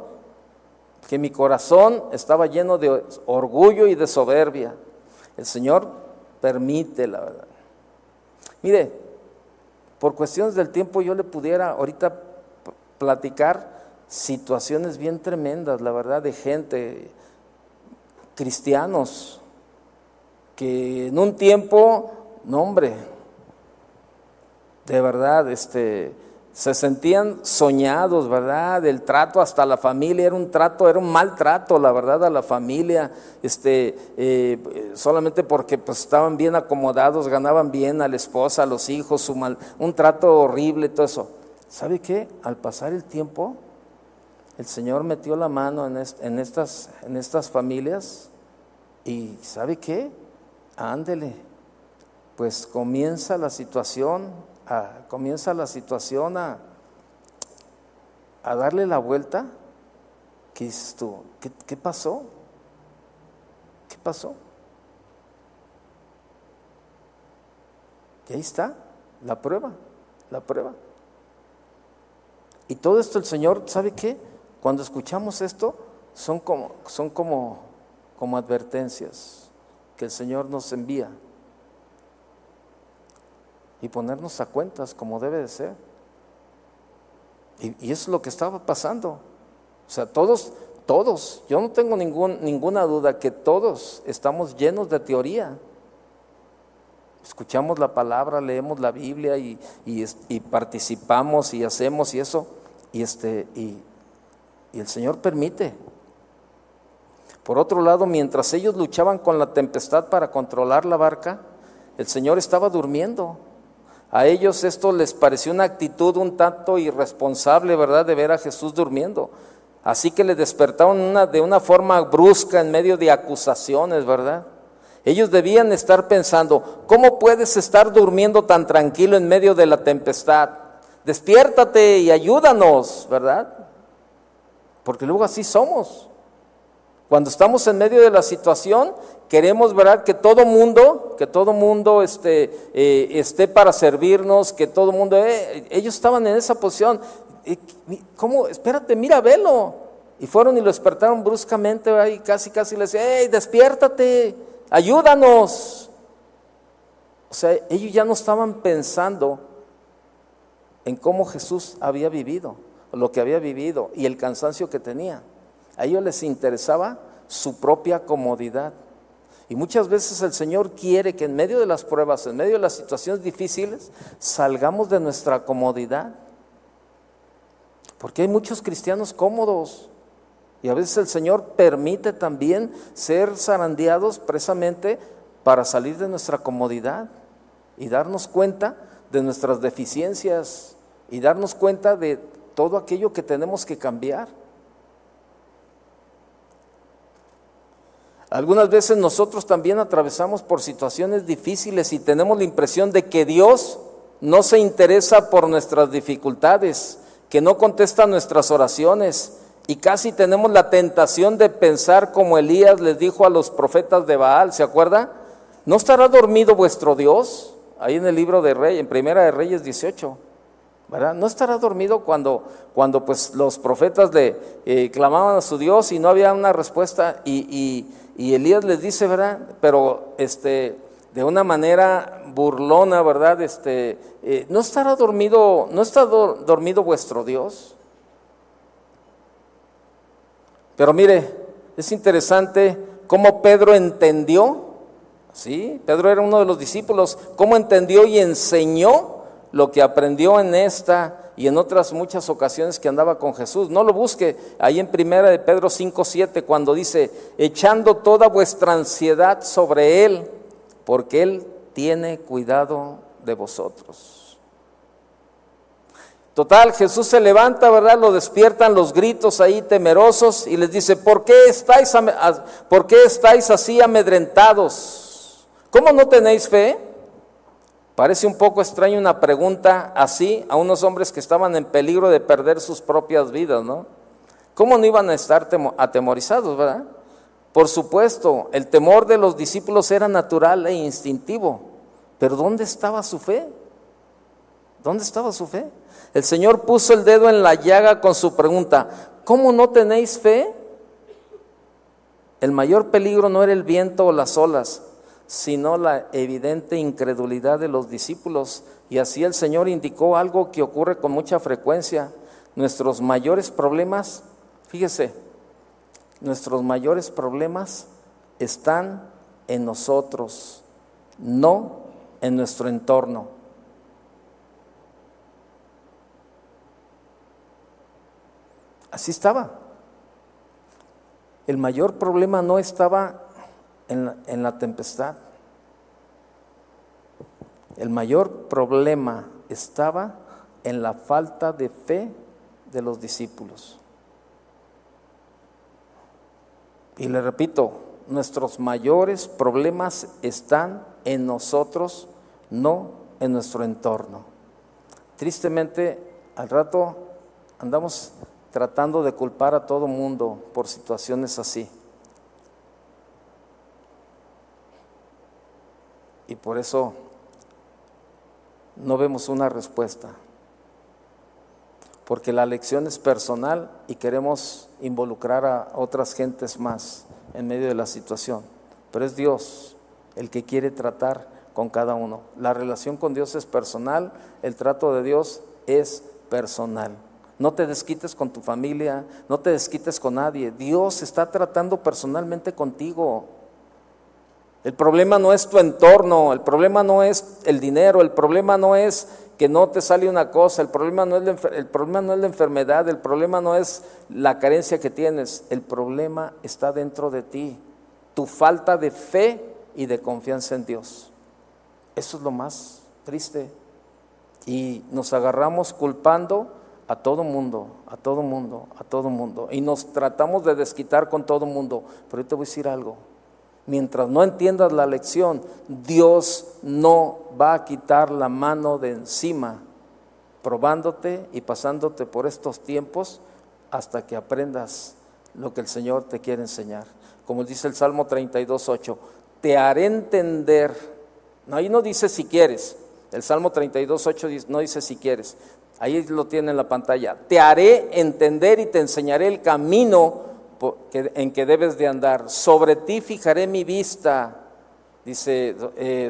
que 1.08 1.18
mi 1.18 1.30
corazón 1.30 2.04
estaba 2.12 2.48
lleno 2.48 2.78
de 2.78 3.06
orgullo 3.26 3.88
y 3.88 3.96
de 3.96 4.06
soberbia. 4.06 4.76
El 5.38 5.46
Señor 5.46 5.88
permite, 6.42 7.08
la 7.08 7.22
verdad. 7.22 7.48
Mire, 8.64 8.92
por 9.98 10.14
cuestiones 10.14 10.56
del 10.56 10.72
tiempo 10.72 11.02
yo 11.02 11.16
le 11.16 11.24
pudiera 11.24 11.70
ahorita 11.70 12.31
platicar 13.02 13.68
situaciones 14.08 15.00
bien 15.00 15.18
tremendas, 15.20 15.82
la 15.82 15.92
verdad, 15.92 16.22
de 16.22 16.34
gente, 16.34 17.10
cristianos, 18.36 19.42
que 20.56 21.08
en 21.08 21.18
un 21.18 21.36
tiempo, 21.36 22.12
no 22.44 22.62
hombre, 22.62 22.94
de 24.86 25.02
verdad, 25.02 25.50
este, 25.50 26.14
se 26.54 26.76
sentían 26.76 27.40
soñados, 27.42 28.30
¿verdad? 28.30 28.86
El 28.86 29.02
trato 29.02 29.42
hasta 29.42 29.66
la 29.66 29.78
familia 29.78 30.28
era 30.28 30.36
un 30.36 30.52
trato, 30.52 30.88
era 30.88 31.00
un 31.00 31.12
maltrato, 31.12 31.80
la 31.80 31.92
verdad, 31.92 32.24
a 32.24 32.30
la 32.30 32.44
familia, 32.44 33.10
este, 33.42 33.98
eh, 34.16 34.92
solamente 34.94 35.44
porque 35.44 35.80
pues, 35.80 36.02
estaban 36.02 36.38
bien 36.38 36.54
acomodados, 36.54 37.28
ganaban 37.28 37.72
bien 37.72 38.04
a 38.04 38.08
la 38.08 38.18
esposa, 38.18 38.62
a 38.62 38.68
los 38.68 38.90
hijos, 38.90 39.24
su 39.24 39.34
mal, 39.34 39.58
un 39.80 39.96
trato 39.96 40.42
horrible, 40.42 40.90
todo 40.90 41.08
eso. 41.08 41.41
¿Sabe 41.72 42.02
qué? 42.02 42.28
Al 42.44 42.58
pasar 42.58 42.92
el 42.92 43.06
tiempo, 43.06 43.56
el 44.58 44.66
Señor 44.66 45.06
metió 45.06 45.38
la 45.38 45.48
mano 45.48 45.88
en, 45.88 45.96
estas, 45.96 47.50
familias 47.50 48.30
y 49.06 49.40
¿sabe 49.42 49.78
qué? 49.78 50.12
Ándele. 50.76 51.34
Pues 52.36 52.68
comienza 52.68 53.38
la 53.38 53.50
situación, 53.50 54.34
a, 54.68 55.06
comienza 55.08 55.54
la 55.54 55.66
situación 55.66 56.36
a, 56.36 56.60
darle 58.44 58.86
la 58.86 58.98
vuelta. 58.98 59.46
¿Qué 60.54 60.66
dices? 60.66 60.98
¿Qué, 61.40 61.54
¿Qué 61.66 61.78
pasó? 61.78 62.24
¿Qué 63.88 63.98
pasó? 64.04 64.36
Y 68.28 68.34
ahí 68.34 68.42
está 68.42 68.76
la 69.22 69.42
prueba, 69.42 69.72
la 70.30 70.42
prueba. 70.42 70.74
Y 72.72 72.76
todo 72.76 73.02
esto 73.02 73.20
el 73.20 73.26
Señor, 73.26 73.64
¿sabe 73.66 73.92
qué? 73.92 74.18
Cuando 74.62 74.82
escuchamos 74.82 75.42
esto, 75.42 75.76
son 76.14 76.40
como, 76.40 76.72
son 76.88 77.10
como, 77.10 77.60
como 78.18 78.38
advertencias 78.38 79.50
que 79.98 80.06
el 80.06 80.12
Señor 80.12 80.46
nos 80.46 80.72
envía. 80.72 81.10
Y 83.82 83.90
ponernos 83.90 84.40
a 84.40 84.46
cuentas 84.46 84.94
como 84.94 85.20
debe 85.20 85.40
de 85.40 85.50
ser. 85.50 85.76
Y, 87.60 87.92
eso 87.92 88.04
es 88.04 88.08
lo 88.08 88.22
que 88.22 88.30
estaba 88.30 88.66
pasando. 88.66 89.20
O 89.86 89.92
sea, 89.92 90.06
todos, 90.06 90.54
todos, 90.86 91.44
yo 91.50 91.60
no 91.60 91.72
tengo 91.72 91.98
ningún, 91.98 92.40
ninguna 92.42 92.84
duda 92.84 93.20
que 93.20 93.32
todos 93.32 94.02
estamos 94.06 94.56
llenos 94.56 94.88
de 94.88 95.02
teoría. 95.02 95.60
Escuchamos 97.22 97.80
la 97.80 97.94
palabra, 97.94 98.40
leemos 98.40 98.80
la 98.80 98.92
Biblia 98.92 99.36
y, 99.36 99.60
y 99.86 100.40
participamos 100.40 101.54
y 101.54 101.66
hacemos 101.66 102.14
y 102.14 102.22
eso. 102.22 102.61
Y, 102.92 103.02
este, 103.02 103.48
y, 103.56 103.78
el 104.74 104.88
Señor 104.88 105.18
permite. 105.20 105.74
Por 107.44 107.58
otro 107.58 107.82
lado, 107.82 108.06
mientras 108.06 108.54
ellos 108.54 108.76
luchaban 108.76 109.18
con 109.18 109.40
la 109.40 109.54
tempestad 109.54 110.08
para 110.08 110.32
controlar 110.32 110.86
la 110.86 110.98
barca, 110.98 111.42
el 111.98 112.08
Señor 112.08 112.38
estaba 112.38 112.70
durmiendo. 112.70 113.38
A 114.12 114.28
ellos 114.28 114.64
esto 114.64 114.92
les 114.92 115.14
pareció 115.14 115.52
una 115.52 115.64
actitud 115.64 116.18
un 116.18 116.38
tanto 116.38 116.78
irresponsable, 116.78 117.76
¿verdad?, 117.76 118.06
de 118.06 118.16
ver 118.16 118.32
a 118.32 118.38
Jesús 118.38 118.74
durmiendo. 118.74 119.32
Así 119.84 120.12
que 120.12 120.24
le 120.24 120.36
despertaron 120.36 121.00
una, 121.00 121.26
de 121.26 121.42
una 121.42 121.60
forma 121.60 122.00
brusca 122.02 122.62
en 122.62 122.72
medio 122.72 122.98
de 122.98 123.10
acusaciones, 123.10 124.06
¿verdad? 124.06 124.46
Ellos 125.04 125.32
debían 125.32 125.72
estar 125.72 126.08
pensando, 126.08 126.84
¿cómo 126.86 127.18
puedes 127.18 127.58
estar 127.58 127.92
durmiendo 127.92 128.44
tan 128.44 128.68
tranquilo 128.68 129.18
en 129.18 129.28
medio 129.28 129.56
de 129.56 129.66
la 129.66 129.84
tempestad? 129.84 130.50
Despiértate 131.06 132.00
y 132.00 132.12
ayúdanos, 132.12 133.08
¿verdad? 133.10 133.62
Porque 134.84 135.06
luego 135.06 135.24
así 135.24 135.44
somos. 135.44 136.08
Cuando 137.10 137.30
estamos 137.30 137.68
en 137.68 137.78
medio 137.78 138.02
de 138.02 138.10
la 138.10 138.22
situación, 138.22 138.94
queremos 139.28 139.74
¿verdad? 139.74 140.04
que 140.04 140.14
todo 140.14 140.46
mundo, 140.46 141.16
que 141.18 141.28
todo 141.28 141.52
mundo 141.52 142.04
esté, 142.04 142.44
eh, 142.74 143.10
esté 143.12 143.48
para 143.48 143.74
servirnos, 143.74 144.54
que 144.54 144.66
todo 144.66 144.92
mundo, 144.92 145.18
eh, 145.18 145.68
ellos 145.70 145.94
estaban 145.94 146.26
en 146.26 146.38
esa 146.38 146.56
posición. 146.56 147.02
¿Cómo? 148.16 148.48
Espérate, 148.48 148.96
mira, 148.96 149.20
velo. 149.20 149.74
Y 150.20 150.28
fueron 150.28 150.58
y 150.58 150.62
lo 150.62 150.68
despertaron 150.68 151.24
bruscamente, 151.24 151.92
y 152.14 152.20
casi, 152.20 152.50
casi 152.50 152.76
le 152.76 152.82
decían, 152.82 153.04
hey, 153.06 153.28
despiértate, 153.28 154.36
ayúdanos. 154.70 155.90
O 157.30 157.34
sea, 157.34 157.58
ellos 157.70 157.92
ya 157.92 158.06
no 158.06 158.14
estaban 158.14 158.62
pensando 158.62 159.51
en 160.86 160.96
cómo 160.96 161.26
Jesús 161.26 161.78
había 161.80 162.10
vivido, 162.10 162.56
lo 162.92 163.12
que 163.12 163.22
había 163.22 163.40
vivido 163.40 163.92
y 163.96 164.06
el 164.06 164.18
cansancio 164.18 164.70
que 164.70 164.80
tenía. 164.80 165.24
A 165.78 165.86
ellos 165.86 166.04
les 166.04 166.24
interesaba 166.24 167.00
su 167.28 167.60
propia 167.60 168.06
comodidad. 168.06 168.74
Y 169.48 169.56
muchas 169.56 169.88
veces 169.88 170.22
el 170.22 170.34
Señor 170.34 170.72
quiere 170.72 171.16
que 171.16 171.26
en 171.26 171.36
medio 171.36 171.60
de 171.60 171.66
las 171.66 171.84
pruebas, 171.84 172.26
en 172.28 172.38
medio 172.38 172.54
de 172.54 172.60
las 172.60 172.74
situaciones 172.74 173.24
difíciles, 173.24 173.92
salgamos 174.20 174.90
de 174.90 175.00
nuestra 175.00 175.44
comodidad. 175.46 176.14
Porque 177.98 178.24
hay 178.24 178.28
muchos 178.28 178.62
cristianos 178.62 179.14
cómodos. 179.14 179.90
Y 180.64 180.70
a 180.70 180.74
veces 180.74 180.98
el 180.98 181.08
Señor 181.08 181.44
permite 181.56 182.14
también 182.14 182.72
ser 182.94 183.36
zarandeados 183.36 184.20
precisamente 184.20 185.00
para 185.44 185.66
salir 185.66 185.98
de 185.98 186.08
nuestra 186.08 186.38
comodidad 186.38 187.10
y 187.78 187.90
darnos 187.90 188.28
cuenta 188.28 188.76
de 189.12 189.22
nuestras 189.22 189.62
deficiencias 189.62 190.76
y 191.10 191.20
darnos 191.20 191.54
cuenta 191.56 191.96
de 191.96 192.18
todo 192.56 192.78
aquello 192.78 193.12
que 193.12 193.24
tenemos 193.24 193.66
que 193.66 193.78
cambiar. 193.78 194.28
Algunas 198.30 198.70
veces 198.70 198.98
nosotros 198.98 199.46
también 199.46 199.80
atravesamos 199.80 200.42
por 200.42 200.62
situaciones 200.62 201.26
difíciles 201.26 201.92
y 201.92 202.00
tenemos 202.00 202.38
la 202.38 202.46
impresión 202.46 202.92
de 202.94 203.04
que 203.04 203.26
Dios 203.26 203.80
no 204.22 204.42
se 204.42 204.58
interesa 204.58 205.30
por 205.30 205.50
nuestras 205.50 205.92
dificultades, 205.92 207.00
que 207.28 207.42
no 207.42 207.58
contesta 207.58 208.08
nuestras 208.08 208.50
oraciones 208.50 209.34
y 209.68 209.76
casi 209.78 210.14
tenemos 210.14 210.50
la 210.52 210.70
tentación 210.70 211.38
de 211.38 211.50
pensar 211.50 212.14
como 212.14 212.38
Elías 212.38 212.80
les 212.80 212.98
dijo 212.98 213.26
a 213.26 213.30
los 213.30 213.50
profetas 213.50 214.08
de 214.08 214.16
Baal, 214.16 214.54
¿se 214.54 214.64
acuerda? 214.64 215.12
¿No 215.66 215.76
estará 215.76 216.08
dormido 216.08 216.56
vuestro 216.56 216.96
Dios? 216.96 217.54
Ahí 217.82 217.96
en 217.96 218.06
el 218.06 218.16
libro 218.16 218.42
de 218.42 218.54
Rey, 218.54 218.78
en 218.78 218.88
Primera 218.88 219.24
de 219.24 219.32
Reyes 219.32 219.64
18. 219.64 220.18
¿verdad? 220.88 221.14
No 221.14 221.26
estará 221.26 221.58
dormido 221.58 222.02
cuando, 222.02 222.44
cuando 222.76 223.06
pues 223.06 223.34
los 223.34 223.58
profetas 223.58 224.14
le 224.14 224.36
eh, 224.66 224.92
clamaban 224.92 225.38
a 225.38 225.42
su 225.42 225.58
Dios 225.58 225.92
y 225.94 226.00
no 226.00 226.10
había 226.10 226.34
una 226.34 226.54
respuesta 226.54 227.22
y, 227.26 227.88
Elías 228.18 228.64
les 228.64 228.82
dice, 228.82 229.08
¿verdad? 229.08 229.40
Pero 229.62 230.14
este, 230.20 230.78
de 231.14 231.24
una 231.24 231.44
manera 231.44 232.22
burlona, 232.28 233.02
¿verdad? 233.02 233.42
Este, 233.42 233.98
eh, 234.22 234.46
¿No 234.50 234.60
estará 234.60 234.96
dormido, 234.96 235.68
no 235.72 235.82
está 235.82 236.06
dormido 236.06 236.84
vuestro 236.84 237.24
Dios? 237.24 237.76
Pero 240.76 240.94
mire, 240.94 241.34
es 241.78 241.92
interesante 241.92 242.78
cómo 243.08 243.42
Pedro 243.42 243.74
entendió, 243.74 244.71
¿sí? 245.34 245.82
Pedro 245.86 246.10
era 246.10 246.22
uno 246.22 246.40
de 246.40 246.46
los 246.46 246.60
discípulos, 246.60 247.18
cómo 247.36 247.56
entendió 247.56 248.06
y 248.06 248.20
enseñó 248.20 249.22
lo 249.52 249.72
que 249.72 249.82
aprendió 249.82 250.40
en 250.40 250.56
esta 250.56 251.32
y 251.36 251.48
en 251.48 251.58
otras 251.58 251.94
muchas 251.94 252.30
ocasiones 252.30 252.80
que 252.80 252.90
andaba 252.90 253.18
con 253.18 253.34
Jesús. 253.34 253.70
No 253.70 253.84
lo 253.84 253.94
busque 253.94 254.36
ahí 254.60 254.80
en 254.80 254.88
primera 254.88 255.30
de 255.30 255.40
Pedro 255.40 255.70
5, 255.70 256.06
7, 256.06 256.44
cuando 256.44 256.74
dice, 256.74 257.12
echando 257.38 257.98
toda 257.98 258.28
vuestra 258.28 258.74
ansiedad 258.74 259.44
sobre 259.44 260.06
Él, 260.06 260.30
porque 260.86 261.24
Él 261.24 261.46
tiene 261.74 262.20
cuidado 262.20 263.00
de 263.26 263.34
vosotros. 263.34 264.38
Total, 266.34 266.72
Jesús 266.74 267.08
se 267.08 267.20
levanta, 267.20 267.70
¿verdad? 267.70 268.00
Lo 268.00 268.12
despiertan 268.12 268.74
los 268.74 268.94
gritos 268.94 269.42
ahí 269.42 269.62
temerosos 269.62 270.48
y 270.48 270.56
les 270.56 270.72
dice, 270.72 270.96
¿por 270.96 271.26
qué 271.26 271.48
estáis, 271.48 271.92
¿por 272.70 272.88
qué 272.88 273.04
estáis 273.04 273.50
así 273.50 273.82
amedrentados? 273.82 275.01
¿Cómo 275.72 275.94
no 275.94 276.08
tenéis 276.08 276.50
fe? 276.50 276.78
Parece 277.96 278.28
un 278.28 278.38
poco 278.38 278.62
extraño 278.62 279.00
una 279.00 279.20
pregunta 279.20 279.94
así 279.96 280.46
a 280.50 280.58
unos 280.58 280.84
hombres 280.84 281.12
que 281.12 281.20
estaban 281.20 281.56
en 281.56 281.66
peligro 281.66 282.10
de 282.10 282.20
perder 282.20 282.60
sus 282.60 282.82
propias 282.82 283.32
vidas, 283.32 283.64
¿no? 283.64 283.86
¿Cómo 284.54 284.78
no 284.78 284.86
iban 284.86 285.10
a 285.10 285.14
estar 285.14 285.50
atemorizados, 285.78 286.58
verdad? 286.58 286.84
Por 287.54 287.70
supuesto, 287.70 288.50
el 288.52 288.68
temor 288.68 289.06
de 289.06 289.18
los 289.18 289.38
discípulos 289.38 289.90
era 289.92 290.08
natural 290.08 290.68
e 290.68 290.74
instintivo, 290.74 291.62
pero 292.20 292.36
¿dónde 292.36 292.66
estaba 292.66 293.02
su 293.02 293.18
fe? 293.18 293.48
¿Dónde 294.84 295.04
estaba 295.04 295.32
su 295.32 295.48
fe? 295.48 295.66
El 296.14 296.24
Señor 296.24 296.62
puso 296.62 296.94
el 296.94 297.06
dedo 297.06 297.30
en 297.30 297.44
la 297.44 297.56
llaga 297.56 298.02
con 298.02 298.14
su 298.14 298.36
pregunta, 298.36 298.90
¿cómo 299.24 299.52
no 299.54 299.70
tenéis 299.70 300.20
fe? 300.20 300.54
El 302.42 302.52
mayor 302.52 302.88
peligro 302.88 303.30
no 303.30 303.44
era 303.44 303.54
el 303.54 303.64
viento 303.64 304.08
o 304.08 304.12
las 304.12 304.38
olas, 304.38 304.82
sino 305.32 305.78
la 305.78 306.08
evidente 306.12 306.76
incredulidad 306.76 307.58
de 307.58 307.70
los 307.70 307.90
discípulos. 307.90 308.66
Y 308.90 308.98
así 308.98 309.24
el 309.24 309.34
Señor 309.34 309.70
indicó 309.70 310.18
algo 310.18 310.52
que 310.52 310.62
ocurre 310.62 310.98
con 310.98 311.14
mucha 311.14 311.40
frecuencia. 311.40 312.12
Nuestros 312.58 313.00
mayores 313.00 313.50
problemas, 313.50 314.24
fíjese, 314.68 315.14
nuestros 316.20 316.64
mayores 316.64 317.10
problemas 317.10 317.88
están 318.40 319.10
en 319.48 319.64
nosotros, 319.64 320.64
no 321.18 321.78
en 322.20 322.36
nuestro 322.36 322.68
entorno. 322.68 323.30
Así 328.92 329.12
estaba. 329.12 329.60
El 331.48 331.58
mayor 331.58 331.94
problema 331.94 332.42
no 332.42 332.60
estaba 332.60 333.30
en 333.92 334.44
la, 334.44 334.58
tempestad. 334.58 335.16
El 337.76 337.90
mayor 337.90 338.48
problema 338.48 339.28
estaba 339.50 340.16
en 340.64 340.82
la 340.82 340.94
falta 340.94 341.52
de 341.52 341.70
fe 341.70 342.12
de 342.72 342.82
los 342.82 343.02
discípulos. 343.02 343.80
Y 346.98 347.08
le 347.08 347.22
repito, 347.22 347.74
nuestros 348.08 348.60
mayores 348.60 349.28
problemas 349.28 350.08
están 350.22 350.86
en 351.04 351.26
nosotros, 351.26 352.08
no 352.50 352.92
en 353.20 353.34
nuestro 353.34 353.64
entorno. 353.64 354.24
Tristemente, 355.18 356.00
al 356.36 356.50
rato 356.50 356.96
andamos 357.60 358.14
tratando 358.52 359.04
de 359.04 359.14
culpar 359.14 359.54
a 359.54 359.66
todo 359.66 359.88
mundo 359.88 360.44
por 360.54 360.68
situaciones 360.68 361.40
así. 361.40 361.70
Y 366.32 366.38
por 366.38 366.58
eso 366.58 366.94
no 368.78 368.98
vemos 368.98 369.28
una 369.28 369.50
respuesta. 369.50 370.12
Porque 372.06 372.32
la 372.32 372.46
lección 372.46 372.88
es 372.88 373.00
personal 373.00 373.70
y 373.90 373.96
queremos 373.96 374.70
involucrar 374.80 375.44
a 375.44 375.72
otras 375.76 376.14
gentes 376.14 376.58
más 376.58 377.04
en 377.34 377.50
medio 377.50 377.68
de 377.68 377.76
la 377.76 377.86
situación. 377.86 378.44
Pero 378.92 379.04
es 379.04 379.18
Dios 379.18 379.76
el 380.16 380.30
que 380.30 380.44
quiere 380.44 380.72
tratar 380.72 381.28
con 381.54 381.68
cada 381.70 381.96
uno. 381.96 382.22
La 382.38 382.54
relación 382.54 382.96
con 382.96 383.14
Dios 383.14 383.36
es 383.36 383.46
personal, 383.46 384.14
el 384.42 384.56
trato 384.56 384.96
de 384.96 385.04
Dios 385.04 385.42
es 385.68 386.02
personal. 386.30 386.96
No 387.40 387.54
te 387.56 387.68
desquites 387.68 388.16
con 388.16 388.30
tu 388.30 388.40
familia, 388.40 389.04
no 389.28 389.38
te 389.42 389.50
desquites 389.50 390.00
con 390.00 390.16
nadie. 390.16 390.52
Dios 390.52 391.02
está 391.02 391.30
tratando 391.30 391.84
personalmente 391.84 392.54
contigo. 392.54 393.41
El 394.64 394.74
problema 394.74 395.18
no 395.18 395.34
es 395.34 395.48
tu 395.48 395.58
entorno, 395.58 396.34
el 396.34 396.42
problema 396.42 396.84
no 396.84 397.02
es 397.02 397.40
el 397.46 397.60
dinero, 397.60 398.02
el 398.02 398.12
problema 398.12 398.58
no 398.58 398.76
es 398.76 399.08
que 399.38 399.50
no 399.50 399.70
te 399.70 399.82
sale 399.82 400.08
una 400.08 400.30
cosa, 400.30 400.62
el 400.62 400.68
problema 400.68 401.04
no 401.04 401.18
es 401.18 401.24
la, 401.24 401.50
el 401.58 401.66
problema 401.66 402.02
no 402.02 402.14
es 402.14 402.20
la 402.20 402.28
enfermedad, 402.28 402.88
el 402.88 403.00
problema 403.00 403.42
no 403.42 403.56
es 403.56 403.84
la 404.10 404.38
carencia 404.38 404.80
que 404.80 404.92
tienes, 404.92 405.46
el 405.50 405.62
problema 405.62 406.34
está 406.44 406.72
dentro 406.72 407.10
de 407.10 407.24
ti, 407.24 407.60
tu 408.14 408.28
falta 408.28 408.78
de 408.78 408.92
fe 408.92 409.44
y 409.76 409.88
de 409.88 410.00
confianza 410.00 410.54
en 410.54 410.66
Dios. 410.66 411.12
Eso 411.96 412.18
es 412.18 412.24
lo 412.24 412.30
más 412.32 412.84
triste. 413.04 413.50
Y 414.46 414.84
nos 414.92 415.14
agarramos 415.14 415.74
culpando 415.74 416.54
a 416.88 416.98
todo 416.98 417.24
mundo, 417.24 417.68
a 417.88 417.98
todo 417.98 418.22
mundo, 418.22 418.68
a 418.78 418.84
todo 418.84 419.10
mundo. 419.10 419.48
Y 419.52 419.62
nos 419.62 419.94
tratamos 419.94 420.44
de 420.44 420.56
desquitar 420.56 421.10
con 421.10 421.26
todo 421.26 421.46
mundo. 421.46 421.84
Pero 422.10 422.24
yo 422.24 422.28
te 422.28 422.36
voy 422.36 422.44
a 422.44 422.48
decir 422.48 422.68
algo. 422.68 422.98
Mientras 423.68 424.10
no 424.10 424.24
entiendas 424.24 424.72
la 424.72 424.86
lección, 424.86 425.42
Dios 425.68 426.48
no 426.64 427.20
va 427.40 427.54
a 427.54 427.66
quitar 427.66 428.12
la 428.12 428.28
mano 428.28 428.78
de 428.78 428.92
encima, 428.92 429.62
probándote 430.42 431.28
y 431.32 431.42
pasándote 431.42 432.06
por 432.06 432.26
estos 432.26 432.60
tiempos 432.62 433.22
hasta 433.70 434.06
que 434.06 434.16
aprendas 434.16 434.96
lo 435.36 435.54
que 435.54 435.62
el 435.62 435.68
Señor 435.68 436.06
te 436.06 436.20
quiere 436.20 436.42
enseñar. 436.42 436.86
Como 437.26 437.44
dice 437.44 437.68
el 437.68 437.76
Salmo 437.76 438.08
32.8, 438.08 438.98
te 439.42 439.58
haré 439.58 439.86
entender. 439.86 440.76
No, 441.48 441.56
ahí 441.56 441.70
no 441.70 441.82
dice 441.82 442.10
si 442.10 442.26
quieres. 442.26 442.76
El 443.12 443.24
Salmo 443.24 443.52
32.8 443.52 444.46
no 444.48 444.60
dice 444.60 444.82
si 444.82 444.96
quieres. 444.96 445.38
Ahí 445.80 446.04
lo 446.08 446.28
tiene 446.28 446.52
en 446.52 446.58
la 446.58 446.68
pantalla. 446.68 447.16
Te 447.28 447.40
haré 447.40 448.00
entender 448.00 448.60
y 448.60 448.66
te 448.68 448.80
enseñaré 448.80 449.28
el 449.28 449.42
camino 449.42 450.31
en 450.94 451.32
que 451.32 451.46
debes 451.46 451.78
de 451.78 451.88
andar. 451.88 452.30
Sobre 452.30 452.76
ti 452.76 453.02
fijaré 453.02 453.48
mi 453.48 453.64
vista. 453.64 454.38
Dice, 455.06 455.56
eh, 455.78 456.10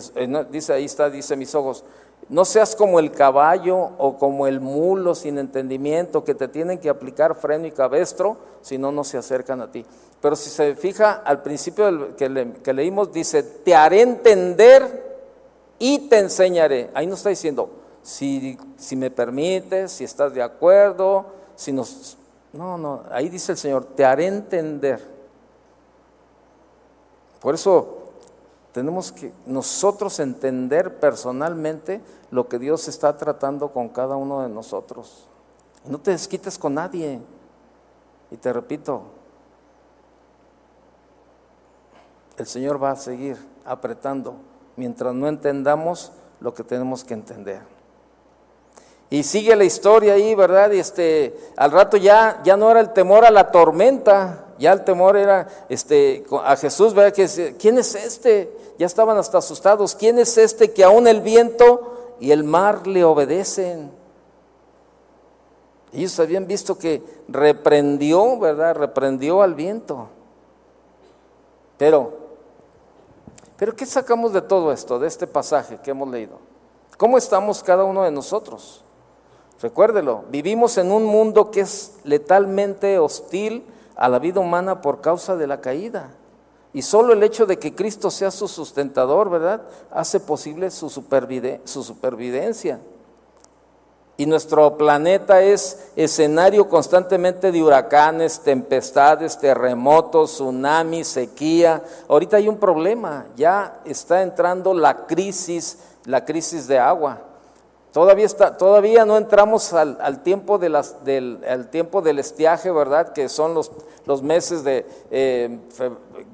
dice 0.49 0.73
ahí 0.73 0.85
está, 0.85 1.09
dice 1.09 1.35
mis 1.35 1.55
ojos. 1.55 1.83
No 2.29 2.45
seas 2.45 2.75
como 2.75 2.99
el 2.99 3.11
caballo 3.11 3.77
o 3.97 4.17
como 4.17 4.47
el 4.47 4.61
mulo 4.61 5.15
sin 5.15 5.37
entendimiento 5.37 6.23
que 6.23 6.35
te 6.35 6.47
tienen 6.47 6.79
que 6.79 6.89
aplicar 6.89 7.35
freno 7.35 7.67
y 7.67 7.71
cabestro, 7.71 8.37
si 8.61 8.77
no, 8.77 8.91
no 8.91 9.03
se 9.03 9.17
acercan 9.17 9.61
a 9.61 9.71
ti. 9.71 9.85
Pero 10.21 10.35
si 10.35 10.49
se 10.49 10.75
fija 10.75 11.23
al 11.25 11.41
principio 11.41 12.15
que, 12.15 12.53
que 12.63 12.73
leímos, 12.73 13.11
dice, 13.11 13.43
te 13.43 13.75
haré 13.75 14.01
entender 14.01 15.11
y 15.79 16.07
te 16.07 16.19
enseñaré. 16.19 16.91
Ahí 16.93 17.07
no 17.07 17.15
está 17.15 17.29
diciendo, 17.29 17.69
si, 18.03 18.57
si 18.77 18.95
me 18.95 19.09
permites, 19.11 19.91
si 19.91 20.03
estás 20.03 20.33
de 20.33 20.41
acuerdo, 20.41 21.25
si 21.55 21.71
nos... 21.71 22.17
No, 22.53 22.77
no, 22.77 23.03
ahí 23.11 23.29
dice 23.29 23.53
el 23.53 23.57
Señor, 23.57 23.85
te 23.85 24.03
haré 24.03 24.27
entender. 24.27 25.09
Por 27.39 27.55
eso 27.55 28.11
tenemos 28.73 29.11
que 29.11 29.33
nosotros 29.45 30.19
entender 30.19 30.99
personalmente 30.99 32.01
lo 32.29 32.47
que 32.47 32.59
Dios 32.59 32.87
está 32.87 33.17
tratando 33.17 33.71
con 33.71 33.89
cada 33.89 34.15
uno 34.15 34.41
de 34.41 34.49
nosotros. 34.49 35.27
No 35.85 35.99
te 35.99 36.11
desquites 36.11 36.57
con 36.57 36.75
nadie. 36.75 37.21
Y 38.29 38.37
te 38.37 38.53
repito, 38.53 39.03
el 42.37 42.45
Señor 42.45 42.81
va 42.81 42.91
a 42.91 42.95
seguir 42.95 43.37
apretando 43.65 44.35
mientras 44.75 45.13
no 45.13 45.27
entendamos 45.27 46.11
lo 46.39 46.53
que 46.53 46.63
tenemos 46.63 47.03
que 47.03 47.13
entender. 47.13 47.61
Y 49.11 49.23
sigue 49.23 49.57
la 49.57 49.65
historia 49.65 50.13
ahí, 50.13 50.33
¿verdad? 50.35 50.71
Y 50.71 50.79
este, 50.79 51.37
al 51.57 51.73
rato 51.73 51.97
ya, 51.97 52.39
ya 52.45 52.55
no 52.55 52.71
era 52.71 52.79
el 52.79 52.93
temor 52.93 53.25
a 53.25 53.29
la 53.29 53.51
tormenta, 53.51 54.45
ya 54.57 54.71
el 54.71 54.85
temor 54.85 55.17
era 55.17 55.49
este, 55.67 56.23
a 56.45 56.55
Jesús, 56.55 56.93
¿verdad? 56.93 57.13
Que, 57.13 57.57
¿Quién 57.59 57.77
es 57.77 57.93
este? 57.93 58.49
Ya 58.79 58.85
estaban 58.85 59.17
hasta 59.17 59.37
asustados. 59.37 59.95
¿Quién 59.95 60.17
es 60.17 60.37
este 60.37 60.71
que 60.71 60.85
aún 60.85 61.07
el 61.09 61.19
viento 61.19 62.15
y 62.21 62.31
el 62.31 62.45
mar 62.45 62.87
le 62.87 63.03
obedecen? 63.03 63.91
Ellos 65.91 66.17
habían 66.21 66.47
visto 66.47 66.77
que 66.77 67.03
reprendió, 67.27 68.39
¿verdad? 68.39 68.75
Reprendió 68.75 69.41
al 69.41 69.55
viento. 69.55 70.07
Pero, 71.77 72.13
pero 73.57 73.75
¿qué 73.75 73.85
sacamos 73.85 74.31
de 74.31 74.41
todo 74.41 74.71
esto, 74.71 74.99
de 74.99 75.09
este 75.09 75.27
pasaje 75.27 75.79
que 75.83 75.91
hemos 75.91 76.09
leído? 76.09 76.39
¿Cómo 76.95 77.17
estamos 77.17 77.61
cada 77.61 77.83
uno 77.83 78.03
de 78.03 78.11
nosotros? 78.11 78.85
Recuérdelo, 79.61 80.25
vivimos 80.31 80.77
en 80.79 80.91
un 80.91 81.05
mundo 81.05 81.51
que 81.51 81.61
es 81.61 81.93
letalmente 82.03 82.97
hostil 82.97 83.63
a 83.95 84.09
la 84.09 84.17
vida 84.17 84.39
humana 84.39 84.81
por 84.81 85.01
causa 85.01 85.35
de 85.35 85.45
la 85.45 85.61
caída. 85.61 86.09
Y 86.73 86.81
solo 86.81 87.13
el 87.13 87.21
hecho 87.21 87.45
de 87.45 87.59
que 87.59 87.75
Cristo 87.75 88.09
sea 88.09 88.31
su 88.31 88.47
sustentador, 88.47 89.29
¿verdad? 89.29 89.61
Hace 89.91 90.19
posible 90.19 90.71
su, 90.71 90.89
supervivencia. 90.89 92.79
y 94.17 94.25
nuestro 94.25 94.77
planeta 94.77 95.41
es 95.41 95.91
escenario 95.95 96.69
constantemente 96.69 97.51
de 97.51 97.61
huracanes, 97.61 98.39
tempestades, 98.39 99.37
terremotos, 99.37 100.33
tsunamis, 100.33 101.07
sequía. 101.07 101.83
Ahorita 102.07 102.37
hay 102.37 102.47
un 102.47 102.57
problema, 102.57 103.25
ya 103.35 103.81
está 103.85 104.21
entrando 104.21 104.73
la 104.73 105.05
crisis, 105.05 105.77
la 106.05 106.23
crisis 106.23 106.67
de 106.67 106.79
agua. 106.79 107.30
Todavía, 107.91 108.25
está, 108.25 108.55
todavía 108.55 109.03
no 109.03 109.17
entramos 109.17 109.73
al, 109.73 110.23
tiempo 110.23 110.57
de 110.57 110.69
las, 110.69 111.03
del, 111.03 111.67
tiempo 111.71 112.01
del 112.01 112.19
estiaje, 112.19 112.71
¿verdad? 112.71 113.11
Que 113.11 113.27
son 113.27 113.53
los, 113.53 113.69
los 114.05 114.21
meses 114.21 114.63
de 114.63 114.85
eh, 115.11 115.59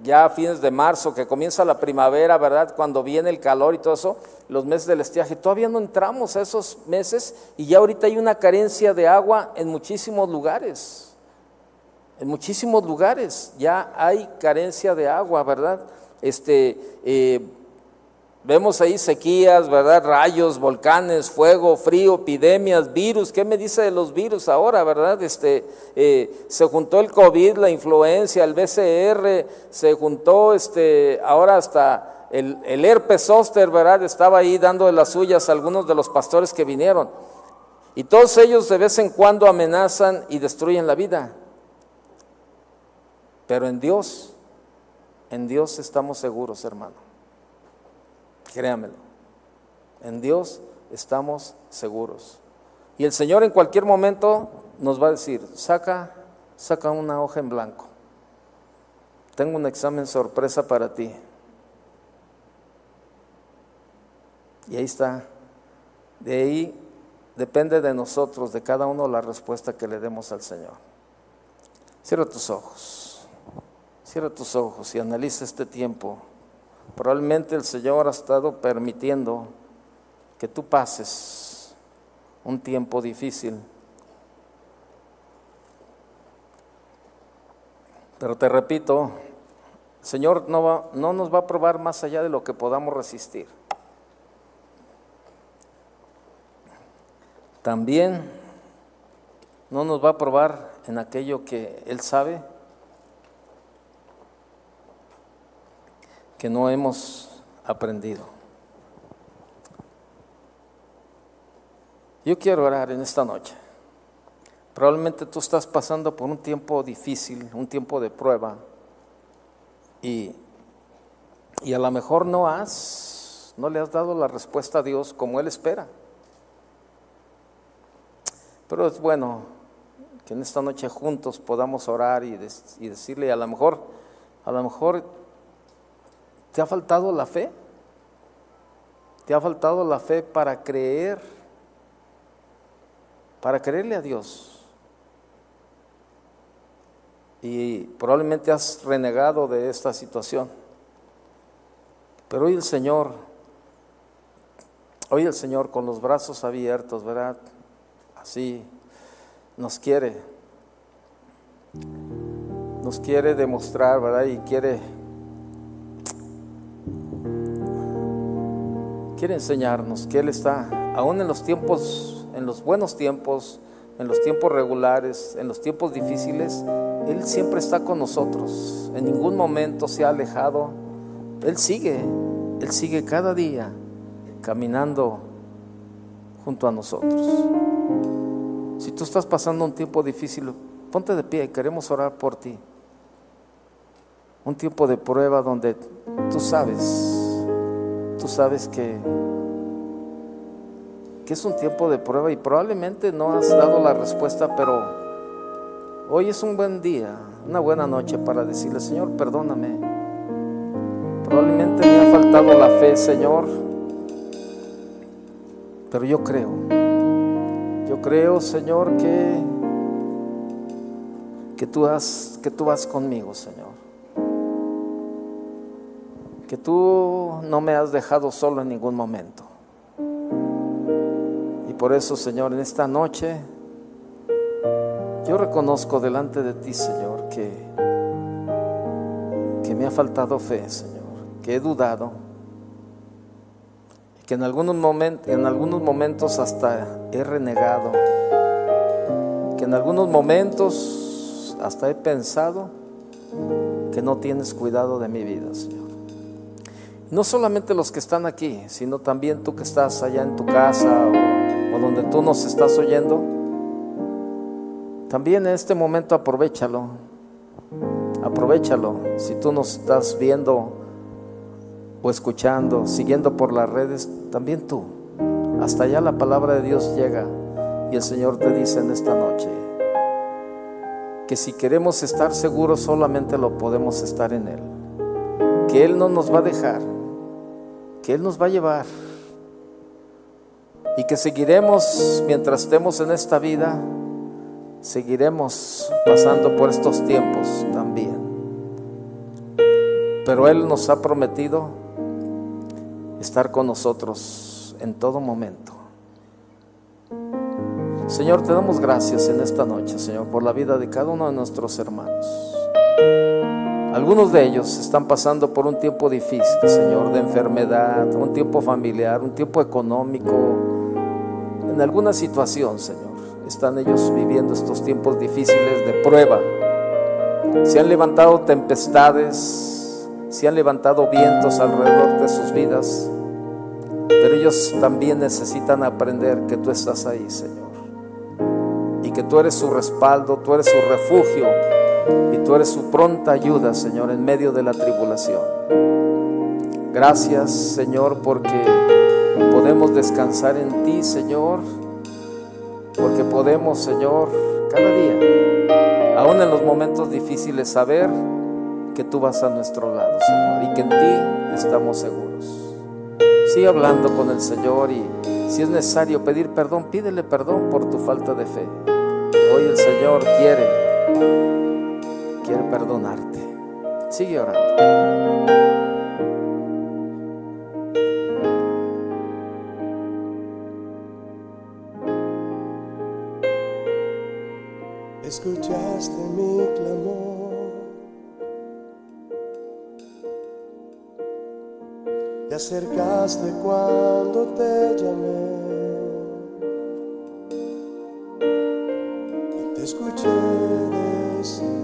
ya 0.03 0.29
fines 0.29 0.61
de 0.61 0.69
marzo, 0.69 1.15
que 1.15 1.25
comienza 1.25 1.65
la 1.65 1.79
primavera, 1.79 2.37
¿verdad? 2.37 2.75
Cuando 2.75 3.01
viene 3.01 3.31
el 3.31 3.39
calor 3.39 3.73
y 3.73 3.79
todo 3.79 3.95
eso, 3.95 4.17
los 4.49 4.65
meses 4.65 4.85
del 4.85 5.01
estiaje. 5.01 5.35
Todavía 5.35 5.67
no 5.67 5.79
entramos 5.79 6.35
a 6.35 6.41
esos 6.41 6.77
meses 6.85 7.33
y 7.57 7.65
ya 7.65 7.79
ahorita 7.79 8.05
hay 8.05 8.19
una 8.19 8.35
carencia 8.35 8.93
de 8.93 9.07
agua 9.07 9.51
en 9.55 9.67
muchísimos 9.67 10.29
lugares. 10.29 11.15
En 12.19 12.27
muchísimos 12.27 12.83
lugares 12.85 13.53
ya 13.57 13.91
hay 13.95 14.29
carencia 14.39 14.93
de 14.93 15.07
agua, 15.07 15.41
¿verdad? 15.41 15.79
Este, 16.21 16.79
eh, 17.03 17.41
Vemos 18.47 18.79
ahí 18.79 18.97
sequías, 18.97 19.69
¿verdad? 19.69 20.05
Rayos, 20.05 20.57
volcanes, 20.57 21.29
fuego, 21.29 21.75
frío, 21.75 22.15
epidemias, 22.15 22.93
virus. 22.93 23.33
¿Qué 23.33 23.43
me 23.43 23.57
dice 23.57 23.81
de 23.81 23.91
los 23.91 24.13
virus 24.13 24.47
ahora, 24.47 24.85
verdad? 24.85 25.21
Este, 25.21 25.65
eh, 25.97 26.45
se 26.47 26.63
juntó 26.63 27.01
el 27.01 27.11
COVID, 27.11 27.57
la 27.57 27.69
influencia, 27.69 28.45
el 28.45 28.53
BCR, 28.53 29.45
se 29.69 29.93
juntó 29.95 30.53
este, 30.53 31.19
ahora 31.25 31.57
hasta 31.57 32.29
el, 32.31 32.57
el 32.63 32.85
herpes 32.85 33.25
zóster, 33.25 33.69
¿verdad? 33.69 34.01
Estaba 34.03 34.37
ahí 34.37 34.57
dando 34.57 34.85
de 34.85 34.93
las 34.93 35.09
suyas 35.09 35.49
a 35.49 35.51
algunos 35.51 35.85
de 35.85 35.95
los 35.95 36.07
pastores 36.07 36.53
que 36.53 36.63
vinieron. 36.63 37.09
Y 37.95 38.05
todos 38.05 38.37
ellos 38.37 38.69
de 38.69 38.77
vez 38.77 38.97
en 38.97 39.09
cuando 39.09 39.47
amenazan 39.47 40.23
y 40.29 40.39
destruyen 40.39 40.87
la 40.87 40.95
vida. 40.95 41.33
Pero 43.45 43.67
en 43.67 43.81
Dios, 43.81 44.31
en 45.31 45.49
Dios 45.49 45.79
estamos 45.79 46.17
seguros, 46.17 46.63
hermano. 46.63 47.06
Créamelo. 48.53 48.95
En 50.01 50.21
Dios 50.21 50.61
estamos 50.91 51.55
seguros. 51.69 52.39
Y 52.97 53.05
el 53.05 53.11
Señor 53.11 53.43
en 53.43 53.51
cualquier 53.51 53.85
momento 53.85 54.49
nos 54.79 55.01
va 55.01 55.07
a 55.07 55.11
decir, 55.11 55.45
saca, 55.53 56.13
saca 56.55 56.91
una 56.91 57.21
hoja 57.21 57.39
en 57.39 57.49
blanco. 57.49 57.85
Tengo 59.35 59.57
un 59.57 59.67
examen 59.67 60.07
sorpresa 60.07 60.67
para 60.67 60.93
ti. 60.93 61.13
Y 64.67 64.75
ahí 64.75 64.83
está. 64.83 65.23
De 66.19 66.41
ahí 66.41 66.89
depende 67.35 67.81
de 67.81 67.93
nosotros, 67.93 68.51
de 68.51 68.63
cada 68.63 68.87
uno, 68.87 69.07
la 69.07 69.21
respuesta 69.21 69.77
que 69.77 69.87
le 69.87 69.99
demos 69.99 70.31
al 70.31 70.41
Señor. 70.41 70.73
Cierra 72.03 72.25
tus 72.25 72.49
ojos. 72.49 73.27
Cierra 74.03 74.29
tus 74.29 74.55
ojos 74.55 74.95
y 74.95 74.99
analiza 74.99 75.43
este 75.43 75.65
tiempo. 75.65 76.19
Probablemente 76.95 77.55
el 77.55 77.63
Señor 77.63 78.07
ha 78.07 78.11
estado 78.11 78.59
permitiendo 78.61 79.47
que 80.37 80.47
tú 80.47 80.65
pases 80.65 81.75
un 82.43 82.59
tiempo 82.59 83.01
difícil. 83.01 83.59
Pero 88.19 88.35
te 88.35 88.49
repito, 88.49 89.11
el 90.01 90.05
Señor 90.05 90.49
no, 90.49 90.85
no 90.93 91.13
nos 91.13 91.33
va 91.33 91.39
a 91.39 91.47
probar 91.47 91.79
más 91.79 92.03
allá 92.03 92.23
de 92.23 92.29
lo 92.29 92.43
que 92.43 92.53
podamos 92.53 92.93
resistir. 92.93 93.47
También 97.61 98.31
no 99.69 99.83
nos 99.83 100.03
va 100.03 100.11
a 100.11 100.17
probar 100.17 100.71
en 100.87 100.97
aquello 100.97 101.43
que 101.43 101.83
Él 101.85 101.99
sabe 101.99 102.41
que 106.37 106.49
no 106.49 106.69
hemos 106.69 107.29
aprendido. 107.65 108.25
Yo 112.25 112.37
quiero 112.37 112.65
orar 112.65 112.91
en 112.91 113.01
esta 113.01 113.23
noche. 113.23 113.55
Probablemente 114.73 115.25
tú 115.25 115.39
estás 115.39 115.65
pasando 115.65 116.15
por 116.15 116.29
un 116.29 116.37
tiempo 116.37 116.83
difícil, 116.83 117.49
un 117.53 117.67
tiempo 117.67 117.99
de 117.99 118.09
prueba, 118.09 118.57
y, 120.01 120.35
y 121.63 121.73
a 121.73 121.79
lo 121.79 121.89
mejor 121.89 122.25
no 122.25 122.47
has, 122.47 123.53
no 123.57 123.69
le 123.69 123.79
has 123.79 123.91
dado 123.91 124.13
la 124.13 124.27
respuesta 124.27 124.79
a 124.79 124.83
Dios 124.83 125.13
como 125.13 125.39
Él 125.39 125.47
espera. 125.47 125.87
Pero 128.67 128.85
es 128.85 128.99
bueno 128.99 129.43
que 130.25 130.33
en 130.33 130.41
esta 130.41 130.61
noche 130.61 130.89
juntos 130.89 131.39
podamos 131.39 131.87
orar 131.87 132.23
y, 132.23 132.37
y 132.79 132.89
decirle, 132.89 133.31
a 133.31 133.35
lo 133.35 133.47
mejor, 133.47 133.79
a 134.45 134.51
lo 134.51 134.61
mejor 134.61 135.03
¿Te 136.57 136.63
ha 136.63 136.65
faltado 136.65 137.11
la 137.11 137.27
fe? 137.27 137.51
¿Te 139.27 139.35
ha 139.35 139.39
faltado 139.39 139.83
la 139.83 139.99
fe 139.99 140.23
para 140.23 140.63
creer? 140.63 141.21
Para 143.39 143.61
creerle 143.61 143.93
a 143.93 144.01
Dios. 144.01 144.65
Y 147.43 147.83
probablemente 147.99 148.51
has 148.51 148.83
renegado 148.83 149.47
de 149.47 149.69
esta 149.69 149.93
situación. 149.93 150.49
Pero 152.27 152.47
hoy 152.47 152.55
el 152.55 152.63
Señor, 152.63 153.11
hoy 155.11 155.27
el 155.27 155.35
Señor 155.35 155.69
con 155.69 155.85
los 155.85 156.01
brazos 156.01 156.43
abiertos, 156.43 157.03
¿verdad? 157.03 157.37
Así 158.15 158.65
nos 159.57 159.77
quiere, 159.77 160.19
nos 162.81 162.99
quiere 162.99 163.35
demostrar, 163.35 164.01
¿verdad? 164.01 164.23
Y 164.23 164.39
quiere 164.39 164.96
quiere 169.17 169.33
enseñarnos 169.33 170.07
que 170.07 170.19
Él 170.19 170.29
está, 170.29 170.93
aún 170.95 171.19
en 171.19 171.27
los 171.27 171.43
tiempos, 171.43 172.27
en 172.35 172.45
los 172.45 172.63
buenos 172.63 172.95
tiempos, 172.95 173.59
en 173.99 174.07
los 174.07 174.21
tiempos 174.21 174.51
regulares, 174.51 175.35
en 175.39 175.47
los 175.47 175.59
tiempos 175.59 175.91
difíciles, 175.93 176.63
Él 177.07 177.23
siempre 177.23 177.59
está 177.59 177.83
con 177.83 177.99
nosotros. 177.99 178.91
En 178.95 179.05
ningún 179.05 179.35
momento 179.35 179.87
se 179.87 180.05
ha 180.05 180.09
alejado. 180.09 180.69
Él 181.43 181.57
sigue, 181.57 181.99
Él 182.61 182.71
sigue 182.71 183.03
cada 183.03 183.33
día 183.33 183.71
caminando 184.41 185.19
junto 186.45 186.67
a 186.67 186.71
nosotros. 186.71 187.45
Si 188.77 188.91
tú 188.91 189.03
estás 189.03 189.25
pasando 189.25 189.65
un 189.65 189.73
tiempo 189.73 190.03
difícil, 190.03 190.53
ponte 190.91 191.15
de 191.15 191.23
pie 191.23 191.51
queremos 191.51 191.89
orar 191.89 192.17
por 192.17 192.35
ti. 192.35 192.57
Un 194.47 194.55
tiempo 194.55 194.87
de 194.87 194.97
prueba 194.97 195.43
donde 195.43 195.75
tú 196.31 196.39
sabes 196.39 197.17
tú 198.17 198.27
sabes 198.27 198.67
que, 198.67 198.97
que 201.25 201.33
es 201.33 201.45
un 201.45 201.55
tiempo 201.55 201.89
de 201.89 201.97
prueba 201.97 202.31
y 202.31 202.35
probablemente 202.35 203.11
no 203.11 203.33
has 203.33 203.49
dado 203.49 203.81
la 203.81 203.93
respuesta, 203.93 204.55
pero 204.55 204.83
hoy 206.09 206.29
es 206.29 206.41
un 206.43 206.57
buen 206.57 206.81
día, 206.81 207.15
una 207.47 207.59
buena 207.59 207.87
noche 207.87 208.17
para 208.17 208.43
decirle, 208.43 208.79
Señor, 208.79 209.11
perdóname. 209.11 209.79
Probablemente 211.23 211.87
me 211.87 212.07
ha 212.07 212.11
faltado 212.11 212.57
la 212.57 212.69
fe, 212.79 212.97
Señor, 212.97 213.45
pero 215.91 216.05
yo 216.05 216.23
creo, 216.23 216.49
yo 217.87 218.01
creo, 218.01 218.41
Señor, 218.41 218.97
que, 218.97 219.39
que, 221.57 221.67
tú, 221.67 221.85
has, 221.85 222.39
que 222.41 222.49
tú 222.49 222.65
vas 222.65 222.87
conmigo, 222.87 223.33
Señor 223.33 223.76
que 226.47 226.57
tú 226.57 227.41
no 227.43 227.61
me 227.61 227.75
has 227.75 227.91
dejado 227.91 228.31
solo 228.31 228.61
en 228.61 228.69
ningún 228.69 228.95
momento. 228.95 229.43
Y 231.69 231.73
por 231.73 231.93
eso, 231.93 232.15
Señor, 232.15 232.53
en 232.53 232.59
esta 232.59 232.87
noche 232.87 233.37
yo 235.27 235.37
reconozco 235.37 235.99
delante 235.99 236.41
de 236.41 236.53
ti, 236.53 236.73
Señor, 236.73 237.27
que, 237.27 237.51
que 239.63 239.75
me 239.75 239.85
ha 239.85 239.91
faltado 239.91 240.39
fe, 240.39 240.69
Señor, 240.69 241.03
que 241.43 241.55
he 241.55 241.59
dudado, 241.59 242.13
que 244.25 244.35
en 244.35 244.43
algunos, 244.43 244.75
en 245.27 245.45
algunos 245.45 245.81
momentos 245.81 246.39
hasta 246.39 246.87
he 247.11 247.25
renegado, 247.25 247.91
que 249.57 249.65
en 249.65 249.73
algunos 249.73 250.07
momentos 250.07 251.57
hasta 251.61 251.89
he 251.89 251.95
pensado 251.95 252.69
que 253.91 254.01
no 254.01 254.17
tienes 254.17 254.53
cuidado 254.53 254.97
de 254.97 255.09
mi 255.09 255.23
vida, 255.23 255.53
Señor. 255.53 255.86
No 257.09 257.23
solamente 257.23 257.73
los 257.73 257.91
que 257.91 257.99
están 257.99 258.25
aquí, 258.25 258.63
sino 258.67 258.99
también 258.99 259.41
tú 259.43 259.55
que 259.55 259.63
estás 259.63 260.03
allá 260.03 260.23
en 260.23 260.35
tu 260.35 260.45
casa 260.45 261.05
o, 261.73 261.79
donde 261.79 262.03
tú 262.03 262.21
nos 262.21 262.43
estás 262.43 262.77
oyendo. 262.77 263.23
También 265.07 265.47
en 265.47 265.53
este 265.53 265.73
momento 265.73 266.15
aprovechalo. 266.15 266.89
Aprovechalo. 268.21 268.99
Si 269.15 269.35
tú 269.35 269.53
nos 269.53 269.77
estás 269.77 270.17
viendo 270.19 270.73
o 272.01 272.09
escuchando, 272.09 272.87
siguiendo 272.87 273.37
por 273.37 273.53
las 273.53 273.69
redes, 273.69 274.09
también 274.29 274.67
tú. 274.67 274.83
Hasta 275.61 275.85
allá 275.85 276.01
la 276.01 276.17
palabra 276.17 276.55
de 276.55 276.63
Dios 276.63 276.93
llega. 276.97 277.25
Y 277.89 277.95
el 277.95 278.01
Señor 278.01 278.37
te 278.37 278.51
dice 278.51 278.79
en 278.79 278.91
esta 278.91 279.15
noche 279.15 279.47
que 281.27 281.35
si 281.35 281.53
queremos 281.53 282.03
estar 282.03 282.33
seguros 282.33 282.81
solamente 282.81 283.37
lo 283.37 283.57
podemos 283.57 284.01
estar 284.01 284.33
en 284.33 284.47
Él. 284.47 284.59
Que 285.69 285.85
Él 285.85 285.97
no 285.97 286.09
nos 286.09 286.33
va 286.33 286.39
a 286.39 286.41
dejar, 286.41 286.81
que 288.07 288.13
Él 288.13 288.23
nos 288.23 288.41
va 288.41 288.45
a 288.45 288.49
llevar. 288.49 288.85
Y 290.95 291.03
que 291.03 291.17
seguiremos 291.17 292.23
mientras 292.25 292.61
estemos 292.63 293.01
en 293.01 293.11
esta 293.11 293.37
vida, 293.37 293.77
seguiremos 294.79 295.91
pasando 296.05 296.55
por 296.55 296.69
estos 296.69 297.05
tiempos 297.05 297.65
también. 297.73 298.15
Pero 300.25 300.47
Él 300.47 300.69
nos 300.69 300.89
ha 300.89 301.01
prometido 301.01 301.67
estar 303.19 303.51
con 303.51 303.67
nosotros 303.67 304.73
en 304.79 304.93
todo 304.93 305.19
momento. 305.19 305.73
Señor, 308.07 308.41
te 308.43 308.53
damos 308.53 308.79
gracias 308.79 309.27
en 309.27 309.41
esta 309.41 309.65
noche, 309.65 309.99
Señor, 309.99 310.27
por 310.27 310.43
la 310.43 310.53
vida 310.53 310.77
de 310.77 310.89
cada 310.89 311.11
uno 311.11 311.27
de 311.27 311.33
nuestros 311.33 311.77
hermanos. 311.77 312.25
Algunos 313.97 314.31
de 314.31 314.45
ellos 314.45 314.77
están 314.77 315.07
pasando 315.07 315.55
por 315.55 315.65
un 315.65 315.79
tiempo 315.79 316.07
difícil, 316.07 316.69
Señor, 316.69 317.11
de 317.13 317.19
enfermedad, 317.19 318.13
un 318.13 318.31
tiempo 318.31 318.61
familiar, 318.61 319.23
un 319.23 319.31
tiempo 319.31 319.59
económico, 319.59 320.35
en 321.67 321.81
alguna 321.81 322.13
situación, 322.13 322.77
Señor. 322.77 323.17
Están 323.47 323.79
ellos 323.79 324.13
viviendo 324.13 324.53
estos 324.53 324.83
tiempos 324.83 325.17
difíciles 325.19 325.83
de 325.83 325.93
prueba. 326.03 326.39
Se 327.63 327.79
han 327.79 327.89
levantado 327.89 328.41
tempestades, 328.41 330.07
se 330.29 330.47
han 330.47 330.53
levantado 330.53 331.09
vientos 331.09 331.59
alrededor 331.59 332.21
de 332.21 332.27
sus 332.27 332.51
vidas, 332.51 333.09
pero 334.09 334.35
ellos 334.35 334.75
también 334.79 335.17
necesitan 335.17 335.83
aprender 335.83 336.45
que 336.45 336.57
tú 336.57 336.69
estás 336.69 337.07
ahí, 337.07 337.27
Señor 337.31 337.67
que 339.17 339.23
tú 339.23 339.39
eres 339.39 339.55
su 339.55 339.67
respaldo, 339.71 340.37
tú 340.45 340.53
eres 340.53 340.67
su 340.67 340.77
refugio 340.87 341.47
y 342.33 342.37
tú 342.39 342.55
eres 342.55 342.69
su 342.69 342.91
pronta 342.91 343.31
ayuda, 343.31 343.73
Señor, 343.73 344.11
en 344.11 344.23
medio 344.23 344.51
de 344.51 344.63
la 344.63 344.71
tribulación. 344.71 345.41
Gracias, 346.93 347.51
Señor, 347.51 348.19
porque 348.23 348.59
podemos 349.51 349.93
descansar 349.93 350.57
en 350.57 350.83
ti, 350.83 351.03
Señor, 351.03 351.59
porque 352.95 353.23
podemos, 353.23 353.79
Señor, 353.79 354.29
cada 354.71 354.89
día, 354.91 356.17
aún 356.17 356.41
en 356.41 356.49
los 356.49 356.63
momentos 356.63 357.11
difíciles, 357.11 357.69
saber 357.69 358.09
que 358.95 359.03
tú 359.03 359.19
vas 359.19 359.43
a 359.43 359.49
nuestro 359.49 359.93
lado, 359.95 360.17
Señor, 360.19 360.63
y 360.63 360.73
que 360.73 360.81
en 360.81 360.89
ti 360.89 361.55
estamos 361.55 361.99
seguros. 361.99 362.73
Sigue 363.53 363.67
hablando 363.67 364.15
con 364.15 364.29
el 364.31 364.41
Señor 364.41 364.91
y 364.91 365.03
si 365.49 365.61
es 365.61 365.69
necesario 365.69 366.23
pedir 366.23 366.49
perdón, 366.49 366.85
pídele 366.91 367.23
perdón 367.23 367.69
por 367.69 367.89
tu 367.89 367.99
falta 367.99 368.33
de 368.33 368.45
fe. 368.45 368.65
Hoy 369.55 369.63
el 369.63 369.77
Señor 369.77 370.23
quiere, 370.39 371.66
quiere 372.47 372.63
perdonarte. 372.63 373.39
Sigue 374.09 374.39
orando. 374.39 374.57
Escuchaste 385.23 386.17
mi 386.37 386.65
clamor, 386.77 387.53
te 392.47 392.55
acercaste 392.55 393.51
cuando 393.61 394.45
te 394.55 394.95
llamé. 394.95 395.57
escuché 399.87 400.27
decir, 401.37 401.76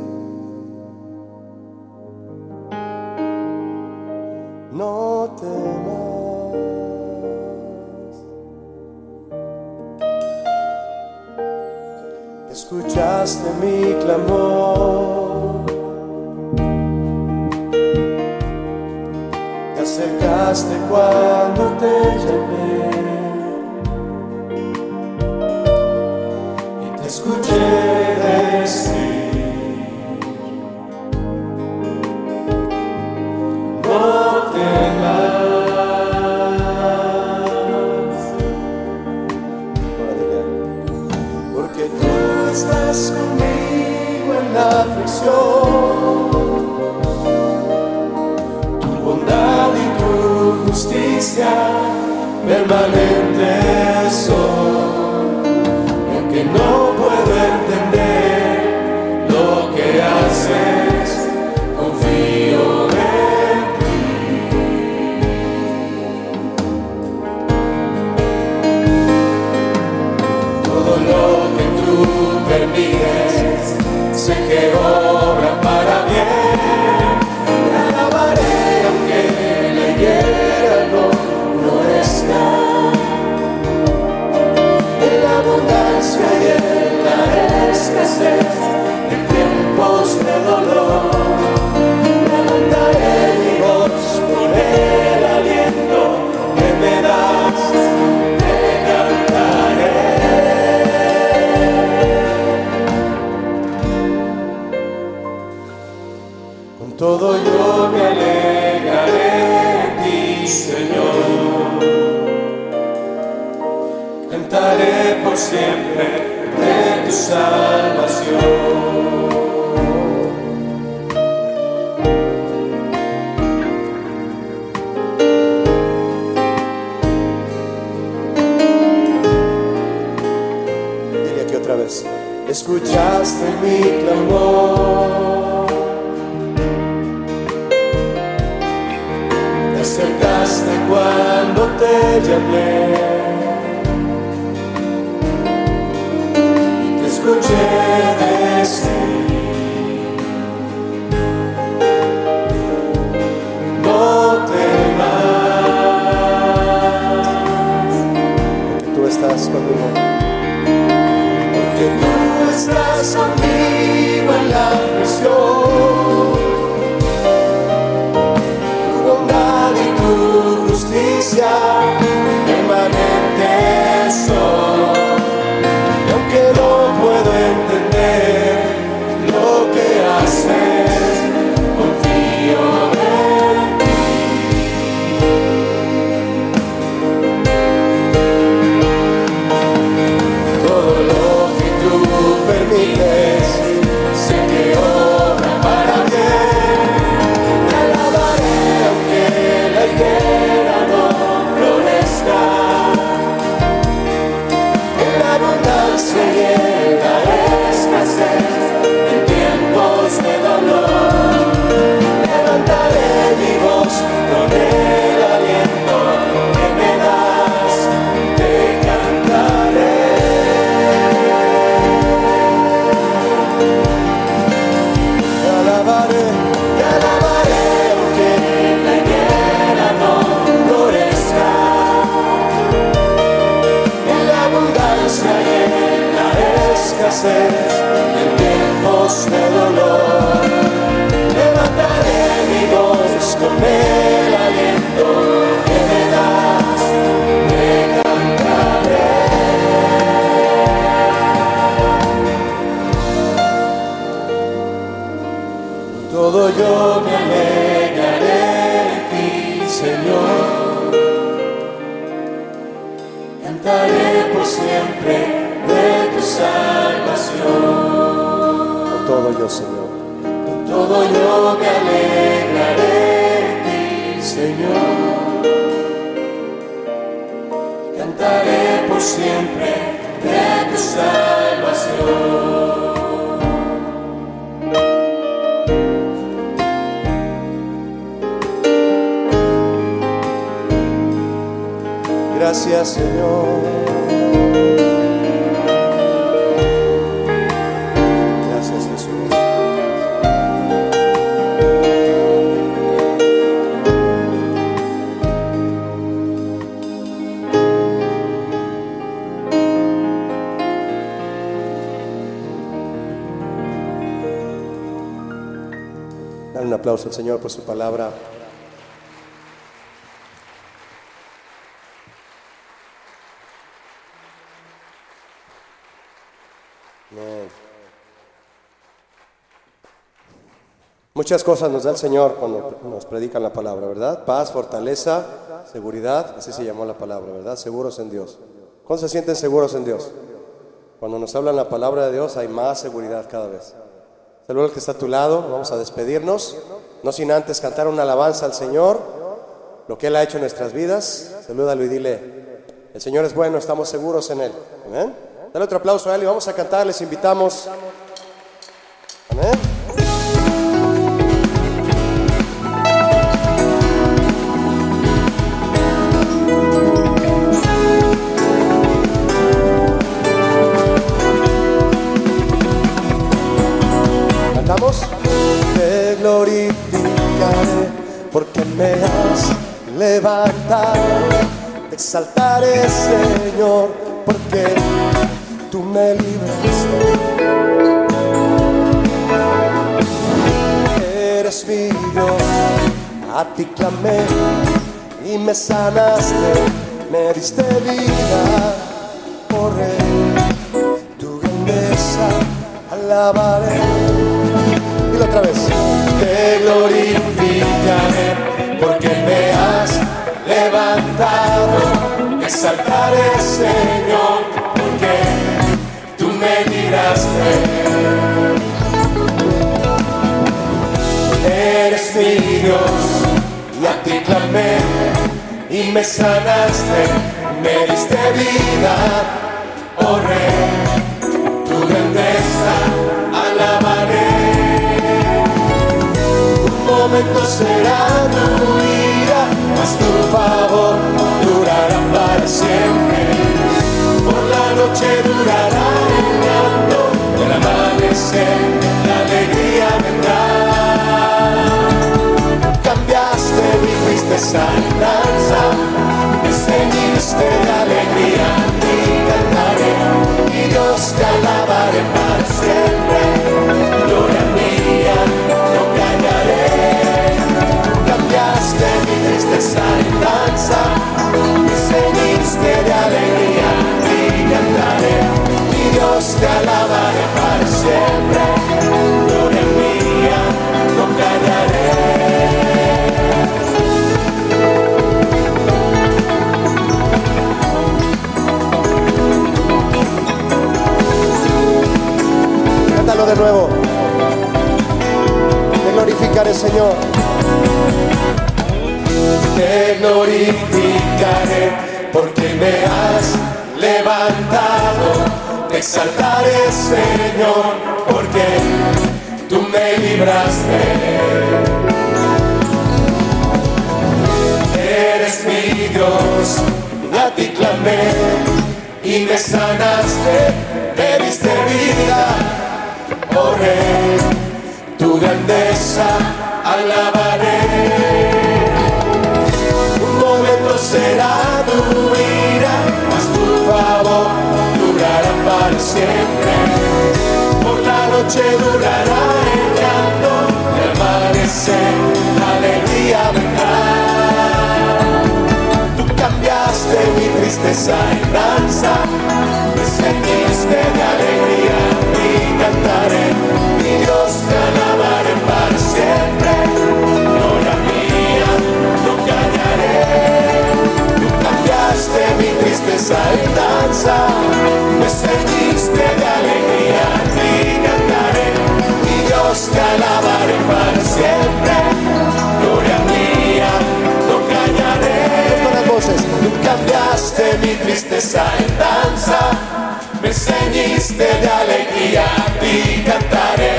Escuchaste 13.23 13.65
mi 13.65 13.93
clamor, 14.03 15.65
te 19.75 19.81
acercaste 19.81 20.75
cuando 20.89 21.63
te 21.79 21.93
llamé. 22.25 23.02
Por 115.33 115.39
siempre 115.39 116.05
de 116.59 117.05
tu 117.05 117.11
salvación. 117.11 118.39
Dile 131.11 131.41
aquí 131.41 131.55
otra 131.55 131.75
vez, 131.77 132.05
escuchaste 132.47 133.45
mi 133.63 134.03
clamor. 134.03 135.67
Te 139.73 139.81
acercaste 139.81 140.71
cuando 140.87 141.61
te 141.79 142.21
llamé. 142.21 143.22
Escuché 147.25 149.02
de 239.13 239.43
dolor. 239.59 240.41
Levantaré 241.37 242.25
mi 242.49 242.63
voz 242.73 243.25
con 243.39 243.55
el 243.63 244.31
aliento 244.45 245.07
que 245.65 245.77
me 245.89 246.03
das, 246.15 246.81
te 247.49 247.65
cantaré. 248.01 249.09
Todo 256.11 256.41
yo 256.57 256.82
todo 270.73 271.03
yo 271.03 271.57
me 271.59 271.69
alegraré 271.79 272.97
en 273.45 273.57
ti, 273.63 274.21
Señor. 274.21 275.43
Cantaré 277.95 278.87
por 278.87 278.99
siempre 278.99 279.69
de 280.23 280.41
tu 280.69 280.77
salvación. 280.95 282.13
Gracias, 292.35 292.87
Señor. 292.89 293.72
Aplauso 316.83 317.07
al 317.07 317.13
Señor 317.13 317.39
por 317.39 317.49
su 317.49 317.61
palabra. 317.61 318.11
Muchas 331.13 331.41
cosas 331.45 331.71
nos 331.71 331.83
da 331.83 331.91
el 331.91 331.97
Señor 331.97 332.35
cuando 332.35 332.79
nos 332.83 333.05
predican 333.05 333.41
la 333.41 333.53
palabra, 333.53 333.87
¿verdad? 333.87 334.25
Paz, 334.25 334.51
fortaleza, 334.51 335.25
seguridad, 335.71 336.35
así 336.37 336.51
se 336.51 336.65
llamó 336.65 336.83
la 336.83 336.97
palabra, 336.97 337.31
¿verdad? 337.31 337.55
Seguros 337.55 337.97
en 337.99 338.09
Dios. 338.09 338.39
¿Cómo 338.83 338.97
se 338.97 339.07
sienten 339.07 339.37
seguros 339.37 339.73
en 339.75 339.85
Dios? 339.85 340.11
Cuando 340.99 341.17
nos 341.17 341.33
hablan 341.33 341.55
la 341.55 341.69
palabra 341.69 342.07
de 342.07 342.11
Dios 342.11 342.35
hay 342.35 342.49
más 342.49 342.81
seguridad 342.81 343.29
cada 343.29 343.47
vez. 343.47 343.73
Saludos 344.45 344.69
al 344.69 344.73
que 344.73 344.79
está 344.79 344.91
a 344.91 344.97
tu 344.97 345.07
lado, 345.07 345.41
vamos 345.49 345.71
a 345.71 345.77
despedirnos, 345.77 346.57
no 347.03 347.11
sin 347.11 347.31
antes 347.31 347.61
cantar 347.61 347.87
una 347.87 348.03
alabanza 348.03 348.45
al 348.45 348.53
Señor, 348.53 348.99
lo 349.87 349.97
que 349.97 350.07
Él 350.07 350.15
ha 350.15 350.23
hecho 350.23 350.37
en 350.37 350.41
nuestras 350.41 350.73
vidas. 350.73 351.35
Salúdalo 351.45 351.83
y 351.83 351.89
dile, 351.89 352.19
el 352.93 353.01
Señor 353.01 353.25
es 353.25 353.35
bueno, 353.35 353.57
estamos 353.57 353.89
seguros 353.89 354.29
en 354.31 354.41
Él. 354.41 354.51
Amén. 354.87 355.13
Dale 355.53 355.65
otro 355.65 355.77
aplauso 355.77 356.09
a 356.09 356.15
Él 356.15 356.23
y 356.23 356.25
vamos 356.25 356.47
a 356.47 356.53
cantar, 356.53 356.87
les 356.87 356.99
invitamos. 357.01 357.67
Amén. 359.29 359.72
Porque 378.33 378.65
me 378.65 378.93
has 378.93 379.51
levantado. 379.95 381.29
Te 381.89 381.95
exaltaré, 381.95 382.89
Señor, 382.89 383.91
porque 384.25 384.73
tú 385.71 385.83
me 385.83 386.15
libraste. 386.15 387.03
Eres 391.39 391.67
mi 391.67 391.85
Dios, 392.11 392.41
a 393.35 393.45
ti 393.55 393.65
clamé 393.65 394.21
y 395.23 395.37
me 395.37 395.53
sanaste, 395.53 396.53
me 397.11 397.31
diste 397.33 397.61
vida. 397.61 398.75
Oh 399.55 399.69
Rey, 399.69 401.03
tu 401.19 401.39
grandeza 401.39 402.27
alabaré. 402.91 404.42
Dilo 405.13 405.25
otra 405.25 405.41
vez. 405.41 405.59
Te 406.19 406.59
glorificaré 406.63 408.27
porque 408.81 409.09
me 409.09 409.51
has 409.51 409.91
levantado. 410.47 412.41
Exaltaré, 412.41 413.29
Señor, 413.39 414.39
porque 414.73 415.15
tú 416.17 416.27
me 416.41 416.65
libraste. 416.65 417.49
Eres 421.45 422.15
mi 422.15 422.35
Dios 422.63 422.91
y 423.81 423.85
a 423.85 424.23
clamé 424.23 424.77
y 425.69 425.91
me 425.91 426.03
sanaste, 426.03 427.01
me 427.61 427.85
diste 427.91 428.17
vida. 428.33 428.95
Oh 429.99 430.17
Rey, 430.17 431.67
tu 431.67 431.87
grandeza 431.87 432.22
momento 437.13 437.45
será 437.45 438.07
tu 438.31 438.45
ira, 438.81 439.41
mas 439.77 439.91
tu 439.99 440.09
favor 440.31 440.95
durará 441.45 441.99
para 442.11 442.47
siempre. 442.47 443.21
Por 444.25 444.41
la 444.53 444.67
noche 444.79 445.09
durará 445.23 445.87
el 446.17 446.29
llanto, 446.43 447.01
el 447.43 447.51
amanecer, 447.59 448.57
la 449.05 449.15
alegría 449.25 449.89
vendrá. 450.03 450.43
Cambiaste 452.83 453.65
mi 453.83 453.93
tristeza 454.05 454.61
en 454.77 454.87
danza, 454.99 455.61
ceñiste 456.65 457.45
de 457.63 457.71
alegría 457.83 458.49
y 458.89 458.95
cantaré, 459.29 459.93
y 460.51 460.61
Dios 460.69 460.99
te 461.15 461.23
alabaré 461.25 462.01
para 462.15 462.45
siempre. 462.59 463.19
Gloria 464.07 464.43
mía, 464.55 464.62
mi 469.53 469.59
en 469.59 470.19
danza, 470.19 470.81
me 471.61 471.75
ceñiste 471.87 472.71
de 472.83 472.93
alegría 472.93 473.71
y 474.09 474.17
cantaré, 474.51 475.17
y 475.71 475.79
Dios 475.93 476.23
te 476.39 476.47
alabaré 476.47 477.25
para 477.35 477.67
siempre. 477.67 478.41
Gloria 479.27 479.65
mía, 479.77 480.41
no 480.97 481.05
callaré. 481.19 481.89
Cántalo 492.95 493.25
de 493.27 493.35
nuevo. 493.35 493.69
Te 495.85 495.91
glorificaré, 495.91 496.53
Señor. 496.53 496.95
Te 499.55 499.97
glorificaré 499.99 501.71
porque 502.11 502.53
me 502.59 502.85
has 502.85 503.35
levantado. 503.79 505.07
Te 505.69 505.77
exaltaré, 505.77 506.71
Señor, 506.71 507.73
porque 508.09 508.45
tú 509.49 509.61
me 509.71 509.97
libraste. 509.97 510.81
Eres 515.15 515.45
mi 515.45 515.87
Dios, 515.87 516.57
a 517.19 517.29
ti 517.35 517.47
clamé 517.57 518.03
y 519.03 519.25
me 519.25 519.37
sanaste, 519.37 520.53
me 520.97 521.25
diste 521.25 521.49
vida. 521.49 522.62
Noche 538.33 538.57
durará 538.57 539.23
el 539.53 539.65
llanto, 539.77 540.33
el 540.81 540.89
amanecer, 541.01 541.93
alegría 542.55 543.21
vendrá. 543.31 543.75
Tú 545.97 546.03
cambiaste 546.15 546.97
mi 547.15 547.27
tristeza 547.39 547.95
en 548.11 548.33
danza, 548.33 548.93
me 549.75 549.85
ceñiste 549.85 550.79
de 550.95 551.01
alegría 551.13 551.79
y 552.23 552.31
cantaré, 552.61 553.25
mi 553.77 553.93
Dios 554.03 554.31
te 554.47 554.55
alabaré 554.67 555.35
para 555.47 555.77
siempre. 555.77 556.53
Gloria 557.37 557.75
mía, 557.87 558.51
no 559.05 559.13
callaré. 559.27 559.97
Tú 561.19 561.27
cambiaste 561.45 562.21
mi 562.39 562.49
tristeza 562.63 563.17
en 563.33 563.43
danza, 563.55 564.15
me 564.99 565.07
ceñiste 565.09 566.01
de 566.01 566.25
alegría 566.25 566.62
siempre. 571.23 571.75
Gloria 572.61 572.99
mía, 573.11 573.71
no 574.29 574.37
callaré. 574.53 575.21
Con 575.63 575.95
voces. 575.95 576.21
Tú 576.43 576.49
cambiaste 576.69 577.43
mi 577.61 577.73
tristeza 577.83 578.43
en 578.59 578.71
danza, 578.77 579.41
me 580.21 580.33
ceñiste 580.33 581.23
de 581.23 581.49
alegría 581.63 582.25
y 582.61 583.01
cantaré, 583.09 583.73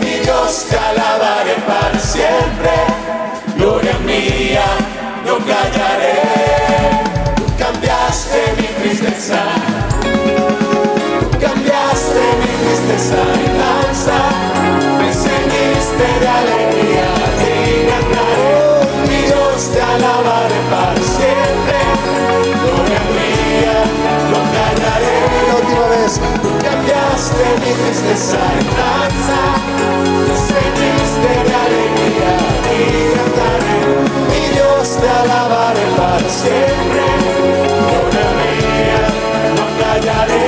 mi 0.00 0.14
Dios 0.24 0.66
te 0.70 0.78
alabaré 0.78 1.56
para 1.66 1.98
siempre, 1.98 2.74
gloria 3.56 3.96
mía, 4.10 4.66
no 5.26 5.34
callaré. 5.50 6.18
Tú 7.36 7.44
cambiaste 7.58 8.40
mi 8.58 8.68
tristeza, 8.80 9.42
tú 11.20 11.30
cambiaste 11.46 12.22
mi 12.40 12.52
tristeza 12.64 13.20
en 13.44 13.52
danza, 13.64 14.18
de 15.96 16.28
alegría, 16.28 17.08
te 17.38 17.52
cantaré, 17.88 18.54
mi 19.08 19.20
Dios 19.28 19.58
te 19.72 19.80
alabaré 19.80 20.60
para 20.70 21.00
siempre, 21.00 21.78
gloria 22.60 23.02
mía, 23.16 23.76
no 24.30 24.40
callaré 24.52 25.18
lo 25.48 25.58
dio, 25.68 25.84
cambiaste, 26.62 27.44
dices 27.64 28.00
esa 28.12 28.44
enganza, 28.60 29.40
ceniste 30.46 31.32
de 31.48 31.54
alegría, 31.64 32.32
ni 32.68 32.82
cantaré, 33.16 33.78
y 34.36 34.54
Dios 34.54 34.84
te 35.00 35.08
alabaré 35.08 35.86
para 35.96 36.28
siempre, 36.28 37.04
gloria 37.80 38.26
mía, 38.36 39.00
no 39.56 39.64
callaré. 39.80 40.44